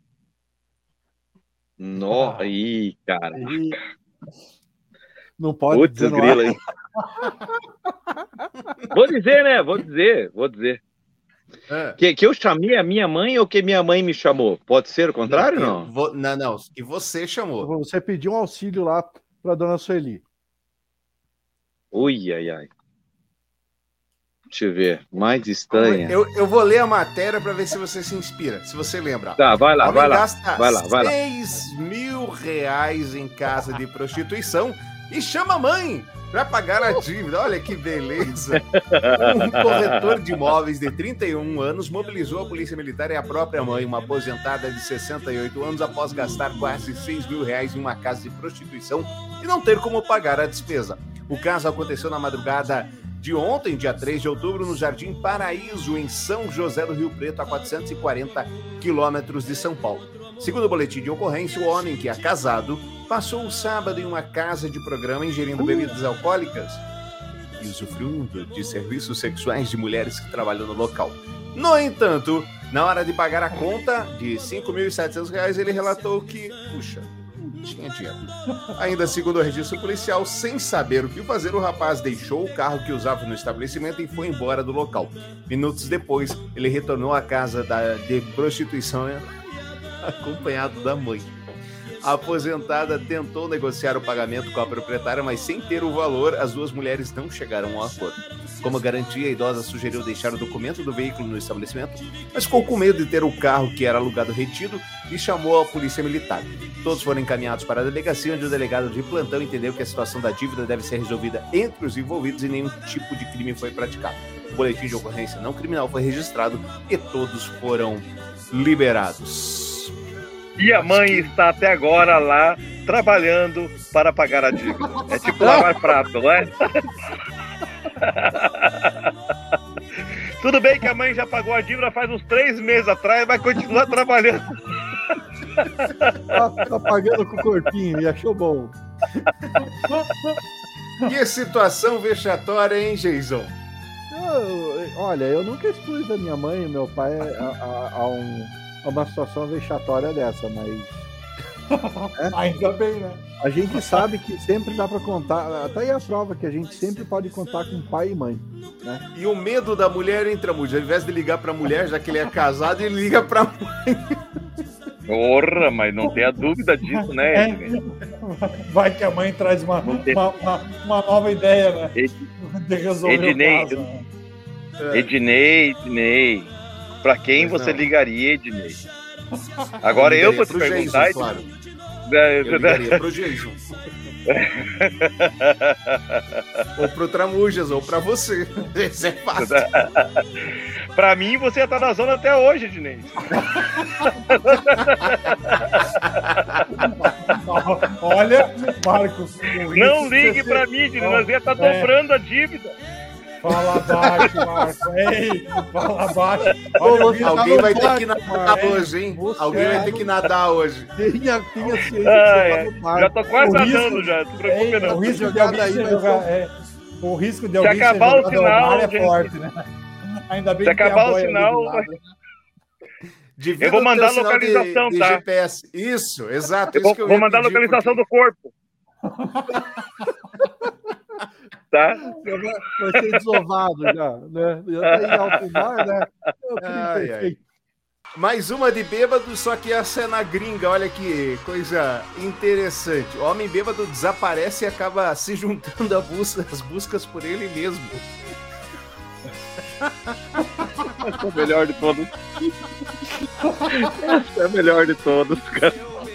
No... 1.79 2.43
Ih, 2.45 2.97
cara. 3.07 3.37
E 3.39 3.71
Não 5.39 5.53
pode 5.53 5.81
Putz, 5.81 5.95
dizer 5.95 6.11
grila, 6.13 6.45
hein? 6.45 6.57
Vou 8.95 9.07
dizer, 9.07 9.43
né? 9.45 9.63
Vou 9.63 9.79
dizer, 9.79 10.31
vou 10.33 10.49
dizer. 10.49 10.83
É. 11.71 11.93
Que, 11.93 12.15
que 12.15 12.27
eu 12.27 12.33
chamei 12.33 12.77
a 12.77 12.83
minha 12.83 13.07
mãe 13.07 13.39
ou 13.39 13.47
que 13.47 13.63
minha 13.63 13.83
mãe 13.83 14.03
me 14.03 14.15
chamou? 14.15 14.59
Pode 14.65 14.89
ser 14.89 15.11
o 15.11 15.15
contrário, 15.15 15.59
Que 15.59 15.65
não? 15.65 15.91
vo- 15.93 16.15
Não, 16.15 16.37
não, 16.37 16.57
que 16.75 16.83
você 16.83 17.27
chamou. 17.29 17.67
Você 17.79 18.01
pediu 18.01 18.33
um 18.33 18.37
auxílio 18.37 18.85
lá 18.85 19.03
pra 19.43 19.55
dona 19.55 19.77
Sueli. 19.79 20.23
Ui, 21.91 22.33
ai, 22.33 22.51
ai. 22.51 22.69
Deixa 24.55 24.67
eu 24.67 24.73
ver. 24.73 25.01
Mais 25.13 25.45
estranha. 25.49 26.09
Eu, 26.09 26.25
eu 26.37 26.47
vou 26.47 26.63
ler 26.63 26.79
a 26.79 26.87
matéria 26.87 27.41
para 27.41 27.53
ver 27.53 27.67
se 27.67 27.77
você 27.77 28.05
se 28.05 28.15
inspira, 28.15 28.65
se 28.65 28.77
você 28.77 29.01
lembra. 29.01 29.35
Tá, 29.35 29.57
vai 29.57 29.75
lá, 29.75 29.91
vai 29.91 30.07
lá. 30.07 30.17
gasta 30.19 30.55
Vai 30.57 30.71
lá, 30.71 30.83
vai 30.83 31.03
lá. 31.03 31.11
6 31.11 31.79
mil 31.81 32.31
reais 32.31 33.17
em 33.17 33.27
casa 33.27 33.73
de 33.73 33.85
prostituição 33.89 34.73
e 35.11 35.21
chama 35.21 35.55
a 35.55 35.59
mãe 35.59 36.05
para 36.31 36.45
pagar 36.45 36.85
a 36.85 36.93
dívida. 37.01 37.41
Olha 37.41 37.59
que 37.59 37.75
beleza. 37.75 38.63
Um 39.35 39.51
corretor 39.51 40.21
de 40.21 40.33
imóveis 40.33 40.79
de 40.79 40.89
31 40.89 41.61
anos 41.61 41.91
mobilizou 41.91 42.43
a 42.43 42.49
polícia 42.49 42.77
militar 42.77 43.11
e 43.11 43.17
a 43.17 43.25
própria 43.25 43.65
mãe, 43.65 43.85
uma 43.85 43.99
aposentada 43.99 44.71
de 44.71 44.81
68 44.83 45.65
anos, 45.65 45.83
após 45.83 46.13
gastar 46.13 46.57
quase 46.61 46.95
6 46.95 47.27
mil 47.27 47.43
reais 47.43 47.75
em 47.75 47.81
uma 47.81 47.97
casa 47.97 48.23
de 48.23 48.31
prostituição 48.31 49.05
e 49.43 49.47
não 49.49 49.61
ter 49.61 49.81
como 49.81 50.01
pagar 50.01 50.39
a 50.39 50.47
despesa. 50.47 50.97
O 51.29 51.37
caso 51.37 51.67
aconteceu 51.67 52.09
na 52.09 52.21
madrugada 52.21 52.89
de 53.25 53.35
ontem, 53.35 53.75
dia 53.75 53.95
3 53.95 54.21
de 54.21 54.29
outubro, 54.29 54.67
no 54.67 54.77
Jardim 54.77 55.15
Paraíso, 55.15 55.97
em 55.97 56.11
São 56.11 56.53
José 56.53 56.85
do 56.85 56.93
Rio 56.93 57.09
Preto, 57.09 57.41
a 57.41 57.47
440 57.47 58.47
quilômetros 58.83 59.47
de 59.47 59.57
São 59.57 59.75
Paulo. 59.75 60.07
Segundo 60.39 60.65
o 60.65 60.69
boletim 60.69 61.01
de 61.01 61.09
ocorrência, 61.09 61.59
o 61.59 61.67
homem, 61.67 61.97
que 61.97 62.07
é 62.07 62.15
casado, 62.15 62.79
passou 63.09 63.47
o 63.47 63.51
sábado 63.51 63.99
em 63.99 64.05
uma 64.05 64.21
casa 64.21 64.69
de 64.69 64.79
programa 64.85 65.25
ingerindo 65.25 65.65
bebidas 65.65 66.05
alcoólicas 66.05 66.71
e 67.63 67.67
usufruindo 67.67 68.45
de 68.45 68.63
serviços 68.63 69.19
sexuais 69.21 69.71
de 69.71 69.79
mulheres 69.79 70.21
que 70.21 70.31
trabalham 70.31 70.67
no 70.67 70.75
local. 70.75 71.11
No 71.57 71.79
entanto, 71.79 72.45
na 72.75 72.85
hora 72.85 73.07
de 73.07 73.15
pagar 73.15 73.43
a 73.43 73.49
conta 73.49 74.03
de 74.19 74.35
5.700 74.35 75.31
reais, 75.31 75.59
ele 75.59 75.73
relatou 75.73 76.21
que, 76.21 76.51
puxa, 76.75 77.01
tinha 77.65 77.89
dinheiro. 77.89 78.17
Ainda 78.79 79.07
segundo 79.07 79.39
o 79.39 79.43
registro 79.43 79.81
policial, 79.81 80.25
sem 80.25 80.59
saber 80.59 81.05
o 81.05 81.09
que 81.09 81.23
fazer, 81.23 81.55
o 81.55 81.61
rapaz 81.61 82.01
deixou 82.01 82.45
o 82.45 82.55
carro 82.55 82.85
que 82.85 82.93
usava 82.93 83.25
no 83.25 83.35
estabelecimento 83.35 84.01
e 84.01 84.07
foi 84.07 84.29
embora 84.29 84.63
do 84.63 84.73
local. 84.73 85.11
Minutos 85.47 85.89
depois, 85.89 86.37
ele 86.55 86.69
retornou 86.69 87.13
à 87.13 87.23
casa 87.23 87.63
da, 87.63 87.95
de 87.95 88.21
prostituição 88.35 89.09
acompanhado 90.07 90.83
da 90.83 90.95
mãe. 90.95 91.21
A 92.05 92.13
aposentada 92.13 92.99
tentou 92.99 93.49
negociar 93.49 93.97
o 93.97 94.01
pagamento 94.01 94.53
com 94.53 94.61
a 94.61 94.67
proprietária, 94.67 95.23
mas 95.23 95.41
sem 95.41 95.59
ter 95.59 95.83
o 95.83 95.91
valor, 95.91 96.35
as 96.35 96.53
duas 96.53 96.71
mulheres 96.71 97.11
não 97.15 97.31
chegaram 97.31 97.71
a 97.71 97.73
um 97.73 97.83
acordo. 97.83 98.23
Como 98.65 98.81
garantia, 98.81 99.29
a 99.29 99.31
idosa 99.31 99.63
sugeriu 99.63 100.03
deixar 100.03 100.33
o 100.33 100.39
documento 100.39 100.83
do 100.83 100.91
veículo 100.91 101.29
no 101.29 101.37
estabelecimento, 101.37 102.03
mas 102.33 102.45
ficou 102.45 102.65
com 102.65 102.79
medo 102.79 103.05
de 103.05 103.11
ter 103.11 103.23
o 103.23 103.31
carro 103.31 103.71
que 103.75 103.85
era 103.85 103.99
alugado 103.99 104.33
retido 104.33 104.81
e 105.13 105.19
chamou 105.19 105.61
a 105.61 105.67
polícia 105.67 106.03
militar. 106.03 106.43
Todos 106.83 107.03
foram 107.03 107.21
encaminhados 107.21 107.63
para 107.63 107.83
a 107.83 107.85
delegacia, 107.85 108.33
onde 108.33 108.47
o 108.47 108.49
delegado 108.49 108.89
de 108.89 109.03
plantão 109.03 109.43
entendeu 109.43 109.75
que 109.75 109.83
a 109.83 109.87
situação 109.87 110.19
da 110.19 110.31
dívida 110.31 110.65
deve 110.65 110.83
ser 110.83 110.97
resolvida 110.97 111.45
entre 111.53 111.85
os 111.85 111.99
envolvidos 111.99 112.43
e 112.43 112.49
nenhum 112.49 112.71
tipo 112.87 113.15
de 113.15 113.31
crime 113.33 113.53
foi 113.53 113.71
praticado. 113.71 114.17
O 114.51 114.55
boletim 114.55 114.87
de 114.87 114.95
ocorrência 114.95 115.39
não 115.43 115.53
criminal 115.53 115.87
foi 115.87 116.01
registrado 116.01 116.59
e 116.89 116.97
todos 116.97 117.45
foram 117.61 118.01
liberados. 118.51 119.93
E 120.59 120.73
a 120.73 120.83
mãe 120.83 121.19
está 121.19 121.51
até 121.51 121.71
agora 121.71 122.17
lá 122.17 122.57
trabalhando 122.87 123.71
para 123.93 124.11
pagar 124.11 124.43
a 124.43 124.51
dívida. 124.51 124.89
É 125.11 125.19
tipo 125.19 125.45
lavar 125.45 125.79
prato, 125.79 126.13
não 126.15 126.31
é? 126.31 126.49
Tudo 130.43 130.61
bem 130.61 130.79
que 130.79 130.87
a 130.87 130.95
mãe 130.95 131.15
já 131.15 131.27
pagou 131.27 131.55
a 131.55 131.61
dívida 131.61 131.91
faz 131.91 132.11
uns 132.11 132.23
três 132.25 132.61
meses 132.61 132.89
atrás, 132.89 133.27
vai 133.27 133.39
continuar 133.39 133.87
trabalhando. 133.87 134.45
Tá, 136.27 136.51
tá 136.51 136.81
pagando 136.81 137.25
com 137.25 137.37
o 137.37 137.43
corpinho 137.43 138.01
e 138.01 138.09
achou 138.09 138.35
bom. 138.35 138.69
Que 141.09 141.25
situação 141.25 141.99
vexatória, 141.99 142.77
hein, 142.77 142.95
Jason? 142.97 143.45
Eu- 144.13 144.91
olha, 144.99 145.25
eu 145.25 145.43
nunca 145.43 145.69
expus 145.69 146.11
a 146.11 146.17
minha 146.17 146.37
mãe 146.37 146.65
e 146.65 146.69
meu 146.69 146.89
pai 146.89 147.19
a, 147.19 147.25
a- 147.45 147.91
a 147.95 148.07
um- 148.09 148.47
a 148.85 148.89
uma 148.89 149.07
situação 149.07 149.47
vexatória 149.47 150.13
dessa, 150.13 150.49
mas. 150.51 151.04
Ainda 152.37 152.73
bem, 152.73 152.95
né? 152.95 153.11
A 153.43 153.51
gente 153.51 153.81
sabe 153.83 154.19
que 154.19 154.39
sempre 154.41 154.75
dá 154.75 154.89
pra 154.89 154.99
contar. 155.01 155.69
Tá 155.69 155.81
aí 155.81 155.91
a 155.91 156.01
prova 156.01 156.35
que 156.35 156.47
a 156.47 156.51
gente 156.51 156.75
sempre 156.75 157.05
pode 157.05 157.29
contar 157.29 157.65
com 157.67 157.83
pai 157.83 158.11
e 158.11 158.15
mãe. 158.15 158.39
Né? 158.83 159.13
E 159.17 159.27
o 159.27 159.37
medo 159.37 159.77
da 159.77 159.89
mulher 159.89 160.27
entra 160.27 160.53
muito. 160.53 160.75
Ao 160.75 160.81
invés 160.81 161.05
de 161.05 161.13
ligar 161.13 161.39
pra 161.39 161.53
mulher, 161.53 161.89
já 161.89 161.99
que 161.99 162.11
ele 162.11 162.19
é 162.19 162.27
casado, 162.27 162.81
ele 162.81 162.95
liga 162.95 163.23
pra 163.23 163.45
mãe. 163.45 163.99
Porra, 165.07 165.71
mas 165.71 165.95
não 165.95 166.09
tenha 166.09 166.31
dúvida 166.33 166.77
disso, 166.79 167.13
né, 167.13 167.51
Ednei? 167.51 167.83
Vai 168.73 168.91
que 168.95 169.05
a 169.05 169.11
mãe 169.11 169.33
traz 169.35 169.63
uma, 169.63 169.83
tem. 170.03 170.15
uma, 170.15 170.31
uma, 170.31 170.57
uma 170.87 171.03
nova 171.03 171.31
ideia, 171.31 171.71
né? 171.73 171.91
De 172.67 172.75
resolver 172.77 173.15
Ednei, 173.29 173.57
o 173.65 173.69
caso. 173.69 173.77
né? 173.81 174.01
Ednei, 174.95 175.71
Ednei. 175.73 176.45
Pra 177.03 177.19
quem 177.19 177.47
Pois 177.47 177.61
você 177.61 177.73
não. 177.73 177.79
ligaria, 177.79 178.33
Ednei? 178.35 178.75
Agora 179.83 180.15
eu 180.15 180.33
vou 180.33 180.47
te 180.47 180.55
perguntar. 180.55 181.09
Jason, 181.09 181.19
claro. 181.19 181.45
É, 182.13 182.41
Eu 182.41 182.43
ligaria 182.43 182.99
pro 182.99 183.11
Jason. 183.11 183.51
ou 186.79 186.89
pro 186.89 187.07
Tramujas, 187.09 187.71
ou 187.71 187.83
pra 187.83 187.99
você. 187.99 188.49
Isso 188.75 189.07
é 189.07 189.13
fácil. 189.13 189.57
pra 190.97 191.15
mim, 191.15 191.37
você 191.37 191.61
ia 191.61 191.65
estar 191.65 191.79
na 191.81 191.93
zona 191.93 192.15
até 192.15 192.35
hoje, 192.35 192.65
Ednei. 192.67 192.99
Olha, 198.01 198.55
Marcos. 198.85 199.39
Não 199.77 200.09
ligue 200.09 200.43
você 200.43 200.49
pra 200.49 200.67
mim, 200.67 200.85
Ednei. 200.85 201.05
Ó, 201.05 201.11
Nós 201.13 201.29
ia 201.29 201.39
estar 201.39 201.53
é, 201.53 201.81
dobrando 201.81 202.13
a 202.15 202.19
dívida. 202.19 202.71
Fala 203.45 203.79
baixo, 203.81 204.37
Marcos. 204.47 204.79
Ei, 204.97 205.47
fala 205.71 206.13
baixo. 206.15 206.45
Ô, 206.81 206.85
Olha, 206.85 207.11
risco 207.13 207.29
Alguém 207.29 207.57
tá 207.57 207.63
vai 207.63 207.75
ter 207.75 207.97
que 207.99 208.07
nadar 208.07 208.29
Marcos. 208.29 208.71
hoje, 208.73 209.05
hein? 209.05 209.15
Você 209.19 209.43
Alguém 209.43 209.65
vai 209.67 209.77
é 209.77 209.81
ter 209.83 209.93
que 209.93 210.05
nadar 210.05 210.51
hoje. 210.51 210.87
Tenha, 210.97 211.41
tenha 211.53 211.77
ciência 211.83 211.93
que 212.73 212.81
tá. 212.81 213.01
Já 213.01 213.11
tô 213.11 213.25
quase 213.25 213.57
O 213.57 213.61
risco- 213.61 213.79
nadando 213.79 214.05
já, 214.05 214.25
não 214.25 214.31
se 214.33 214.37
preocupe 214.39 214.65
Ei, 214.65 214.81
não. 214.81 214.97
o 214.97 215.01
risco 215.01 215.33
de 215.33 215.41
alguém 215.41 215.73
jogar, 215.73 216.23
ser- 216.23 216.29
é, 216.31 216.49
o 217.03 217.15
risco 217.17 217.47
de 217.47 217.53
Se 217.53 217.59
alguém 217.59 217.75
ser 217.77 217.83
acabar 217.85 218.17
o 218.21 218.29
sinal, 218.31 218.81
é 218.81 218.89
forte, 218.89 219.37
né? 219.39 219.53
Ainda 220.31 220.55
bem 220.55 220.65
Se 220.65 220.71
a 220.71 220.73
acabar 220.73 221.11
o 221.13 221.19
sinal, 221.21 221.63
Eu 223.61 223.71
vou 223.71 223.83
mandar 223.85 224.09
sinal 224.09 224.25
localização, 224.25 224.89
de, 224.89 224.99
tá? 224.99 225.09
de 225.09 225.13
GPS. 225.17 225.69
Isso, 225.75 226.31
exato. 226.31 226.79
Eu 226.79 226.81
isso 226.81 226.89
vou, 226.89 226.95
que 226.97 227.03
eu 227.03 227.09
vou 227.09 227.19
mandar 227.21 227.41
a 227.41 227.43
localização 227.43 227.95
do 227.95 228.07
corpo. 228.07 228.51
Tá? 231.75 231.93
Vai, 232.25 232.93
vai 232.93 233.03
ser 233.03 233.11
desovado 233.11 233.83
já, 233.83 234.17
né? 234.31 234.63
Já 234.69 234.81
tá 234.81 235.03
em 235.03 235.19
alto 235.19 235.51
mar, 235.53 235.85
né? 235.85 236.07
É 236.25 236.53
o 236.53 236.57
crime 236.57 236.73
Ai, 236.73 237.13
ai. 237.13 237.37
Mais 238.17 238.53
uma 238.53 238.71
de 238.71 238.85
bêbado, 238.85 239.37
só 239.37 239.57
que 239.57 239.73
essa 239.73 240.03
é 240.03 240.07
na 240.07 240.23
gringa. 240.23 240.71
Olha 240.71 240.89
que 240.89 241.37
coisa 241.45 242.01
interessante. 242.19 243.19
O 243.19 243.25
homem 243.25 243.49
bêbado 243.49 243.85
desaparece 243.87 244.65
e 244.65 244.69
acaba 244.69 245.13
se 245.17 245.35
juntando 245.35 246.01
busca- 246.03 246.47
às 246.53 246.61
buscas 246.61 247.05
por 247.05 247.25
ele 247.25 247.49
mesmo. 247.49 247.85
Essa 251.09 251.27
é 251.27 251.29
a 251.29 251.35
melhor 251.35 251.67
de 251.67 251.73
todos. 251.75 252.07
Essa 254.31 254.43
é 254.43 254.45
a 254.45 254.49
melhor 254.49 254.87
de 254.87 254.95
todos, 254.95 255.41
cara. 255.51 255.75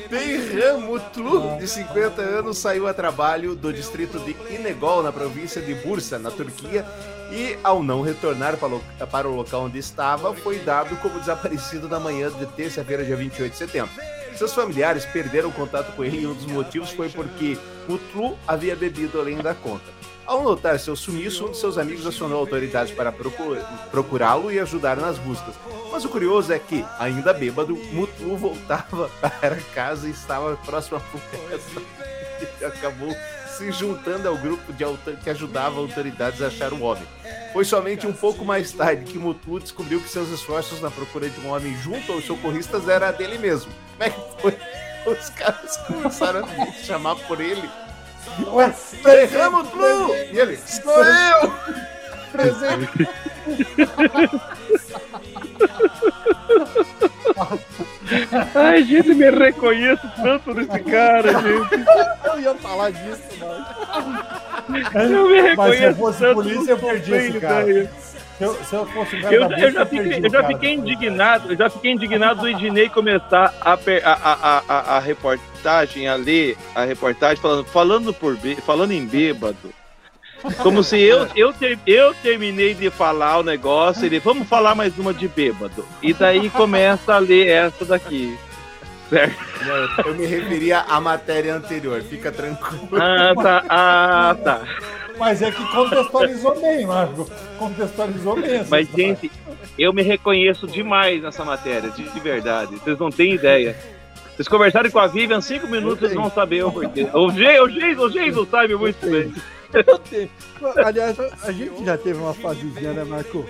Benham 0.09 0.81
Mutlu, 0.81 1.59
de 1.59 1.67
50 1.67 2.19
anos, 2.19 2.57
saiu 2.57 2.87
a 2.87 2.93
trabalho 2.95 3.53
do 3.53 3.71
distrito 3.71 4.17
de 4.19 4.35
Inegol, 4.51 5.03
na 5.03 5.11
província 5.11 5.61
de 5.61 5.75
Bursa, 5.75 6.17
na 6.17 6.31
Turquia, 6.31 6.83
e 7.31 7.55
ao 7.63 7.83
não 7.83 8.01
retornar 8.01 8.57
para 8.57 9.27
o, 9.27 9.35
local 9.35 9.65
onde 9.65 9.77
estava, 9.77 10.33
foi 10.33 10.57
dado 10.59 10.95
como 10.97 11.19
desaparecido 11.19 11.87
na 11.87 11.99
manhã 11.99 12.31
de 12.31 12.47
terça-feira, 12.47 13.05
dia 13.05 13.15
28 13.15 13.51
de 13.51 13.57
setembro. 13.57 13.91
Seus 14.35 14.51
familiares 14.51 15.05
perderam 15.05 15.51
contato 15.51 15.95
com 15.95 16.03
ele 16.03 16.21
e 16.21 16.25
um 16.25 16.33
dos 16.33 16.47
motivos 16.47 16.89
foi 16.89 17.09
porque 17.09 17.55
Mutlu 17.87 18.35
havia 18.47 18.75
bebido 18.75 19.21
além 19.21 19.37
da 19.37 19.53
conta. 19.53 19.85
Ao 20.29 20.43
notar 20.43 20.77
seu 20.79 20.95
sumiço, 20.95 21.43
um 21.47 21.49
de 21.51 21.57
seus 21.57 21.75
amigos 21.75 22.05
acionou 22.05 22.37
autoridades 22.37 22.93
para 22.93 23.11
procu- 23.11 23.57
procurá-lo 23.89 24.51
e 24.51 24.59
ajudar 24.59 24.95
nas 24.95 25.17
buscas. 25.17 25.55
Mas 25.91 26.05
o 26.05 26.09
curioso 26.09 26.53
é 26.53 26.59
que, 26.59 26.85
ainda 26.99 27.33
bêbado, 27.33 27.75
Mutlu 27.91 28.37
voltava 28.37 29.09
para 29.19 29.55
casa 29.73 30.07
e 30.07 30.11
estava 30.11 30.55
próximo 30.57 30.97
à 30.97 30.99
floresta. 30.99 31.81
E 32.61 32.63
acabou 32.63 33.09
se 33.57 33.71
juntando 33.71 34.27
ao 34.29 34.37
grupo 34.37 34.71
que 35.23 35.29
ajudava 35.31 35.79
autoridades 35.79 36.43
a 36.43 36.47
achar 36.47 36.73
o 36.73 36.81
homem. 36.83 37.07
Foi 37.51 37.65
somente 37.65 38.05
um 38.05 38.13
pouco 38.13 38.45
mais 38.45 38.71
tarde 38.71 39.11
que 39.11 39.17
Mutlu 39.17 39.59
descobriu 39.59 39.99
que 39.99 40.09
seus 40.09 40.29
esforços 40.29 40.79
na 40.79 40.91
procura 40.91 41.27
de 41.27 41.39
um 41.39 41.49
homem 41.49 41.75
junto 41.81 42.11
aos 42.11 42.23
socorristas 42.25 42.87
era 42.87 43.09
dele 43.11 43.39
mesmo. 43.39 43.71
Como 43.97 44.03
é 44.03 44.09
que 44.11 44.41
foi? 44.43 44.57
Os 45.11 45.29
caras 45.31 45.75
começaram 45.87 46.45
a 46.45 46.71
chamar 46.83 47.15
por 47.15 47.41
ele. 47.41 47.67
Ué, 48.47 48.73
o 49.47 49.63
Blue! 49.63 50.15
E 50.15 50.39
ele, 50.39 50.57
sou 50.57 51.03
eu! 51.03 51.53
Presente! 52.31 53.07
Ai, 58.55 58.83
gente, 58.83 59.13
me 59.13 59.29
reconheço 59.29 60.09
tanto 60.15 60.53
nesse 60.53 60.79
cara, 60.79 61.31
gente. 61.41 61.85
Eu 62.25 62.39
ia 62.39 62.55
falar 62.55 62.91
disso, 62.91 63.21
mano. 63.39 63.65
Eu 64.95 65.29
me 65.29 65.41
reconheço. 65.41 65.57
Mas 65.57 65.77
se 65.77 65.83
eu 65.83 65.95
fosse 65.95 66.19
tanto 66.23 66.33
polícia, 66.33 66.71
eu 66.71 66.77
perdi 66.79 67.13
esse 67.13 67.39
cara. 67.39 67.65
Daí. 67.65 67.89
Se 68.39 68.43
eu, 68.45 68.53
se 68.63 68.73
eu 68.73 68.85
fosse 68.87 69.15
um 69.17 69.21
cara 69.21 69.35
Eu, 69.35 69.47
da 69.49 69.55
eu 69.57 69.59
bolsa, 69.59 69.71
já 69.71 69.85
fiquei, 69.85 70.07
o 70.19 70.25
eu 70.25 70.29
já 70.31 70.41
cara. 70.41 70.47
fiquei 70.47 70.73
indignado, 70.73 71.51
eu 71.51 71.57
já 71.57 71.69
fiquei 71.69 71.91
indignado 71.91 72.39
do 72.41 72.47
Ednei 72.49 72.89
começar 72.89 73.53
a, 73.61 73.73
a, 73.73 73.75
a, 73.75 74.33
a, 74.33 74.63
a- 74.67 74.95
a 74.95 74.99
reportagem, 74.99 76.07
a 76.07 76.15
ler 76.15 76.57
a 76.73 76.85
reportagem 76.85 77.35
falando, 77.37 77.65
falando, 77.65 78.13
por, 78.13 78.37
falando 78.65 78.91
em 78.93 79.05
bêbado. 79.05 79.73
Como 80.63 80.81
se 80.81 80.97
eu, 81.01 81.27
eu, 81.35 81.51
ter- 81.51 81.77
eu 81.85 82.13
terminei 82.23 82.73
de 82.73 82.89
falar 82.89 83.39
o 83.39 83.43
negócio, 83.43 84.05
ele, 84.05 84.19
vamos 84.19 84.47
falar 84.47 84.73
mais 84.73 84.97
uma 84.97 85.13
de 85.13 85.27
bêbado. 85.27 85.85
E 86.01 86.13
daí 86.13 86.49
começa 86.49 87.13
a 87.15 87.19
ler 87.19 87.45
essa 87.49 87.83
daqui. 87.83 88.37
Certo? 89.09 89.35
Não, 89.65 90.05
eu 90.05 90.15
me 90.15 90.25
referia 90.25 90.79
à 90.87 91.01
matéria 91.01 91.55
anterior, 91.55 92.01
fica 92.03 92.31
tranquilo. 92.31 92.87
Ah, 92.93 93.33
tá. 93.35 93.63
Ah, 93.67 94.35
tá. 94.41 94.61
Mas 95.19 95.41
é 95.41 95.51
que 95.51 95.63
contextualizou 95.71 96.59
bem, 96.61 96.85
Marco. 96.87 97.29
Contextualizou 97.57 98.35
bem. 98.41 98.55
essa 98.55 98.69
Mas, 98.69 98.85
história. 98.87 99.07
gente, 99.07 99.31
eu 99.77 99.91
me 99.93 100.01
reconheço 100.01 100.65
demais 100.65 101.21
nessa 101.21 101.43
matéria, 101.43 101.89
de, 101.89 102.03
de 102.09 102.19
verdade. 102.19 102.75
Vocês 102.77 102.97
não 102.97 103.11
têm 103.11 103.33
ideia. 103.33 103.75
Vocês 104.35 104.47
conversarem 104.47 104.89
com 104.89 104.99
a 104.99 105.07
Vivian 105.07 105.41
cinco 105.41 105.67
minutos, 105.67 105.99
vocês 105.99 106.13
vão 106.13 106.31
saber 106.31 106.63
o 106.63 106.71
porquê. 106.71 107.07
O 107.13 107.29
Ge- 107.31 107.59
o 107.59 108.09
Jason 108.09 108.45
sabe 108.45 108.75
muito 108.75 109.05
bem. 109.09 109.33
Aliás, 110.85 111.17
a- 111.43 111.51
gente 111.51 111.83
já 111.85 111.97
teve 111.97 112.19
uma 112.19 112.33
fasezinha, 112.33 112.93
né, 112.93 113.03
Marco? 113.03 113.45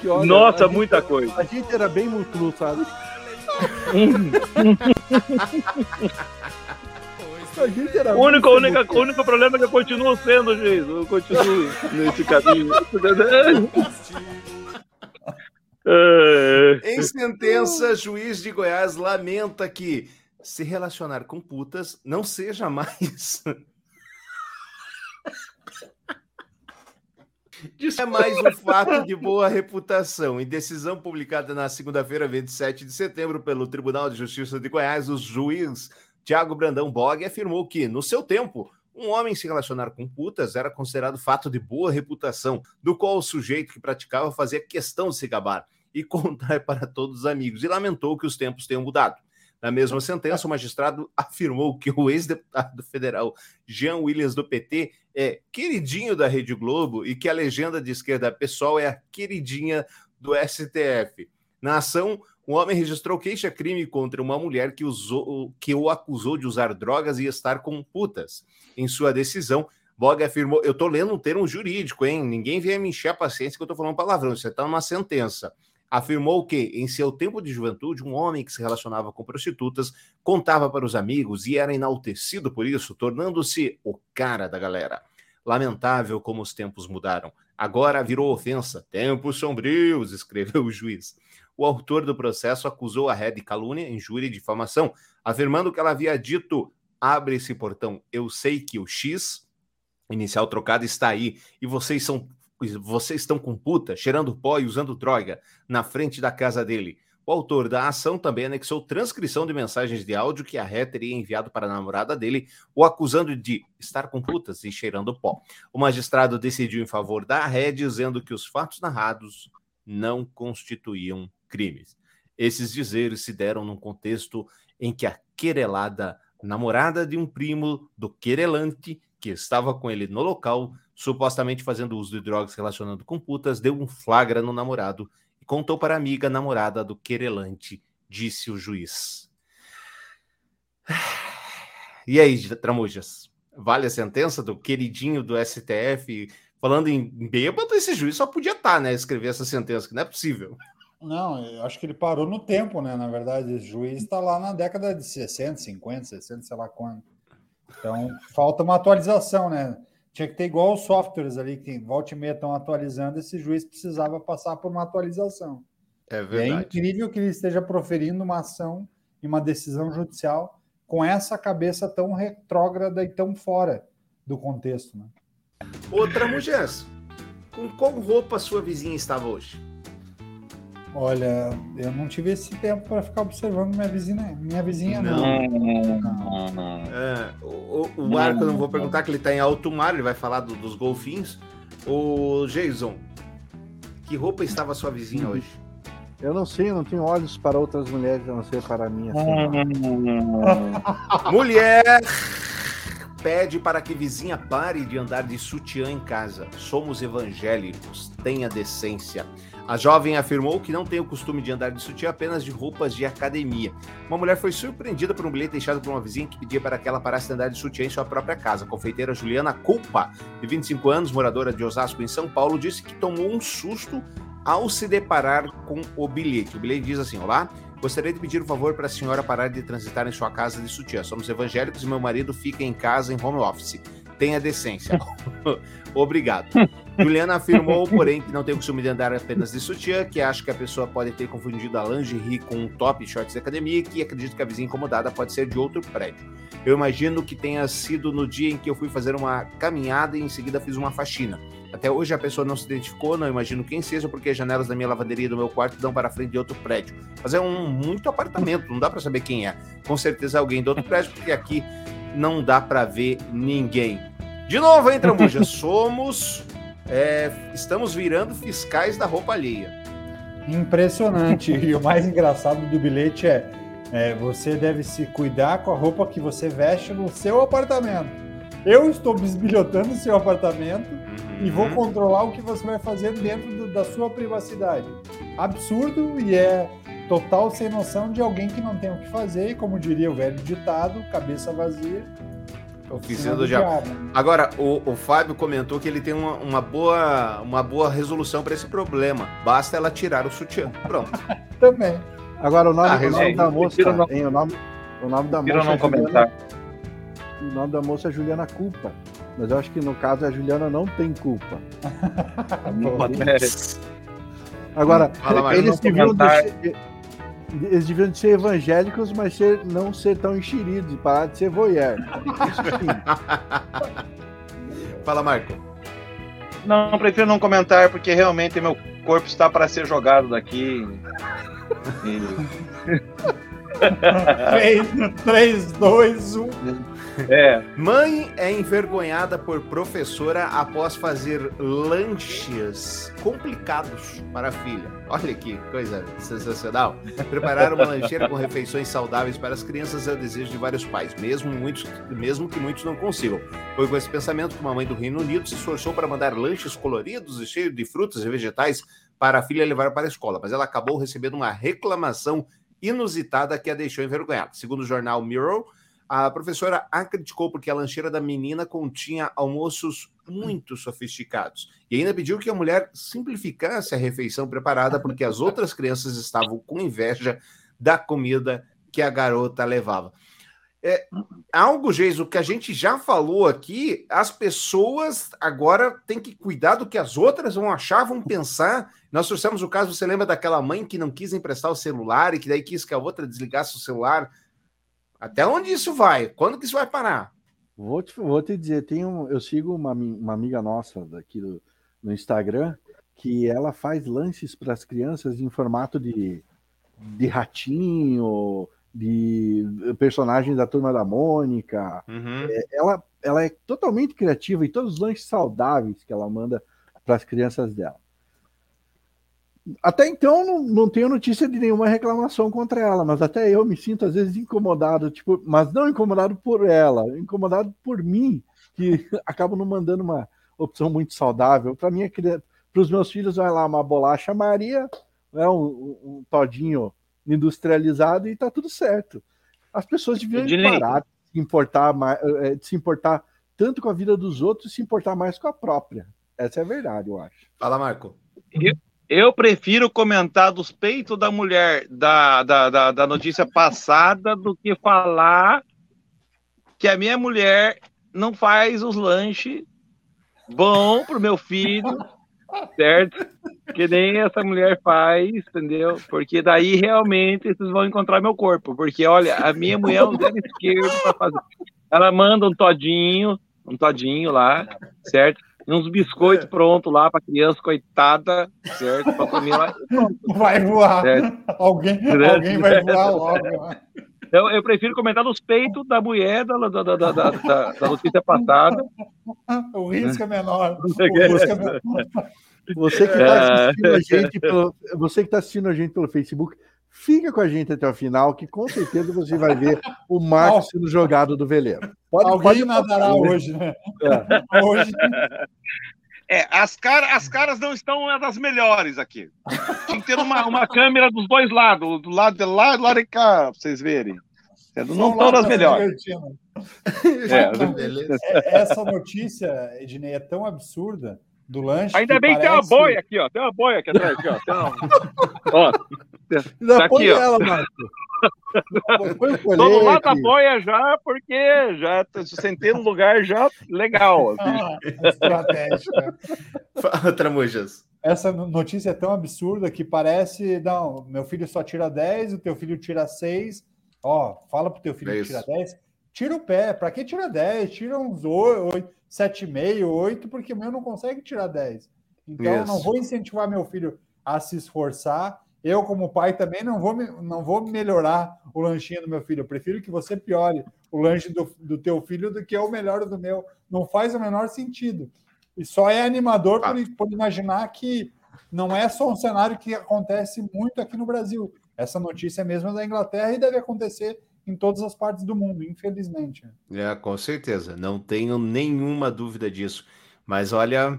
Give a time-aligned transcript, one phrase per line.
[0.00, 1.32] Que, olha, Nossa, gente- muita coisa.
[1.36, 2.84] A gente era bem mutlu, sabe?
[8.16, 8.48] O único,
[8.98, 10.98] único problema é que eu continuo sendo, Jason.
[10.98, 12.72] Eu continuo nesse caminho.
[16.84, 20.10] Em sentença, juiz de Goiás lamenta que
[20.42, 23.42] se relacionar com putas não seja mais.
[27.78, 30.40] Isso é mais um fato de boa reputação.
[30.40, 35.18] Em decisão publicada na segunda-feira, 27 de setembro, pelo Tribunal de Justiça de Goiás, o
[35.18, 35.90] juiz
[36.24, 40.70] Tiago Brandão Bog afirmou que, no seu tempo, um homem se relacionar com putas era
[40.70, 45.26] considerado fato de boa reputação, do qual o sujeito que praticava fazia questão de se
[45.26, 49.16] gabar e contar para todos os amigos, e lamentou que os tempos tenham mudado.
[49.60, 53.34] Na mesma sentença, o magistrado afirmou que o ex-deputado federal
[53.66, 58.32] Jean Williams do PT é queridinho da Rede Globo e que a legenda de esquerda
[58.32, 59.84] pessoal é a queridinha
[60.18, 61.28] do STF.
[61.60, 66.46] Na ação, o homem registrou queixa-crime contra uma mulher que, usou, que o acusou de
[66.46, 68.44] usar drogas e estar com putas.
[68.76, 72.24] Em sua decisão, Bog afirmou: Eu estou lendo um termo jurídico, hein?
[72.24, 74.32] Ninguém venha me encher a paciência que eu estou falando palavrão.
[74.32, 75.52] Isso está numa sentença
[75.90, 80.70] afirmou que, em seu tempo de juventude, um homem que se relacionava com prostitutas contava
[80.70, 85.02] para os amigos e era enaltecido por isso, tornando-se o cara da galera.
[85.44, 87.32] Lamentável como os tempos mudaram.
[87.58, 88.86] Agora virou ofensa.
[88.90, 91.16] Tempos sombrios, escreveu o juiz.
[91.60, 95.90] O autor do processo acusou a Red de calúnia, injúria e difamação, afirmando que ela
[95.90, 99.46] havia dito: abre esse portão, eu sei que o X,
[100.10, 102.26] inicial trocado, está aí, e vocês são
[102.80, 105.38] vocês estão com puta, cheirando pó e usando droga
[105.68, 106.96] na frente da casa dele.
[107.26, 111.14] O autor da ação também anexou transcrição de mensagens de áudio que a Ré teria
[111.14, 115.42] enviado para a namorada dele, o acusando de estar com putas e cheirando pó.
[115.70, 119.50] O magistrado decidiu em favor da Ré, dizendo que os fatos narrados
[119.84, 121.98] não constituíam crimes.
[122.38, 124.46] Esses dizeres se deram num contexto
[124.80, 130.22] em que a querelada namorada de um primo do querelante, que estava com ele no
[130.22, 135.44] local, supostamente fazendo uso de drogas relacionando com putas, deu um flagra no namorado e
[135.44, 139.30] contou para a amiga namorada do querelante, disse o juiz.
[142.06, 143.30] E aí, Tramujas?
[143.56, 146.32] Vale a sentença do queridinho do STF?
[146.60, 148.92] Falando em bêbado, esse juiz só podia estar, né?
[148.92, 150.56] Escrever essa sentença, que não é possível.
[151.00, 152.94] Não, eu acho que ele parou no tempo, né?
[152.94, 157.02] Na verdade, o juiz está lá na década de 60, 50, 60, sei lá quando.
[157.78, 159.78] Então, falta uma atualização, né?
[160.12, 163.64] Tinha que ter igual os softwares ali, que volta e meia estão atualizando, esse juiz
[163.64, 165.64] precisava passar por uma atualização.
[166.10, 166.66] É E é verdade.
[166.66, 168.88] incrível que ele esteja proferindo uma ação
[169.22, 173.86] e uma decisão judicial com essa cabeça tão retrógrada e tão fora
[174.26, 175.06] do contexto, né?
[175.92, 176.66] Outra mulher.
[177.54, 179.69] Com qual roupa sua vizinha estava hoje?
[180.94, 185.24] Olha, eu não tive esse tempo para ficar observando minha vizinha, minha vizinha não.
[186.92, 190.02] É, o, o- Marco, eu não vou perguntar que ele está em alto mar, ele
[190.02, 191.38] vai falar do- dos golfinhos.
[191.86, 192.94] O Jason,
[194.06, 195.46] que roupa estava sua vizinha hoje?
[196.20, 199.10] Eu não sei, eu não tenho olhos para outras mulheres, a não ser para mim.
[199.10, 199.24] Assim.
[201.32, 201.82] Mulher
[203.22, 206.46] pede para que vizinha pare de andar de sutiã em casa.
[206.58, 209.24] Somos evangélicos, tenha decência.
[209.70, 212.92] A jovem afirmou que não tem o costume de andar de sutiã apenas de roupas
[212.92, 213.72] de academia.
[214.08, 216.88] Uma mulher foi surpreendida por um bilhete deixado por uma vizinha que pedia para que
[216.88, 218.64] ela parasse de andar de sutiã em sua própria casa.
[218.64, 220.10] A confeiteira Juliana Culpa,
[220.40, 224.02] de 25 anos, moradora de Osasco, em São Paulo, disse que tomou um susto
[224.44, 226.56] ao se deparar com o bilhete.
[226.56, 227.48] O bilhete diz assim: Olá,
[227.80, 230.68] gostaria de pedir um favor para a senhora parar de transitar em sua casa de
[230.68, 231.04] sutiã.
[231.04, 233.80] Somos evangélicos e meu marido fica em casa em home office.
[234.18, 234.98] Tenha decência.
[235.94, 236.48] Obrigado.
[237.02, 240.44] Juliana afirmou, porém, que não tem o costume de andar apenas de sutiã, que acha
[240.44, 243.78] que a pessoa pode ter confundido a lingerie com um top e shorts de academia
[243.78, 246.30] e que acredita que a vizinha incomodada pode ser de outro prédio.
[246.64, 250.20] Eu imagino que tenha sido no dia em que eu fui fazer uma caminhada e
[250.20, 251.40] em seguida fiz uma faxina.
[251.72, 254.74] Até hoje a pessoa não se identificou, não imagino quem seja, porque as janelas da
[254.74, 256.94] minha lavanderia e do meu quarto dão para frente de outro prédio.
[257.22, 259.56] Mas é um muito apartamento, não dá para saber quem é.
[259.86, 261.62] Com certeza alguém do outro prédio, porque aqui
[262.14, 263.98] não dá para ver ninguém.
[264.48, 265.42] De novo, hein, Tramuja?
[265.44, 266.44] Somos.
[266.90, 269.70] É, estamos virando fiscais da roupa alheia.
[270.48, 271.52] Impressionante.
[271.52, 273.44] e o mais engraçado do bilhete é,
[273.92, 278.08] é, você deve se cuidar com a roupa que você veste no seu apartamento.
[278.64, 280.88] Eu estou bisbilhotando o seu apartamento
[281.42, 284.86] e vou controlar o que você vai fazer dentro do- da sua privacidade.
[285.38, 286.68] Absurdo e é
[287.08, 290.14] total sem noção de alguém que não tem o que fazer e, como diria o
[290.14, 292.04] velho ditado, cabeça vazia.
[292.90, 293.82] Oficina do diabo.
[294.12, 298.52] Agora, o, o Fábio comentou que ele tem uma, uma boa, uma boa resolução para
[298.54, 299.28] esse problema.
[299.44, 300.70] Basta ela tirar o sutiã.
[300.82, 301.10] Pronto.
[301.60, 301.98] Também.
[302.40, 304.52] Agora, o nome, Ah, o nome da moça, não- hein, o nome,
[305.02, 306.30] o nome da moça não é Juliana, comentar.
[307.40, 308.92] o nome da moça é Juliana Culpa.
[309.38, 311.58] Mas eu acho que no caso a Juliana não tem culpa.
[314.76, 316.76] Agora, Fala, eles de ser,
[317.62, 321.96] eles deviam de ser evangélicos, mas ser, não ser tão enxeridos, parar de ser voyeur.
[325.04, 325.52] Fala, Marco.
[326.64, 330.86] Não, prefiro não comentar, porque realmente meu corpo está para ser jogado daqui.
[332.04, 332.20] E-
[334.50, 334.88] 3,
[335.24, 336.50] 3, 2, 1.
[337.28, 337.62] É.
[337.76, 344.90] Mãe é envergonhada por professora após fazer lanches complicados para a filha.
[345.08, 346.96] Olha que coisa sensacional.
[347.28, 351.14] Preparar uma lancheira com refeições saudáveis para as crianças é o desejo de vários pais,
[351.20, 353.40] mesmo, muitos, mesmo que muitos não consigam.
[353.76, 356.76] Foi com esse pensamento que uma mãe do Reino Unido se esforçou para mandar lanches
[356.76, 358.82] coloridos e cheios de frutas e vegetais
[359.18, 362.46] para a filha levar para a escola, mas ela acabou recebendo uma reclamação
[362.80, 364.50] inusitada que a deixou envergonhada.
[364.54, 365.66] Segundo o jornal Mirror,
[366.10, 371.70] a professora a criticou porque a lancheira da menina continha almoços muito sofisticados.
[371.88, 376.58] E ainda pediu que a mulher simplificasse a refeição preparada porque as outras crianças estavam
[376.66, 377.38] com inveja
[377.78, 380.12] da comida que a garota levava.
[380.82, 381.06] É,
[381.52, 386.86] algo, Geiso, que a gente já falou aqui, as pessoas agora têm que cuidar do
[386.86, 388.92] que as outras vão achar, vão pensar.
[389.12, 392.40] Nós trouxemos o caso, você lembra daquela mãe que não quis emprestar o celular e
[392.40, 394.28] que daí quis que a outra desligasse o celular?
[395.20, 396.28] Até onde isso vai?
[396.28, 397.32] Quando que isso vai parar?
[397.76, 401.62] Vou te, vou te dizer, tem um, eu sigo uma, uma amiga nossa daqui do,
[402.02, 402.74] no Instagram
[403.16, 406.42] que ela faz lanches para as crianças em formato de,
[406.98, 409.64] de ratinho, de
[409.98, 412.02] personagem da Turma da Mônica.
[412.50, 416.62] É, ela, ela é totalmente criativa e todos os lanches saudáveis que ela manda
[417.04, 417.96] para as crianças dela.
[419.82, 423.76] Até então não, não tenho notícia de nenhuma reclamação contra ela, mas até eu me
[423.76, 428.42] sinto às vezes incomodado, tipo, mas não incomodado por ela, incomodado por mim,
[428.74, 431.74] que acabo não mandando uma opção muito saudável.
[431.74, 434.88] Para mim, para os meus filhos, vai lá uma bolacha Maria,
[435.32, 436.92] né, um, um, todinho
[437.26, 439.22] industrializado e tá tudo certo.
[439.72, 440.78] As pessoas deviam Ednei.
[440.78, 443.22] parar de se importar mais, eh, de se importar
[443.56, 446.06] tanto com a vida dos outros e se importar mais com a própria.
[446.36, 447.46] Essa é a verdade, eu acho.
[447.58, 448.16] Fala, Marco.
[448.50, 448.72] Eu,
[449.10, 454.76] eu prefiro comentar dos peitos da mulher da, da, da, da notícia passada do que
[454.76, 455.64] falar
[456.78, 457.80] que a minha mulher
[458.14, 459.64] não faz os lanches
[460.48, 461.98] bom pro meu filho,
[462.76, 463.26] certo?
[463.74, 465.96] Que nem essa mulher faz, entendeu?
[466.08, 468.76] Porque daí realmente vocês vão encontrar meu corpo.
[468.76, 471.40] Porque, olha, a minha mulher é um zero esquerdo para fazer.
[471.90, 474.68] Ela manda um todinho, um todinho lá,
[475.02, 475.40] certo?
[475.70, 479.12] E uns biscoitos prontos lá para criança, coitada, certo?
[479.12, 479.72] Para comer lá.
[479.88, 480.16] Pronto.
[480.34, 481.02] Vai voar.
[481.02, 481.38] Certo.
[481.58, 483.42] Alguém, alguém vai voar logo.
[483.68, 483.80] né?
[484.26, 488.20] Então, eu prefiro comentar dos peitos da mulher da, da, da, da, da, da notícia
[488.22, 488.84] passada.
[489.74, 490.78] O risco é menor.
[490.82, 491.80] O Você risco é menor.
[492.76, 493.22] Você que É.
[493.22, 496.56] está assistindo a gente pelo, você que tá assistindo a gente pelo Facebook,
[496.90, 500.68] fica com a gente até o final, que com certeza você vai ver o Marcos
[500.68, 501.92] sendo jogado do veleiro.
[502.10, 503.74] Pode, Alguém pode nadará hoje, né?
[504.02, 504.62] É.
[504.62, 504.92] Hoje.
[506.28, 509.28] É, as, cara, as caras não estão das melhores aqui.
[509.88, 512.82] Tem que ter uma, uma câmera dos dois lados, do lado de lá e do
[512.84, 514.16] lado de cá, pra vocês verem.
[514.76, 516.00] Não Só estão das melhores.
[516.02, 516.38] divertindo.
[517.28, 521.18] É, É, Essa notícia, Ednei, é tão absurda
[521.50, 521.96] do lanche.
[521.96, 523.28] Ainda que bem que tem uma boia aqui, ó.
[523.28, 524.38] Tem uma boia aqui atrás, aqui, ó.
[524.44, 524.76] Tem uma-
[525.52, 525.72] Ó,
[526.32, 527.22] Ainda tá põe aqui, ó.
[527.22, 527.72] ela, Marco.
[529.56, 534.34] Tô no lado da boia já, porque já tô- sentei no lugar já legal.
[534.38, 536.14] Ah, estratégica.
[536.80, 537.84] Fala, Tramujas.
[538.02, 540.60] Essa notícia é tão absurda que parece.
[540.60, 543.64] Não, meu filho só tira 10, o teu filho tira 6.
[544.02, 545.76] Ó, fala pro teu filho É que tira 10.
[546.20, 546.74] Tira o pé.
[546.74, 547.70] Pra que tira 10?
[547.70, 551.88] Tira uns 8, 7,5, 8, porque o meu não consegue tirar 10.
[552.28, 552.84] Então, eu não Isso.
[552.84, 555.40] vou incentivar meu filho a se esforçar.
[555.64, 559.40] Eu, como pai, também não vou, não vou melhorar o lanchinho do meu filho.
[559.40, 560.62] Eu prefiro que você piore
[560.92, 563.42] o lanche do, do teu filho do que o melhor do meu.
[563.70, 565.10] Não faz o menor sentido.
[565.56, 568.12] E só é animador por, por imaginar que
[568.52, 571.50] não é só um cenário que acontece muito aqui no Brasil.
[571.78, 575.62] Essa notícia é mesmo da Inglaterra e deve acontecer em todas as partes do mundo,
[575.62, 576.44] infelizmente.
[576.70, 579.86] É, com certeza, não tenho nenhuma dúvida disso.
[580.26, 580.98] Mas olha,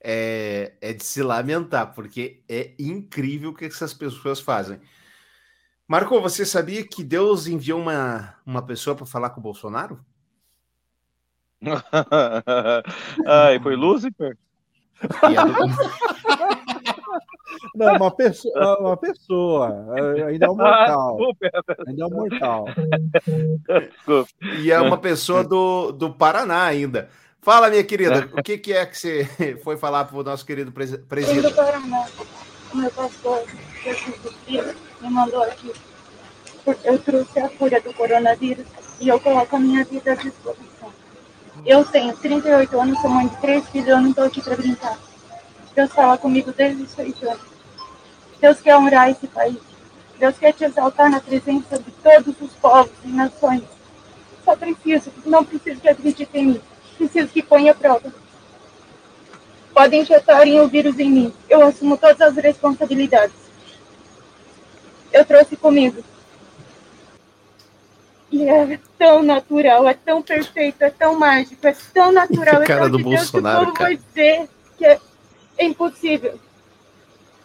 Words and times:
é, 0.00 0.74
é 0.80 0.92
de 0.92 1.04
se 1.04 1.22
lamentar, 1.22 1.94
porque 1.94 2.42
é 2.48 2.74
incrível 2.78 3.50
o 3.50 3.54
que 3.54 3.64
essas 3.64 3.94
pessoas 3.94 4.40
fazem. 4.40 4.80
Marco, 5.88 6.20
você 6.20 6.44
sabia 6.44 6.84
que 6.86 7.04
Deus 7.04 7.46
enviou 7.46 7.80
uma, 7.80 8.34
uma 8.44 8.60
pessoa 8.62 8.96
para 8.96 9.06
falar 9.06 9.30
com 9.30 9.40
o 9.40 9.42
Bolsonaro? 9.42 10.04
Ai, 13.26 13.60
foi 13.60 13.76
Lúcifer? 13.76 14.36
E 15.30 15.36
a 15.36 15.44
do- 15.44 15.54
Não, 17.76 17.96
uma 17.96 18.10
pessoa, 18.10 18.78
uma 18.80 18.96
pessoa. 18.96 19.86
Ainda 20.28 20.46
é 20.46 20.50
um 20.50 20.56
mortal. 20.56 21.16
desculpa. 21.16 21.74
Ainda 21.86 22.02
é 22.02 22.06
um 22.06 22.10
mortal. 22.10 22.64
E 24.62 24.70
é 24.70 24.80
uma 24.80 24.98
pessoa 24.98 25.44
do, 25.44 25.92
do 25.92 26.12
Paraná 26.12 26.64
ainda. 26.64 27.08
Fala, 27.40 27.70
minha 27.70 27.84
querida, 27.84 28.28
o 28.36 28.42
que, 28.42 28.58
que 28.58 28.72
é 28.72 28.84
que 28.84 28.98
você 28.98 29.56
foi 29.62 29.76
falar 29.76 30.04
para 30.06 30.16
o 30.18 30.22
nosso 30.24 30.44
querido 30.44 30.72
presi- 30.72 30.94
Filho 30.96 31.02
do 31.04 31.08
presidente? 31.08 31.54
Paraná, 31.54 32.06
o 32.72 32.76
meu 32.76 32.90
pastor, 32.90 33.44
Jesus 33.84 34.18
do 34.20 34.32
Filho, 34.32 34.74
me 35.00 35.10
mandou 35.10 35.42
aqui. 35.44 35.72
Eu 36.84 36.98
trouxe 36.98 37.38
a 37.38 37.48
cura 37.48 37.80
do 37.80 37.92
coronavírus 37.94 38.66
e 39.00 39.06
eu 39.08 39.20
coloco 39.20 39.54
a 39.54 39.60
minha 39.60 39.84
vida 39.84 40.12
à 40.12 40.14
disposição. 40.16 40.90
Eu 41.64 41.84
tenho 41.84 42.16
38 42.16 42.80
anos, 42.80 43.00
sou 43.00 43.10
mãe 43.10 43.28
de 43.28 43.36
três 43.36 43.68
filhos, 43.68 43.86
eu 43.88 44.00
não 44.00 44.10
estou 44.10 44.24
aqui 44.24 44.42
para 44.42 44.56
brincar. 44.56 44.98
Deus 45.76 45.92
fala 45.92 46.18
comigo 46.18 46.52
desde 46.56 46.82
os 46.82 46.90
seis 46.90 47.22
anos. 47.22 47.55
Deus 48.40 48.60
quer 48.60 48.76
honrar 48.76 49.10
esse 49.10 49.26
país. 49.26 49.58
Deus 50.18 50.38
quer 50.38 50.52
te 50.52 50.64
exaltar 50.64 51.10
na 51.10 51.20
presença 51.20 51.78
de 51.78 51.90
todos 51.90 52.34
os 52.40 52.52
povos 52.54 52.92
e 53.04 53.08
nações. 53.08 53.62
Só 54.44 54.56
preciso, 54.56 55.12
não 55.24 55.44
preciso 55.44 55.80
que 55.80 55.88
acredite 55.88 56.28
em 56.34 56.46
mim. 56.46 56.60
Preciso 56.96 57.28
que 57.28 57.42
ponha 57.42 57.72
a 57.72 57.74
prova 57.74 58.12
podem 59.76 60.00
injetarem 60.00 60.58
o 60.58 60.66
vírus 60.66 60.98
em 60.98 61.10
mim. 61.10 61.34
Eu 61.50 61.62
assumo 61.62 61.98
todas 61.98 62.18
as 62.22 62.34
responsabilidades. 62.36 63.36
Eu 65.12 65.22
trouxe 65.22 65.54
comigo. 65.54 66.02
E 68.32 68.48
é 68.48 68.80
tão 68.98 69.22
natural, 69.22 69.86
é 69.86 69.92
tão 69.92 70.22
perfeito, 70.22 70.80
é 70.80 70.88
tão 70.88 71.18
mágico, 71.18 71.66
é 71.66 71.76
tão 71.92 72.10
natural, 72.10 72.62
é 72.62 72.66
Cara 72.66 72.80
tão 72.82 72.90
do 72.92 72.96
de 72.96 73.04
Deus 73.04 73.30
que 73.30 73.36
o 73.36 73.42
Bolsonaro, 73.42 73.66
povo 73.66 73.76
cara. 73.76 73.90
vai 73.90 73.96
dizer 73.98 74.48
que 74.78 74.86
é, 74.86 74.98
é 75.58 75.66
impossível. 75.66 76.40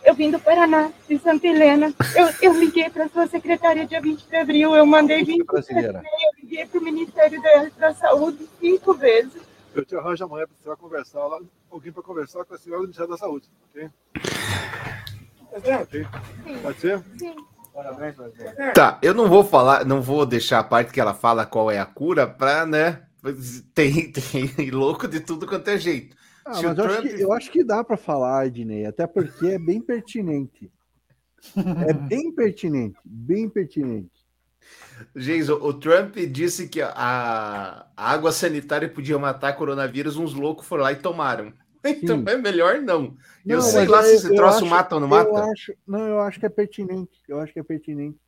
Eu 0.04 0.16
vim 0.16 0.32
do 0.32 0.39
Paraná, 0.39 0.91
de 1.08 1.20
Santa 1.20 1.47
Helena. 1.47 1.93
Eu, 2.16 2.30
eu 2.41 2.60
liguei 2.60 2.89
para 2.89 3.06
a 3.06 3.10
sua 3.10 3.28
secretária 3.28 3.86
dia 3.86 4.02
20 4.02 4.28
de 4.28 4.36
abril, 4.36 4.76
eu 4.76 4.86
mandei 4.86 5.24
20 5.24 5.45
brasileira. 5.45 6.02
eu 6.04 6.41
liguei 6.41 6.66
para 6.66 6.80
o 6.80 6.84
Ministério 6.84 7.41
da, 7.41 7.70
da 7.78 7.93
Saúde 7.93 8.47
cinco 8.60 8.93
vezes. 8.93 9.41
Eu 9.74 9.86
te 9.86 9.95
arranjo 9.95 10.24
amanhã 10.26 10.45
para 10.45 10.56
você 10.60 10.68
vai 10.68 10.78
conversar 10.78 11.26
lá, 11.28 11.39
alguém 11.70 11.91
para 11.91 12.04
conversar 12.04 12.43
com 12.43 12.54
a 12.54 12.58
senhora 12.58 12.82
do 12.82 12.88
Ministério 12.88 13.12
da 13.12 13.18
Saúde, 13.18 13.47
ok? 13.70 13.89
Ok. 15.54 16.08
Pode 16.62 16.80
ser? 16.80 17.04
Sim. 17.18 17.36
Parabéns, 17.74 18.16
parabéns. 18.16 18.74
Tá, 18.74 18.99
eu 19.02 19.14
não 19.14 19.30
vou 19.30 19.43
falar, 19.43 19.86
não 19.86 20.02
vou 20.02 20.26
deixar 20.26 20.60
a 20.60 20.64
parte 20.64 20.91
que 20.91 20.99
ela 20.99 21.14
fala 21.14 21.45
qual 21.45 21.72
é 21.72 21.80
a 21.80 21.86
cura 21.86 22.28
para, 22.28 22.66
né? 22.66 23.04
Tem, 23.74 24.12
tem 24.12 24.72
louco 24.72 25.08
de 25.08 25.20
tudo 25.20 25.47
quanto 25.47 25.70
é 25.70 25.78
jeito. 25.78 26.16
Ah, 26.46 26.54
Se 26.56 26.66
mas 26.66 26.78
eu, 26.78 26.86
acho 26.86 27.02
que, 27.02 27.22
eu 27.22 27.34
acho 27.34 27.52
que 27.52 27.64
dá 27.64 27.84
para 27.84 27.98
falar, 27.98 28.48
Ednei, 28.48 28.86
até 28.86 29.06
porque 29.08 29.48
é 29.48 29.60
bem 29.60 29.82
pertinente. 29.82 30.72
É 31.89 31.92
bem 31.92 32.32
pertinente, 32.32 33.00
bem 33.04 33.50
pertinente. 33.50 34.12
Jason, 35.16 35.54
o 35.56 35.74
Trump 35.74 36.16
disse 36.32 36.70
que 36.70 36.80
a, 36.82 37.88
água 37.98 38.32
sanitária 38.32 38.88
podia 38.88 39.18
matar 39.18 39.54
coronavírus, 39.56 40.18
uns 40.18 40.34
loucos 40.36 40.68
foram 40.68 40.84
lá 40.84 40.92
e 40.92 40.98
tomaram. 40.98 41.52
Então 41.84 42.18
Sim. 42.18 42.26
é 42.28 42.38
melhor 42.38 42.80
não. 42.80 43.18
Eu 43.44 43.58
Não, 43.58 43.62
sei 43.64 43.80
mas 43.82 43.89
lá 43.89 44.04
se 44.04 44.10
eu- 44.10 44.16
esse 44.16 44.28
eu 44.30 44.36
troço 44.36 44.58
acho- 44.58 44.66
mata 44.68 44.96
ou 44.96 45.02
não 45.02 45.08
Eu 45.08 45.34
mata. 45.34 45.52
acho, 45.52 45.74
não, 45.88 46.00
eu 46.08 46.20
acho 46.20 46.39
que 46.39 46.46
é 46.46 46.50
pertinente. 46.50 47.20
Eu 47.28 47.39
acho 47.39 47.52
que 47.52 47.60
é 47.60 47.64
pertinente. 47.64 48.20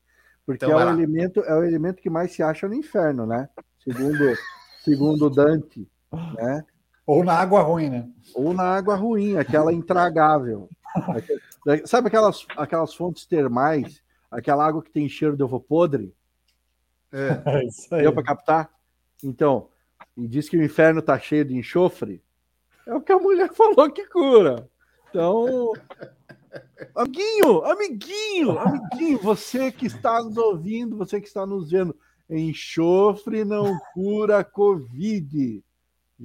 Porque 0.44 0.66
Então 0.66 0.80
é, 0.80 0.84
o 0.84 0.90
elemento, 0.90 1.40
é 1.42 1.54
o 1.56 1.64
elemento 1.64 2.02
que 2.02 2.10
mais 2.10 2.32
se 2.32 2.42
acha 2.42 2.68
no 2.68 2.74
inferno, 2.74 3.28
né? 3.28 3.48
Segundo, 3.84 4.26
segundo 4.84 5.30
Dante, 5.30 5.88
né? 6.36 6.66
Ou 7.06 7.24
na 7.24 7.34
água 7.34 7.62
ruim, 7.62 7.90
né? 7.90 8.10
Ou 8.34 8.54
na 8.54 8.64
água 8.64 8.96
ruim, 8.96 9.38
aquela 9.38 9.74
intragável. 9.74 10.70
Sabe 11.86 12.08
aquelas, 12.08 12.46
aquelas 12.56 12.94
fontes 12.94 13.26
termais, 13.26 14.02
aquela 14.30 14.66
água 14.66 14.82
que 14.82 14.92
tem 14.92 15.08
cheiro 15.10 15.36
de 15.36 15.44
ovo 15.44 15.60
podre? 15.60 16.14
É 17.12 17.64
isso 17.66 17.94
aí. 17.94 18.04
Deu 18.04 18.14
para 18.14 18.24
captar? 18.24 18.70
Então, 19.24 19.70
e 20.16 20.28
diz 20.28 20.48
que 20.48 20.58
o 20.58 20.64
inferno 20.64 21.02
tá 21.02 21.18
cheio 21.20 21.46
de 21.46 21.56
enxofre. 21.56 22.22
É 22.86 22.94
o 22.94 23.02
que 23.02 23.12
a 23.12 23.20
mulher 23.20 23.52
falou 23.54 23.90
que 23.92 24.06
cura. 24.08 24.70
Então, 25.10 25.74
amiguinho, 26.96 27.64
amiguinho, 27.66 28.60
amiguinho, 28.60 29.20
você 29.20 29.72
que 29.72 29.86
está 29.86 30.22
nos 30.24 30.38
ouvindo, 30.38 30.98
você 30.98 31.22
que 31.22 31.28
está 31.28 31.46
nos 31.46 31.70
vendo, 31.70 31.96
enxofre 32.30 33.46
não 33.46 33.78
cura 33.94 34.44
Covid. 34.44 35.64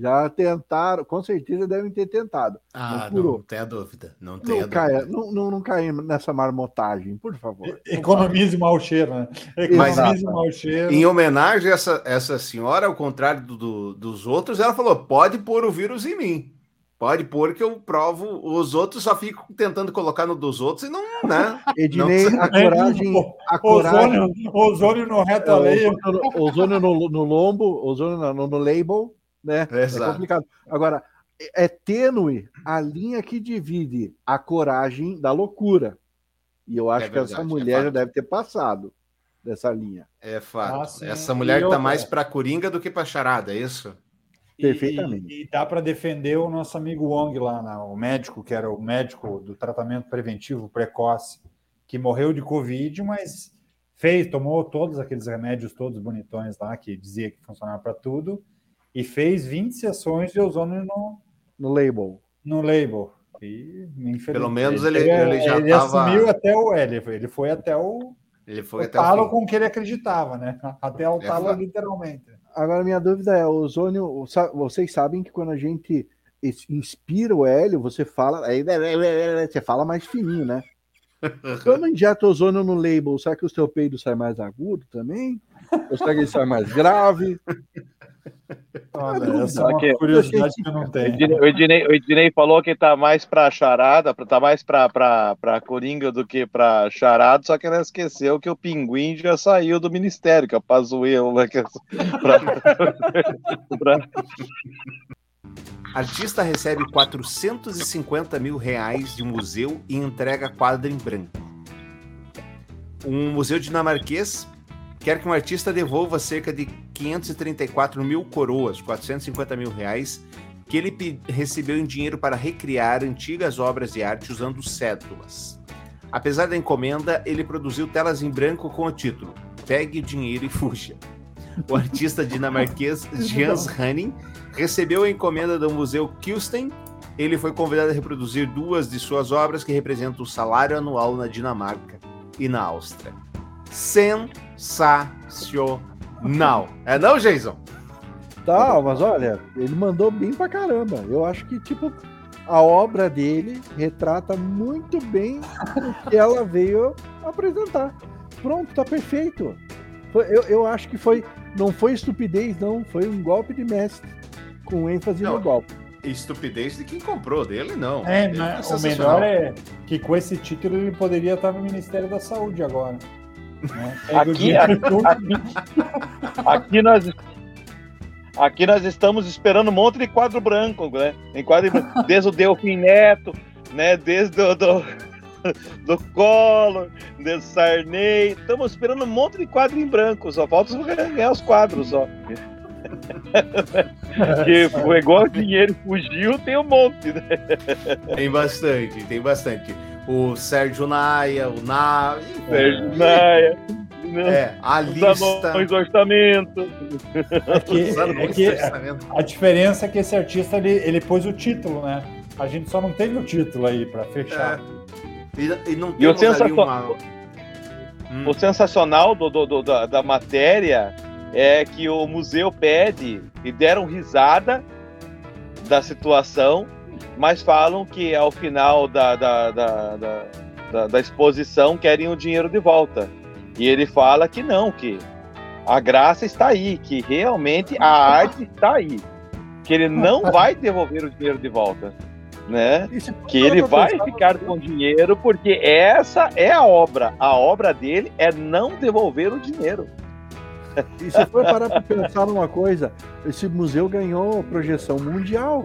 Já 0.01 0.28
tentaram, 0.30 1.05
com 1.05 1.20
certeza 1.22 1.66
devem 1.66 1.90
ter 1.90 2.07
tentado. 2.07 2.59
Ah, 2.72 3.09
curou. 3.11 3.38
não 3.38 3.42
tenha 3.42 3.66
dúvida. 3.66 4.14
Não 4.20 4.38
tenha 4.38 4.62
Não 4.62 4.68
caia, 4.68 5.01
dúvida. 5.01 5.12
não, 5.18 5.32
não, 5.32 5.51
não 5.51 5.61
caia 5.61 5.92
nessa 5.92 6.32
marmotagem, 6.32 7.16
por 7.16 7.34
favor. 7.36 7.80
Economize 7.84 8.55
o 8.55 8.61
mau 8.61 8.78
cheiro, 8.78 9.12
né? 9.12 9.28
Economize 9.57 10.24
o 10.24 10.30
mau 10.32 10.53
cheiro. 10.53 10.92
Em 10.92 11.05
homenagem 11.05 11.70
a 11.70 11.74
essa, 11.74 12.01
essa 12.05 12.38
senhora, 12.38 12.86
ao 12.86 12.94
contrário 12.94 13.42
do- 13.42 13.57
do- 13.57 13.94
dos 13.94 14.24
outros, 14.26 14.61
ela 14.61 14.72
falou: 14.72 14.94
pode 15.05 15.38
pôr 15.38 15.64
o 15.64 15.70
vírus 15.72 16.07
em 16.07 16.16
mim. 16.16 16.53
Pode 16.96 17.22
pôr 17.24 17.55
que 17.55 17.62
eu 17.62 17.78
provo. 17.80 18.40
Os 18.42 18.74
outros 18.74 19.05
só 19.05 19.14
ficam 19.16 19.44
tentando 19.57 19.92
colocar 19.92 20.26
no 20.26 20.34
dos 20.34 20.61
outros 20.61 20.88
e 20.88 20.90
não, 20.90 21.01
né? 21.24 21.61
Ednei, 21.78 22.28
Não- 22.28 22.42
a 22.42 22.49
coragem, 22.49 23.34
a 23.49 23.59
coragem. 23.59 24.20
Ozônio, 24.20 24.32
ozônio 24.53 25.07
no 25.07 25.22
reto 25.24 25.49
É, 25.51 25.55
alheio. 25.55 25.92
ozônio, 25.92 26.20
no- 26.34 26.42
ozônio 26.42 26.80
no, 26.80 27.09
no 27.09 27.24
lombo, 27.24 27.84
ozônio 27.86 28.16
no, 28.34 28.46
no 28.49 28.59
label, 28.59 29.14
né? 29.43 29.66
É 29.70 29.82
Exato. 29.84 30.12
complicado. 30.12 30.45
Agora, 30.68 31.03
é 31.41 31.64
é 31.64 31.68
tênue 31.68 32.49
a 32.64 32.80
linha 32.80 33.22
que 33.22 33.39
divide 33.39 34.12
a 34.26 34.39
coragem 34.39 35.20
da 35.20 35.30
loucura. 35.32 35.97
E 36.66 36.76
eu 36.76 36.91
acho 36.91 37.07
É 37.07 37.09
que 37.09 37.14
verdade, 37.14 37.32
essa 37.34 37.43
é 37.43 37.45
mulher 37.45 37.76
já 37.78 37.84
fato. 37.84 37.95
deve 37.95 38.12
ter 38.12 38.22
passado 38.22 38.93
dessa 39.43 39.70
linha. 39.70 40.07
É 40.20 40.41
fato. 40.41 41.03
Ah. 41.05 41.07
Essa 41.07 41.34
mulher 41.34 41.59
E 41.59 41.61
tá 41.61 41.66
outra- 41.66 41.78
mais 41.78 42.05
pra 42.05 42.24
coringa 42.24 42.70
do 42.70 42.80
que 42.80 42.91
pra 42.91 43.05
charada, 43.05 43.55
é 43.55 43.59
isso? 43.59 43.97
Perfeitamente. 44.57 45.32
E, 45.32 45.43
e 45.45 45.49
dá 45.49 45.64
para 45.64 45.80
defender 45.80 46.36
o 46.36 46.51
nosso 46.51 46.76
amigo 46.76 47.07
Wong 47.07 47.39
lá, 47.39 47.62
né? 47.62 47.76
o 47.76 47.95
médico, 47.97 48.43
que 48.43 48.53
era 48.53 48.68
o 48.70 48.80
médico 48.80 49.39
do 49.41 49.55
tratamento 49.55 50.09
preventivo 50.11 50.68
precoce, 50.68 51.41
que 51.86 51.97
morreu 51.99 52.32
de 52.32 52.43
Covid, 52.43 53.03
mas 53.03 53.53
fez, 53.95 54.26
tomou 54.28 54.62
todos 54.64 54.99
aqueles 54.99 55.26
remédios 55.28 55.72
todos 55.72 55.99
bonitões 56.01 56.59
lá, 56.59 56.76
que 56.76 56.97
dizia 56.97 57.30
que 57.30 57.41
funcionava 57.43 57.78
para 57.80 57.95
tudo, 57.95 58.45
e 58.95 59.05
fez 59.05 59.45
20 59.47 59.72
sessões 59.74 60.32
de 60.32 60.41
ozônio 60.41 60.84
no, 60.84 61.18
No 61.59 61.68
label. 61.72 62.20
no 62.45 62.61
label. 62.62 63.12
E, 63.41 63.86
Pelo 64.26 64.51
menos 64.51 64.84
ele- 64.84 64.99
ele 64.99 65.41
já 65.43 65.57
ele 65.59 65.70
tava- 65.70 66.05
assumiu 66.05 66.28
até 66.28 66.57
o. 66.57 66.74
é, 66.74 66.82
Ele 66.82 67.01
foi, 67.01 67.14
ele 67.14 67.28
foi 67.28 67.51
até 67.51 67.76
o, 67.76 68.14
Ele 68.47 68.62
foi 68.64 68.80
o 68.82 68.84
até 68.86 68.99
o 68.99 69.03
talo 69.03 69.24
fim. 69.24 69.30
com 69.30 69.47
que 69.47 69.55
ele 69.57 69.64
acreditava, 69.64 70.36
né? 70.36 70.59
Até 70.82 71.09
o 71.09 71.16
É 71.22 71.26
talo, 71.26 71.53
literalmente. 71.53 72.24
Agora, 72.57 72.82
minha 72.82 72.99
dúvida 72.99 73.36
é: 73.39 73.47
o 73.47 73.51
ozônio, 73.51 74.24
vocês 74.55 74.93
sabem 74.93 75.22
que 75.22 75.30
quando 75.30 75.53
a 75.53 75.57
gente 75.57 76.09
inspira 76.68 77.34
o 77.36 77.47
hélio, 77.47 77.78
você 77.80 78.05
fala, 78.05 78.45
aí 78.47 78.64
você 79.47 79.61
fala 79.61 79.84
mais 79.84 80.05
fininho, 80.05 80.45
né? 80.45 80.62
Quando 81.64 81.86
injeta 81.89 82.26
ozônio 82.26 82.62
no 82.64 82.74
label, 82.74 83.18
será 83.18 83.34
que 83.36 83.45
o 83.45 83.49
seu 83.49 83.68
peido 83.68 83.99
sai 83.99 84.14
mais 84.14 84.39
agudo 84.41 84.84
também? 84.91 85.41
Ou 85.91 85.97
será 85.99 86.12
que 86.14 86.20
ele 86.20 86.26
sai 86.28 86.45
mais 86.47 86.72
grave? 86.72 87.39
Olha, 88.94 89.42
essa 89.44 89.60
é 89.62 89.64
uma 89.64 89.94
curiosidade 89.96 90.54
que 90.62 90.68
eu 90.68 90.72
não 90.72 90.82
O 90.84 90.90
tenho. 90.90 91.06
Ednei, 91.06 91.38
o 91.40 91.44
Ednei- 91.44 91.86
o 91.86 91.92
Ednei 91.94 92.30
falou 92.30 92.62
que 92.62 92.74
tá 92.74 92.96
mais 92.96 93.24
pra 93.24 93.50
charada, 93.50 94.12
tá 94.14 94.40
mais 94.40 94.62
pra, 94.62 94.88
pra, 94.88 95.36
pra 95.36 95.60
coringa 95.60 96.10
do 96.12 96.26
que 96.26 96.46
pra 96.46 96.88
charada, 96.90 97.42
só 97.44 97.56
que 97.58 97.66
ela 97.66 97.80
esqueceu 97.80 98.38
que 98.40 98.50
o 98.50 98.56
pinguim 98.56 99.16
já 99.16 99.36
saiu 99.36 99.78
do 99.80 99.90
ministério, 99.90 100.48
que 100.48 100.54
é 100.54 100.58
o 100.58 100.62
Pazuello, 100.62 101.32
né? 101.34 101.46
Que 101.48 101.58
é 101.58 101.64
pra- 102.20 102.40
pra- 103.78 104.08
Artista 105.94 106.42
recebe 106.42 106.84
450 106.92 108.38
mil 108.38 108.56
reais 108.56 109.16
de 109.16 109.24
museu 109.24 109.80
e 109.88 109.96
entrega 109.96 110.48
quadro 110.50 110.90
em 110.90 110.96
branco. 110.96 111.30
Um 113.06 113.32
museu 113.32 113.58
dinamarquês 113.58 114.46
quer 115.09 115.20
que 115.20 115.26
um 115.26 115.32
artista 115.32 115.72
devolva 115.72 116.18
cerca 116.18 116.52
de 116.52 116.66
534 116.66 118.04
mil 118.04 118.26
coroas, 118.26 118.82
450 118.82 119.56
mil 119.56 119.70
reais, 119.70 120.22
que 120.66 120.76
ele 120.76 121.18
recebeu 121.26 121.78
em 121.78 121.86
dinheiro 121.86 122.18
para 122.18 122.36
recriar 122.36 123.02
antigas 123.02 123.59
obras 123.59 123.94
de 123.94 124.02
arte 124.02 124.30
usando 124.30 124.62
cédulas. 124.62 125.59
Apesar 126.12 126.44
da 126.44 126.59
encomenda, 126.59 127.22
ele 127.24 127.42
produziu 127.42 127.88
telas 127.88 128.22
em 128.22 128.28
branco 128.28 128.68
com 128.68 128.84
o 128.84 128.92
título 128.92 129.32
Pegue 129.66 130.00
o 130.00 130.02
dinheiro 130.02 130.44
e 130.44 130.50
fuja. 130.50 130.94
O 131.70 131.74
artista 131.74 132.22
dinamarquês 132.22 133.09
Jens 133.18 133.66
Hanning 133.66 134.12
recebeu 134.52 135.04
a 135.04 135.11
encomenda 135.11 135.59
do 135.59 135.70
Museu 135.70 136.09
Kilsten. 136.20 136.70
Ele 137.16 137.38
foi 137.38 137.54
convidado 137.54 137.92
a 137.92 137.94
reproduzir 137.94 138.46
duas 138.46 138.90
de 138.90 139.00
suas 139.00 139.32
obras 139.32 139.64
que 139.64 139.72
representam 139.72 140.22
o 140.22 140.26
salário 140.26 140.76
anual 140.76 141.16
na 141.16 141.26
Dinamarca 141.26 141.98
e 142.38 142.46
na 142.46 142.61
Áustria. 142.61 143.14
Sensacional. 143.70 146.68
É 146.84 146.98
não, 146.98 147.18
Jason? 147.18 147.56
Tá, 148.44 148.80
mas 148.80 149.00
olha, 149.00 149.38
ele 149.56 149.74
mandou 149.74 150.10
bem 150.10 150.32
pra 150.32 150.48
caramba. 150.48 151.04
Eu 151.08 151.24
acho 151.24 151.44
que, 151.46 151.60
tipo, 151.60 151.92
a 152.46 152.62
obra 152.62 153.10
dele 153.10 153.60
retrata 153.76 154.36
muito 154.36 154.98
bem 155.06 155.40
o 155.76 156.08
que 156.08 156.16
ela 156.16 156.44
veio 156.44 156.94
apresentar. 157.24 157.94
Pronto, 158.40 158.72
tá 158.74 158.84
perfeito. 158.84 159.54
Eu, 160.14 160.42
eu 160.44 160.66
acho 160.66 160.88
que 160.88 160.96
foi. 160.96 161.22
Não 161.58 161.70
foi 161.70 161.92
estupidez, 161.92 162.58
não. 162.58 162.84
Foi 162.86 163.06
um 163.06 163.22
golpe 163.22 163.52
de 163.52 163.64
mestre. 163.64 164.08
Com 164.64 164.88
ênfase 164.88 165.22
no 165.22 165.34
Não. 165.34 165.40
golpe. 165.40 165.74
Estupidez 166.04 166.76
de 166.76 166.84
quem 166.84 167.00
comprou 167.00 167.44
dele, 167.44 167.74
não. 167.74 168.06
É, 168.06 168.32
mas 168.32 168.70
o 168.70 168.80
melhor 168.80 169.22
é 169.22 169.52
que 169.86 169.98
com 169.98 170.16
esse 170.16 170.36
título 170.36 170.76
ele 170.76 170.92
poderia 170.92 171.34
estar 171.34 171.52
no 171.52 171.60
Ministério 171.60 172.08
da 172.08 172.20
Saúde 172.20 172.62
agora. 172.62 172.96
Né? 173.62 173.98
Aqui, 174.12 174.56
aqui, 174.56 174.80
aqui 176.46 176.82
nós, 176.82 177.11
aqui 178.36 178.66
nós 178.66 178.84
estamos 178.84 179.26
esperando 179.26 179.68
um 179.68 179.72
monte 179.72 179.98
de 179.98 180.06
quadro 180.06 180.40
branco, 180.40 180.88
né? 180.90 181.14
Em 181.34 181.42
quadro 181.42 181.70
desde 182.06 182.28
o 182.28 182.32
Delfim 182.32 182.76
Neto, 182.76 183.32
né? 183.72 183.96
Desde 183.96 184.40
o 184.40 184.54
do, 184.54 184.84
do 185.86 185.98
Collor, 186.12 186.88
desde 187.18 187.46
o 187.46 187.52
Sarney. 187.52 188.32
Estamos 188.32 188.72
esperando 188.72 189.04
um 189.04 189.09
monte 189.09 189.38
de 189.38 189.46
quadro 189.46 189.78
em 189.78 189.86
branco, 189.86 190.30
só 190.32 190.46
falta 190.46 190.76
ganhar 190.76 191.32
os 191.32 191.40
quadros 191.40 191.88
só. 191.88 192.06
que 194.44 194.68
foi 194.68 194.98
igual 194.98 195.24
o 195.24 195.28
dinheiro 195.28 195.74
fugiu, 195.84 196.38
tem 196.38 196.56
um 196.56 196.64
monte, 196.64 197.12
né? 197.12 197.20
Tem 198.14 198.30
bastante, 198.30 199.04
tem 199.04 199.20
bastante. 199.20 199.74
O 200.09 200.34
Sérgio 200.36 200.86
Naia, 200.86 201.48
o 201.50 201.61
Na. 201.62 202.16
Sérgio 202.48 202.96
Naia. 202.96 203.59
É, 204.26 204.54
a 204.62 204.80
Os 204.80 204.86
lista. 204.94 205.50
anões 205.50 205.68
do 205.68 205.76
orçamento. 205.76 206.68
É 207.14 207.61
que, 207.61 207.90
é 207.90 208.26
que 208.28 208.48
orçamento. 208.48 209.06
a 209.14 209.20
diferença 209.22 209.84
é 209.84 209.88
que 209.88 209.98
esse 209.98 210.16
artista 210.16 210.56
ele, 210.56 210.70
ele 210.70 211.00
pôs 211.00 211.26
o 211.26 211.32
título, 211.32 211.82
né? 211.82 212.02
A 212.38 212.46
gente 212.46 212.70
só 212.70 212.80
não 212.80 212.90
teve 212.92 213.18
o 213.18 213.22
título 213.22 213.66
aí 213.66 213.84
pra 213.84 214.04
fechar. 214.04 214.61
E, 215.36 215.70
e 215.72 215.76
não 215.76 215.94
E 215.98 216.06
o 216.06 216.16
sensacional- 216.16 216.96
uma. 218.11 218.30
O 218.30 218.32
sensacional 218.32 219.14
do, 219.14 219.28
do- 219.28 219.44
do- 219.46 219.62
da, 219.62 219.84
da 219.84 220.02
matéria 220.02 220.94
é 221.34 221.62
que 221.66 221.86
o 221.90 222.06
museu 222.06 222.50
pede 222.50 223.20
e 223.44 223.52
deram 223.52 223.84
risada 223.84 224.64
da 225.68 225.82
situação, 225.82 226.66
mas 227.16 227.42
falam 227.42 227.84
que 227.84 228.14
ao 228.14 228.30
final 228.30 228.86
da, 228.88 229.16
da, 229.16 229.51
da, 229.51 229.96
da, 229.96 230.86
da- 230.86 231.01
exposição 231.01 231.76
querem 231.76 232.09
o 232.09 232.16
dinheiro 232.16 232.49
de 232.49 232.59
volta. 232.59 233.09
E 233.59 233.68
ele 233.68 233.86
fala 233.86 234.28
que 234.28 234.42
não, 234.42 234.70
que 234.70 234.99
a 235.66 235.80
graça 235.80 236.24
está 236.24 236.49
aí, 236.49 236.78
que 236.78 237.01
realmente 237.01 237.76
a 237.80 237.86
arte 238.20 238.44
está 238.44 238.74
aí, 238.74 238.99
que 239.64 239.74
ele 239.74 239.88
não 239.88 240.22
vai 240.30 240.55
devolver 240.55 241.05
o 241.05 241.11
dinheiro 241.11 241.38
de 241.38 241.49
volta. 241.49 241.92
Né? 242.49 242.88
Que 243.28 243.44
ele 243.44 243.61
vai 243.61 243.90
ficar 244.07 244.38
com 244.38 244.57
dinheiro 244.57 245.14
porque 245.14 245.61
essa 245.62 246.30
é 246.34 246.51
a 246.51 246.64
obra. 246.64 247.12
A 247.18 247.36
obra 247.36 247.74
dele 247.74 248.11
é 248.16 248.32
não 248.32 248.76
devolver 248.76 249.30
o 249.30 249.38
dinheiro. 249.38 249.86
E 251.01 251.11
se 251.11 251.26
for 251.26 251.44
parar 251.44 251.68
pra 251.68 251.80
pensar 251.82 252.24
numa 252.26 252.49
coisa, 252.49 252.92
esse 253.26 253.46
museu 253.49 253.88
ganhou 253.88 254.42
projeção 254.44 254.96
mundial. 254.99 255.64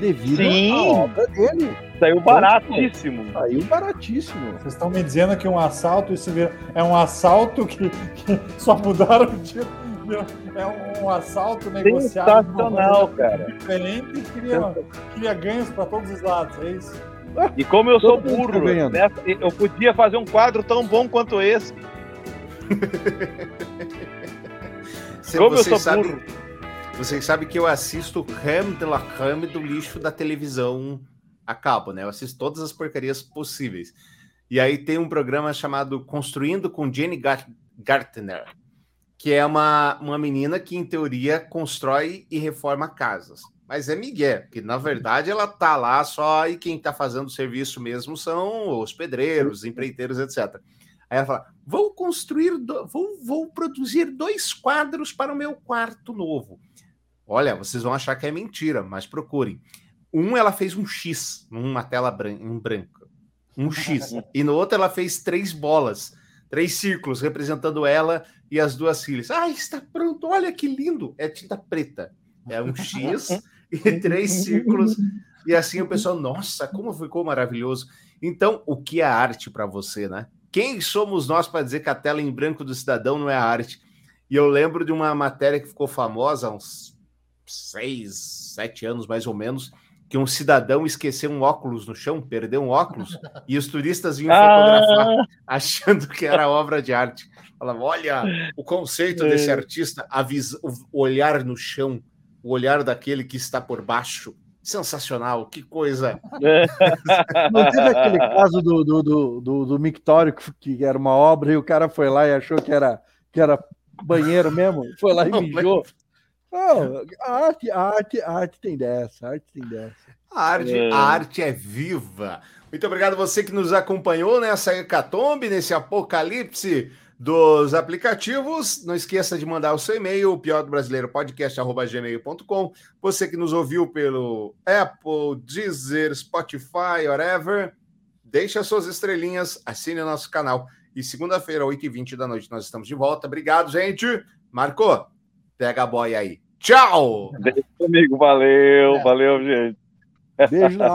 Devido 0.00 0.36
Sim. 0.36 0.72
à 0.72 0.82
obra 1.04 1.26
dele. 1.28 1.76
Saiu 2.00 2.20
baratíssimo. 2.20 3.32
Saiu 3.32 3.62
baratíssimo. 3.64 4.52
Vocês 4.54 4.74
estão 4.74 4.90
me 4.90 5.02
dizendo 5.02 5.36
que 5.36 5.46
um 5.46 5.58
assalto 5.58 6.12
vira- 6.32 6.52
é 6.74 6.82
um 6.82 6.94
assalto 6.96 7.64
que, 7.66 7.88
que 7.90 8.40
só 8.58 8.76
mudaram 8.76 9.26
o 9.26 9.38
título. 9.38 9.84
É 10.54 10.66
um, 10.66 11.04
um 11.04 11.10
assalto 11.10 11.70
negociado 11.70 12.46
Sensacional, 12.46 13.08
cara. 13.08 13.46
diferente 13.58 14.18
e 14.18 14.20
queria, 14.20 14.74
queria 15.14 15.34
ganhos 15.34 15.70
para 15.70 15.86
todos 15.86 16.10
os 16.10 16.20
lados, 16.20 16.58
é 16.62 16.70
isso? 16.72 16.94
E 17.56 17.64
como 17.64 17.90
eu 17.90 17.98
sou 17.98 18.18
Todo 18.20 18.30
mundo 18.30 18.52
burro, 18.60 18.74
tá 18.76 18.88
nessa- 18.90 19.22
eu 19.26 19.48
podia 19.50 19.94
fazer 19.94 20.16
um 20.18 20.24
quadro 20.24 20.62
tão 20.62 20.86
bom 20.86 21.08
quanto 21.08 21.40
esse. 21.40 21.72
Se 25.22 25.38
Como 25.38 25.56
eu 25.56 25.64
sou 25.64 25.78
sabem- 25.78 26.02
burro. 26.04 26.22
Vocês 26.96 27.24
sabem 27.24 27.46
que 27.46 27.58
eu 27.58 27.66
assisto 27.66 28.24
Creme 28.24 28.76
de 28.76 28.84
la 28.84 29.00
Creme 29.00 29.46
do 29.46 29.60
lixo 29.60 29.98
da 29.98 30.10
televisão 30.12 31.00
a 31.46 31.54
cabo, 31.54 31.92
né? 31.92 32.02
Eu 32.04 32.08
assisto 32.08 32.38
todas 32.38 32.60
as 32.60 32.72
porcarias 32.72 33.20
possíveis. 33.22 33.92
E 34.50 34.60
aí 34.60 34.78
tem 34.78 34.96
um 34.98 35.08
programa 35.08 35.52
chamado 35.52 36.04
Construindo 36.04 36.70
com 36.70 36.90
Jenny 36.92 37.16
Gar- 37.16 37.48
Gartner, 37.78 38.44
que 39.18 39.32
é 39.32 39.44
uma, 39.44 39.98
uma 40.00 40.18
menina 40.18 40.58
que, 40.60 40.76
em 40.76 40.84
teoria, 40.84 41.40
constrói 41.40 42.26
e 42.30 42.38
reforma 42.38 42.88
casas. 42.88 43.42
Mas 43.66 43.88
é 43.88 43.96
Miguel, 43.96 44.42
porque 44.42 44.60
na 44.60 44.76
verdade 44.76 45.30
ela 45.30 45.46
tá 45.46 45.76
lá 45.76 46.02
só 46.04 46.46
e 46.48 46.56
quem 46.56 46.78
tá 46.78 46.92
fazendo 46.92 47.26
o 47.26 47.30
serviço 47.30 47.80
mesmo 47.80 48.16
são 48.16 48.78
os 48.80 48.92
pedreiros, 48.92 49.58
os 49.60 49.64
empreiteiros, 49.64 50.18
etc. 50.18 50.56
Aí 51.10 51.18
ela 51.18 51.26
fala: 51.26 51.46
vou 51.66 51.90
construir, 51.92 52.56
do- 52.58 52.86
vou, 52.86 53.18
vou 53.24 53.46
produzir 53.50 54.04
dois 54.06 54.52
quadros 54.52 55.12
para 55.12 55.32
o 55.32 55.36
meu 55.36 55.54
quarto 55.54 56.12
novo. 56.12 56.60
Olha, 57.26 57.54
vocês 57.54 57.82
vão 57.82 57.94
achar 57.94 58.16
que 58.16 58.26
é 58.26 58.30
mentira, 58.30 58.82
mas 58.82 59.06
procurem. 59.06 59.60
Um, 60.12 60.36
ela 60.36 60.52
fez 60.52 60.76
um 60.76 60.86
X 60.86 61.46
numa 61.50 61.82
tela 61.82 62.10
bran 62.10 62.32
em 62.32 62.58
branca. 62.58 63.06
Um 63.56 63.70
X. 63.70 64.12
e 64.34 64.44
no 64.44 64.54
outro, 64.54 64.76
ela 64.76 64.90
fez 64.90 65.22
três 65.22 65.52
bolas, 65.52 66.14
três 66.50 66.74
círculos, 66.74 67.20
representando 67.20 67.86
ela 67.86 68.24
e 68.50 68.60
as 68.60 68.76
duas 68.76 69.02
filhas. 69.02 69.30
Ah, 69.30 69.48
está 69.48 69.80
pronto, 69.80 70.28
olha 70.28 70.52
que 70.52 70.68
lindo! 70.68 71.14
É 71.18 71.28
tinta 71.28 71.56
preta. 71.56 72.14
É 72.48 72.62
um 72.62 72.74
X 72.74 73.30
e 73.72 73.78
três 74.00 74.30
círculos. 74.30 74.96
E 75.46 75.54
assim 75.54 75.80
o 75.80 75.88
pessoal, 75.88 76.18
nossa, 76.18 76.68
como 76.68 76.92
ficou 76.92 77.24
maravilhoso. 77.24 77.88
Então, 78.22 78.62
o 78.66 78.76
que 78.76 79.00
é 79.00 79.04
arte 79.04 79.50
para 79.50 79.66
você, 79.66 80.08
né? 80.08 80.26
Quem 80.52 80.80
somos 80.80 81.26
nós 81.26 81.48
para 81.48 81.64
dizer 81.64 81.80
que 81.80 81.90
a 81.90 81.94
tela 81.94 82.22
em 82.22 82.30
branco 82.30 82.64
do 82.64 82.74
cidadão 82.74 83.18
não 83.18 83.28
é 83.28 83.34
arte? 83.34 83.82
E 84.30 84.36
eu 84.36 84.46
lembro 84.46 84.84
de 84.84 84.92
uma 84.92 85.14
matéria 85.14 85.58
que 85.58 85.66
ficou 85.66 85.86
famosa 85.88 86.46
há 86.46 86.50
uns 86.54 86.93
seis, 87.46 88.16
sete 88.54 88.86
anos 88.86 89.06
mais 89.06 89.26
ou 89.26 89.34
menos, 89.34 89.72
que 90.08 90.18
um 90.18 90.26
cidadão 90.26 90.84
esqueceu 90.86 91.30
um 91.30 91.40
óculos 91.42 91.86
no 91.86 91.94
chão, 91.94 92.20
perdeu 92.20 92.62
um 92.62 92.68
óculos, 92.68 93.18
e 93.48 93.56
os 93.58 93.66
turistas 93.66 94.18
vinham 94.18 94.34
Ah! 94.34 94.80
fotografar 94.82 95.26
achando 95.46 96.08
que 96.08 96.26
era 96.26 96.48
obra 96.48 96.80
de 96.82 96.92
arte. 96.92 97.28
Falavam, 97.58 97.82
olha 97.82 98.24
o 98.56 98.62
conceito 98.64 99.24
desse 99.24 99.48
É. 99.50 99.54
artista, 99.54 100.06
a 100.10 100.22
vis- 100.22 100.58
o 100.62 101.00
olhar 101.00 101.42
no 101.44 101.56
chão, 101.56 102.02
o 102.42 102.52
olhar 102.52 102.82
daquele 102.84 103.24
que 103.24 103.36
está 103.36 103.60
por 103.60 103.80
baixo. 103.80 104.34
Sensacional, 104.62 105.46
que 105.46 105.62
coisa. 105.62 106.18
Não 107.52 107.70
teve 107.70 107.88
aquele 107.88 108.18
caso 108.18 108.62
do, 108.62 108.82
do, 108.84 109.02
do, 109.02 109.40
do, 109.40 109.66
do 109.66 109.78
mictório 109.78 110.34
que- 110.58 110.84
era 110.84 110.96
uma 110.98 111.10
obra 111.14 111.52
e 111.52 111.56
o 111.56 111.62
cara 111.62 111.88
foi 111.88 112.08
lá 112.08 112.26
e 112.26 112.34
achou 112.34 112.56
que 112.60 112.72
era, 112.72 113.00
que 113.32 113.40
era 113.40 113.62
banheiro 114.02 114.50
mesmo? 114.50 114.84
Foi 114.98 115.12
lá 115.12 115.26
e 115.28 115.30
mijou. 115.30 115.84
Oh, 116.56 117.04
a 117.22 117.46
arte, 117.46 117.68
a 117.70 117.80
arte, 117.80 118.20
a 118.22 118.30
arte 118.30 118.60
tem 118.60 118.76
dessa, 118.76 119.26
a 119.26 119.30
arte 119.30 119.46
tem 119.52 119.62
dessa. 119.68 119.94
A 120.30 120.40
arte, 120.50 120.72
É. 120.78 120.90
a 120.92 120.96
arte 120.96 121.42
é 121.42 121.50
viva. 121.50 122.40
Muito 122.70 122.86
obrigado 122.86 123.14
a 123.14 123.16
você 123.16 123.42
que 123.42 123.50
nos 123.52 123.72
acompanhou 123.72 124.40
nessa 124.40 124.72
hecatombe, 124.74 125.48
nesse 125.48 125.74
apocalipse 125.74 126.92
dos 127.18 127.74
aplicativos. 127.74 128.84
Não 128.84 128.94
esqueça 128.94 129.36
de 129.38 129.44
mandar 129.46 129.72
o 129.74 129.78
seu 129.78 129.96
e-mail, 129.96 130.32
o 130.32 130.38
pior 130.38 130.62
do 130.62 130.70
brasileiro 130.70 131.08
podcast@gmail.com. 131.08 132.72
Você 133.00 133.26
que 133.28 133.36
nos 133.36 133.52
ouviu 133.52 133.86
pelo 133.88 134.54
Apple, 134.64 135.40
Deezer, 135.44 136.14
Spotify, 136.14 137.06
whatever, 137.08 137.74
deixe 138.24 138.58
as 138.58 138.66
suas 138.66 138.86
estrelinhas, 138.86 139.60
assine 139.66 140.00
o 140.00 140.04
nosso 140.04 140.30
canal. 140.30 140.66
E 140.94 141.02
segunda-feira, 141.02 141.64
8h20 141.64 142.16
da 142.16 142.26
noite, 142.28 142.50
nós 142.50 142.64
estamos 142.64 142.86
de 142.86 142.94
volta. 142.94 143.26
Obrigado, 143.26 143.70
gente. 143.70 144.24
Marco, 144.52 145.04
pega 145.58 145.82
a 145.82 145.86
boia 145.86 146.18
aí. 146.18 146.40
Tchau! 146.58 147.32
Beijo, 147.40 147.64
amigo. 147.84 148.16
Valeu, 148.16 149.02
valeu, 149.02 149.42
gente. 149.42 149.78
Beijo 150.50 150.78
na 150.78 150.88